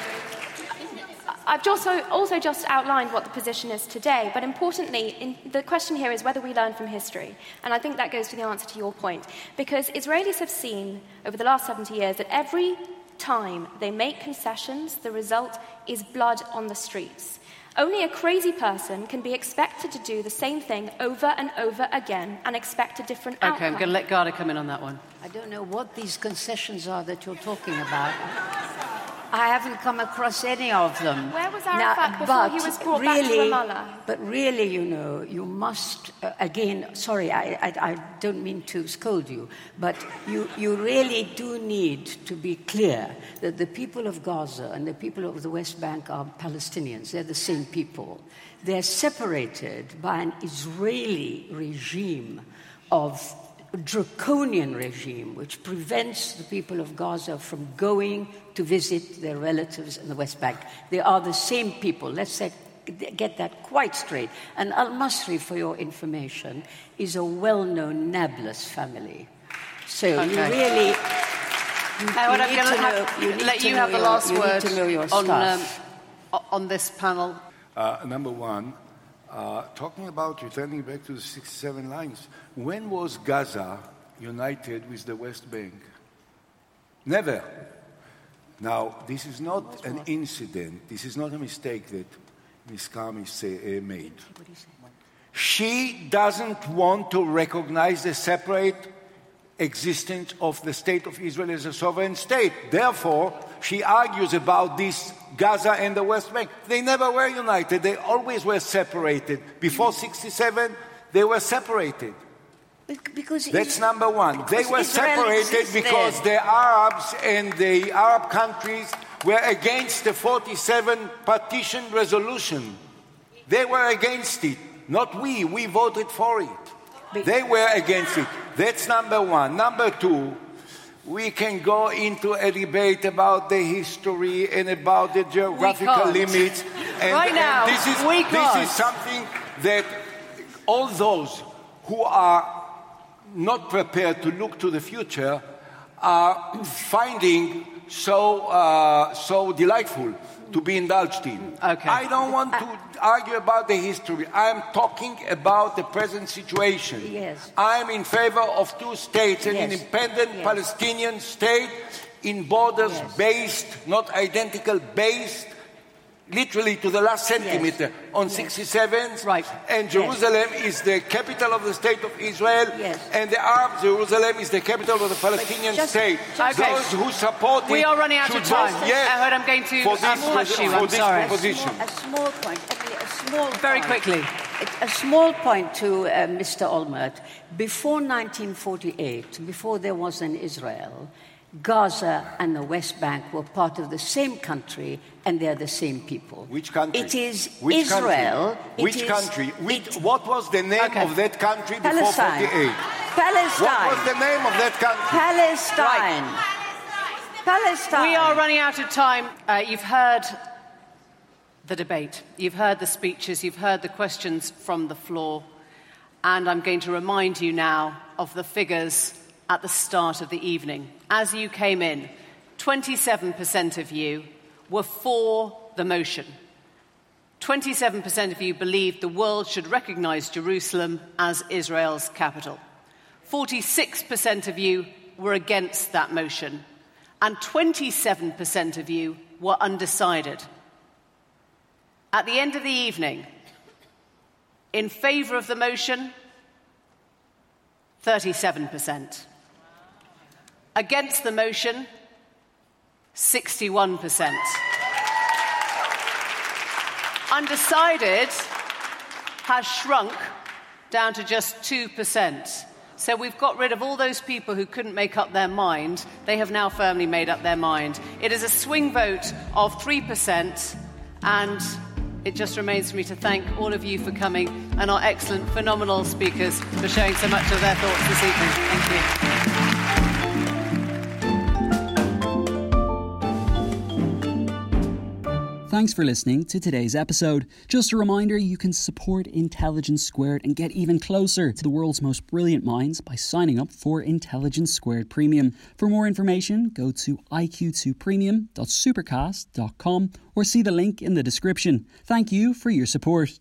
I've 1.49 1.65
also, 1.65 2.03
also 2.11 2.39
just 2.39 2.63
outlined 2.69 3.11
what 3.11 3.23
the 3.23 3.31
position 3.31 3.71
is 3.71 3.87
today, 3.87 4.29
but 4.35 4.43
importantly, 4.43 5.15
in, 5.19 5.35
the 5.51 5.63
question 5.63 5.95
here 5.95 6.11
is 6.11 6.23
whether 6.23 6.39
we 6.39 6.53
learn 6.53 6.75
from 6.75 6.85
history. 6.85 7.35
And 7.63 7.73
I 7.73 7.79
think 7.79 7.97
that 7.97 8.11
goes 8.11 8.27
to 8.27 8.35
the 8.35 8.43
answer 8.43 8.67
to 8.67 8.77
your 8.77 8.93
point. 8.93 9.25
Because 9.57 9.89
Israelis 9.89 10.37
have 10.37 10.49
seen 10.51 11.01
over 11.25 11.35
the 11.37 11.43
last 11.43 11.65
70 11.65 11.95
years 11.95 12.17
that 12.17 12.27
every 12.29 12.77
time 13.17 13.67
they 13.79 13.89
make 13.89 14.19
concessions, 14.19 14.97
the 14.97 15.11
result 15.11 15.57
is 15.87 16.03
blood 16.03 16.39
on 16.53 16.67
the 16.67 16.75
streets. 16.75 17.39
Only 17.77 18.03
a 18.03 18.09
crazy 18.09 18.51
person 18.51 19.07
can 19.07 19.21
be 19.21 19.33
expected 19.33 19.91
to 19.93 19.99
do 19.99 20.21
the 20.21 20.29
same 20.29 20.61
thing 20.61 20.91
over 20.99 21.33
and 21.35 21.49
over 21.57 21.89
again 21.91 22.37
and 22.45 22.55
expect 22.55 22.99
a 22.99 23.03
different 23.03 23.39
okay, 23.39 23.47
outcome. 23.47 23.55
Okay, 23.55 23.65
I'm 23.65 23.79
going 23.79 23.87
to 23.87 23.93
let 23.93 24.07
Ghada 24.07 24.35
come 24.35 24.51
in 24.51 24.57
on 24.57 24.67
that 24.67 24.83
one. 24.83 24.99
I 25.23 25.29
don't 25.29 25.49
know 25.49 25.63
what 25.63 25.95
these 25.95 26.15
concessions 26.15 26.87
are 26.87 27.03
that 27.05 27.25
you're 27.25 27.35
talking 27.37 27.73
about. 27.73 28.13
I 29.31 29.47
haven't 29.49 29.77
come 29.81 29.99
across 29.99 30.43
any 30.43 30.71
of 30.71 30.97
them. 30.99 31.31
Where 31.31 31.51
was 31.51 31.65
Arafat 31.65 32.11
now, 32.11 32.19
before 32.19 32.49
he 32.49 32.65
was 32.65 32.77
brought 32.79 33.01
really, 33.01 33.49
back 33.49 33.67
to 33.67 33.73
Ramallah? 33.73 34.05
But 34.07 34.27
really, 34.27 34.63
you 34.63 34.83
know, 34.83 35.21
you 35.21 35.45
must, 35.45 36.11
uh, 36.23 36.31
again, 36.39 36.95
sorry, 36.95 37.31
I, 37.31 37.57
I, 37.61 37.91
I, 37.91 38.03
don't 38.19 38.43
mean 38.43 38.63
to 38.63 38.87
scold 38.87 39.29
you, 39.29 39.47
but 39.79 39.95
you, 40.27 40.49
you 40.57 40.75
really 40.75 41.29
do 41.35 41.59
need 41.59 42.05
to 42.25 42.35
be 42.35 42.55
clear 42.55 43.15
that 43.41 43.57
the 43.57 43.67
people 43.67 44.07
of 44.07 44.23
Gaza 44.23 44.71
and 44.71 44.87
the 44.87 44.93
people 44.93 45.25
of 45.25 45.43
the 45.43 45.49
West 45.49 45.79
Bank 45.79 46.09
are 46.09 46.25
Palestinians. 46.39 47.11
They're 47.11 47.23
the 47.23 47.33
same 47.33 47.65
people. 47.65 48.19
They're 48.63 48.81
separated 48.81 50.01
by 50.01 50.21
an 50.21 50.33
Israeli 50.41 51.47
regime 51.51 52.41
of 52.91 53.35
draconian 53.77 54.75
regime 54.75 55.35
which 55.35 55.61
prevents 55.63 56.33
the 56.33 56.43
people 56.43 56.79
of 56.79 56.95
Gaza 56.95 57.37
from 57.37 57.67
going 57.77 58.27
to 58.55 58.63
visit 58.63 59.21
their 59.21 59.37
relatives 59.37 59.97
in 59.97 60.09
the 60.09 60.15
West 60.15 60.41
Bank. 60.41 60.57
They 60.89 60.99
are 60.99 61.21
the 61.21 61.33
same 61.33 61.73
people. 61.73 62.09
Let's 62.09 62.31
say, 62.31 62.51
get 63.15 63.37
that 63.37 63.63
quite 63.63 63.95
straight. 63.95 64.29
And 64.57 64.73
Al 64.73 64.89
Masri, 64.89 65.39
for 65.39 65.57
your 65.57 65.77
information, 65.77 66.63
is 66.97 67.15
a 67.15 67.23
well 67.23 67.63
known 67.63 68.11
Nablus 68.11 68.65
family. 68.65 69.27
So 69.87 70.07
okay. 70.07 70.29
you 70.29 70.37
really. 70.37 70.87
You, 70.87 72.05
you 72.05 72.13
I'm 72.15 72.55
going 72.55 72.67
to 72.67 72.77
have, 72.77 73.23
you 73.23 73.45
let 73.45 73.63
you 73.63 73.75
have 73.75 73.91
the 73.91 73.99
last 73.99 74.31
word 74.31 74.65
on, 75.11 75.29
um, 75.29 75.61
on 76.51 76.67
this 76.67 76.91
panel. 76.97 77.35
Uh, 77.75 77.97
number 78.05 78.29
one, 78.29 78.73
uh, 79.31 79.63
talking 79.75 80.07
about 80.07 80.41
returning 80.41 80.81
back 80.81 81.05
to 81.05 81.13
the 81.13 81.21
67 81.21 81.89
lines, 81.89 82.27
when 82.55 82.89
was 82.89 83.17
Gaza 83.17 83.79
united 84.19 84.89
with 84.89 85.05
the 85.05 85.15
West 85.15 85.49
Bank? 85.49 85.73
Never. 87.05 87.43
Now, 88.59 88.95
this 89.07 89.25
is 89.25 89.39
not 89.39 89.85
an 89.85 90.01
incident, 90.05 90.87
this 90.89 91.05
is 91.05 91.15
not 91.15 91.33
a 91.33 91.39
mistake 91.39 91.87
that 91.87 92.07
Ms. 92.69 92.89
Karmi 92.93 93.27
say, 93.27 93.77
uh, 93.77 93.81
made. 93.81 94.13
She 95.31 96.07
doesn't 96.09 96.67
want 96.69 97.11
to 97.11 97.23
recognize 97.23 98.03
the 98.03 98.13
separate 98.13 98.75
existence 99.59 100.33
of 100.41 100.61
the 100.63 100.73
state 100.73 101.05
of 101.05 101.19
Israel 101.19 101.51
as 101.51 101.65
a 101.65 101.73
sovereign 101.73 102.15
state. 102.15 102.53
Therefore, 102.71 103.37
she 103.61 103.83
argues 103.83 104.33
about 104.33 104.77
this 104.77 105.13
Gaza 105.37 105.71
and 105.71 105.95
the 105.95 106.03
West 106.03 106.33
Bank. 106.33 106.49
They 106.67 106.81
never 106.81 107.11
were 107.11 107.27
united, 107.27 107.83
they 107.83 107.95
always 107.95 108.45
were 108.45 108.59
separated. 108.59 109.41
Before 109.59 109.93
67, 109.93 110.75
they 111.11 111.23
were 111.23 111.39
separated. 111.39 112.13
Because 113.13 113.45
That's 113.45 113.79
number 113.79 114.09
one. 114.09 114.45
They 114.49 114.65
were 114.65 114.83
separated 114.83 115.67
because 115.71 116.21
the 116.21 116.43
Arabs 116.43 117.13
and 117.23 117.53
the 117.53 117.91
Arab 117.91 118.31
countries 118.31 118.91
were 119.23 119.39
against 119.45 120.05
the 120.05 120.13
47 120.13 120.97
partition 121.23 121.83
resolution. 121.91 122.77
They 123.47 123.65
were 123.65 123.91
against 123.91 124.43
it. 124.43 124.57
Not 124.87 125.21
we. 125.21 125.45
We 125.45 125.67
voted 125.67 126.07
for 126.07 126.41
it. 126.41 126.68
They 127.13 127.43
were 127.43 127.67
against 127.73 128.17
it. 128.17 128.27
That's 128.55 128.87
number 128.87 129.21
one. 129.21 129.55
Number 129.55 129.89
two, 129.89 130.35
we 131.05 131.31
can 131.31 131.59
go 131.59 131.89
into 131.89 132.33
a 132.33 132.51
debate 132.51 133.05
about 133.05 133.49
the 133.49 133.57
history 133.57 134.51
and 134.51 134.69
about 134.69 135.13
the 135.13 135.23
geographical 135.23 136.11
limits. 136.11 136.63
And, 137.01 137.13
right 137.13 137.33
now, 137.33 137.65
and 137.65 137.73
this 137.73 137.87
is, 137.87 138.05
we 138.05 138.23
this 138.23 138.55
is 138.57 138.71
something 138.71 139.25
that 139.61 139.85
all 140.65 140.87
those 140.87 141.41
who 141.85 142.03
are 142.03 142.43
not 143.33 143.69
prepared 143.69 144.21
to 144.23 144.31
look 144.31 144.59
to 144.59 144.69
the 144.69 144.81
future 144.81 145.41
are 146.01 146.61
finding 146.65 147.65
so, 147.87 148.47
uh, 148.47 149.13
so 149.13 149.53
delightful 149.53 150.13
to 150.51 150.61
be 150.61 150.77
indulged 150.77 151.25
in. 151.25 151.57
Okay. 151.63 151.89
I 151.89 152.07
don't 152.07 152.31
want 152.31 152.53
to 152.53 152.79
argue 153.01 153.35
about 153.35 153.67
the 153.67 153.75
history. 153.75 154.25
I'm 154.33 154.61
talking 154.73 155.17
about 155.29 155.75
the 155.75 155.83
present 155.83 156.29
situation. 156.29 157.01
Yes. 157.11 157.51
I'm 157.57 157.89
in 157.89 158.03
favor 158.03 158.41
of 158.41 158.77
two 158.79 158.95
states, 158.95 159.45
an 159.45 159.55
yes. 159.55 159.71
independent 159.71 160.31
yes. 160.35 160.43
Palestinian 160.43 161.19
state 161.19 161.69
in 162.23 162.43
borders 162.43 162.99
based, 163.17 163.87
not 163.87 164.11
identical, 164.13 164.79
based 164.95 165.47
literally 166.31 166.75
to 166.77 166.89
the 166.89 167.01
last 167.01 167.27
centimeter 167.27 167.91
yes. 167.91 168.13
on 168.13 168.27
yes. 168.27 168.35
67. 168.35 169.25
Right. 169.25 169.45
And 169.69 169.89
Jerusalem 169.89 170.47
yes. 170.51 170.65
is 170.65 170.81
the 170.81 170.99
capital 171.01 171.53
of 171.53 171.63
the 171.63 171.73
state 171.73 172.03
of 172.03 172.17
Israel. 172.19 172.67
Yes. 172.77 172.99
And 173.13 173.29
the 173.29 173.41
Arab 173.43 173.81
Jerusalem 173.81 174.37
is 174.37 174.49
the 174.49 174.61
capital 174.61 175.03
of 175.03 175.09
the 175.09 175.15
Palestinian 175.15 175.75
just, 175.75 175.91
state. 175.91 176.19
Just, 176.37 176.59
okay. 176.59 176.73
Those 176.73 176.91
who 176.91 177.11
support 177.11 177.69
We 177.69 177.83
are 177.83 177.97
running 177.97 178.17
out 178.17 178.33
of 178.33 178.43
time. 178.43 178.73
yes, 178.87 179.09
I 179.09 179.23
heard 179.23 179.33
I'm 179.33 179.45
going 179.45 179.63
to 179.63 179.83
for 179.83 179.97
this, 179.97 180.23
hush 180.23 180.59
you. 180.59 180.69
for 180.69 180.75
I'm 180.77 180.85
this 180.85 180.95
sorry. 180.95 181.25
proposition. 181.25 181.69
A 181.69 181.87
small, 181.87 182.27
a 182.27 182.31
small 182.31 182.31
point. 182.31 182.59
A 183.01 183.07
small 183.07 183.51
Very 183.51 183.81
point. 183.81 184.03
quickly. 184.03 184.23
A 184.81 184.89
small 184.89 185.33
point 185.33 185.73
to 185.75 186.07
uh, 186.07 186.27
Mr. 186.27 186.67
Olmert. 186.67 187.21
Before 187.57 188.01
1948, 188.01 189.45
before 189.45 189.79
there 189.79 189.95
was 189.95 190.21
an 190.21 190.35
Israel, 190.35 191.09
Gaza 191.63 192.35
and 192.37 192.55
the 192.55 192.61
West 192.61 193.01
Bank 193.01 193.33
were 193.33 193.43
part 193.43 193.79
of 193.79 193.89
the 193.89 193.97
same 193.97 194.37
country 194.37 194.99
and 195.25 195.39
they're 195.39 195.55
the 195.55 195.67
same 195.67 196.01
people. 196.01 196.45
Which 196.45 196.71
country? 196.71 197.01
It 197.01 197.15
is 197.15 197.49
Which 197.59 197.77
Israel. 197.77 198.55
Country? 198.55 198.83
Which 198.83 198.95
is, 198.97 199.09
country? 199.09 199.47
Which, 199.65 199.87
it, 199.87 200.01
what 200.01 200.27
was 200.27 200.49
the 200.51 200.61
name 200.61 200.83
okay. 200.91 201.03
of 201.03 201.15
that 201.15 201.39
country 201.39 201.77
before 201.77 201.91
Palestine. 201.91 202.47
48? 202.47 202.71
Palestine. 203.15 203.65
What 203.65 203.97
was 203.97 204.05
the 204.05 204.19
name 204.19 204.45
of 204.45 204.53
that 204.61 204.73
country? 204.79 205.05
Palestine. 205.09 206.59
Palestine. 207.45 208.09
We 208.09 208.15
are 208.15 208.35
running 208.35 208.59
out 208.59 208.77
of 208.77 208.89
time. 208.91 209.25
Uh, 209.47 209.63
you've 209.67 209.81
heard 209.81 210.23
the 211.65 211.75
debate, 211.75 212.23
you've 212.37 212.53
heard 212.53 212.79
the 212.79 212.85
speeches, 212.85 213.43
you've 213.43 213.57
heard 213.57 213.81
the 213.81 213.89
questions 213.89 214.51
from 214.51 214.87
the 214.87 214.95
floor, 214.95 215.43
and 216.23 216.49
I'm 216.49 216.61
going 216.61 216.79
to 216.81 216.91
remind 216.91 217.41
you 217.41 217.53
now 217.53 217.97
of 218.17 218.33
the 218.33 218.43
figures 218.43 219.18
at 219.49 219.63
the 219.63 219.67
start 219.67 220.21
of 220.21 220.29
the 220.29 220.47
evening. 220.47 220.89
As 221.09 221.33
you 221.33 221.49
came 221.49 221.81
in, 221.81 222.07
27% 222.59 223.77
of 223.79 223.91
you 223.91 224.23
were 224.69 224.83
for 224.83 225.57
the 225.75 225.83
motion. 225.83 226.25
27% 227.41 228.31
of 228.31 228.41
you 228.41 228.53
believed 228.53 229.01
the 229.01 229.07
world 229.07 229.47
should 229.47 229.67
recognize 229.67 230.29
Jerusalem 230.29 230.99
as 231.17 231.43
Israel's 231.49 232.09
capital. 232.09 232.59
46% 233.31 234.47
of 234.47 234.59
you 234.59 234.85
were 235.17 235.33
against 235.33 235.93
that 235.93 236.13
motion. 236.13 236.63
And 237.21 237.35
27% 237.37 238.77
of 238.77 238.89
you 238.89 239.17
were 239.39 239.57
undecided. 239.59 240.43
At 242.11 242.25
the 242.25 242.39
end 242.39 242.55
of 242.55 242.63
the 242.63 242.69
evening, 242.69 243.25
in 244.73 244.89
favour 244.89 245.35
of 245.37 245.47
the 245.47 245.55
motion, 245.55 246.11
37%. 248.05 249.25
Against 250.79 251.25
the 251.25 251.31
motion, 251.33 251.85
61%. 253.13 254.33
Undecided 257.33 258.29
has 259.43 259.65
shrunk 259.67 260.13
down 260.89 261.13
to 261.15 261.23
just 261.25 261.57
2%. 261.57 262.63
So 262.95 263.17
we've 263.17 263.37
got 263.37 263.57
rid 263.57 263.73
of 263.73 263.81
all 263.81 263.97
those 263.97 264.21
people 264.21 264.55
who 264.55 264.65
couldn't 264.65 264.95
make 264.95 265.17
up 265.17 265.33
their 265.33 265.49
mind. 265.49 266.05
They 266.25 266.37
have 266.37 266.49
now 266.49 266.69
firmly 266.69 267.05
made 267.05 267.27
up 267.27 267.43
their 267.43 267.57
mind. 267.57 267.99
It 268.21 268.31
is 268.31 268.43
a 268.43 268.49
swing 268.49 268.93
vote 268.93 269.33
of 269.55 269.75
3%, 269.83 270.77
and 271.23 271.61
it 272.23 272.35
just 272.35 272.55
remains 272.55 272.91
for 272.91 272.95
me 272.95 273.03
to 273.03 273.17
thank 273.17 273.43
all 273.59 273.73
of 273.73 273.83
you 273.83 273.99
for 273.99 274.13
coming 274.13 274.47
and 274.77 274.89
our 274.89 275.01
excellent, 275.01 275.49
phenomenal 275.49 276.05
speakers 276.05 276.57
for 276.57 276.87
sharing 276.87 277.15
so 277.15 277.27
much 277.27 277.51
of 277.51 277.59
their 277.59 277.75
thoughts 277.75 278.07
this 278.07 278.23
evening. 278.23 278.49
Thank 278.49 279.23
you. 279.23 279.28
Thanks 285.69 285.93
for 285.93 286.03
listening 286.03 286.43
to 286.45 286.59
today's 286.59 286.95
episode. 286.95 287.45
Just 287.67 287.93
a 287.93 287.97
reminder 287.97 288.35
you 288.35 288.57
can 288.57 288.73
support 288.73 289.27
Intelligence 289.27 290.01
Squared 290.01 290.41
and 290.43 290.55
get 290.55 290.71
even 290.71 290.99
closer 290.99 291.51
to 291.51 291.61
the 291.61 291.69
world's 291.69 292.01
most 292.01 292.25
brilliant 292.25 292.65
minds 292.65 293.01
by 293.01 293.13
signing 293.13 293.59
up 293.59 293.71
for 293.71 294.01
Intelligence 294.01 294.73
Squared 294.73 295.11
Premium. 295.11 295.53
For 295.77 295.87
more 295.87 296.07
information, 296.07 296.71
go 296.73 296.89
to 296.91 297.19
iq2premium.supercast.com 297.31 300.11
or 300.35 300.43
see 300.43 300.63
the 300.63 300.71
link 300.71 301.03
in 301.03 301.13
the 301.13 301.21
description. 301.21 301.85
Thank 302.03 302.31
you 302.31 302.55
for 302.55 302.71
your 302.71 302.87
support. 302.87 303.39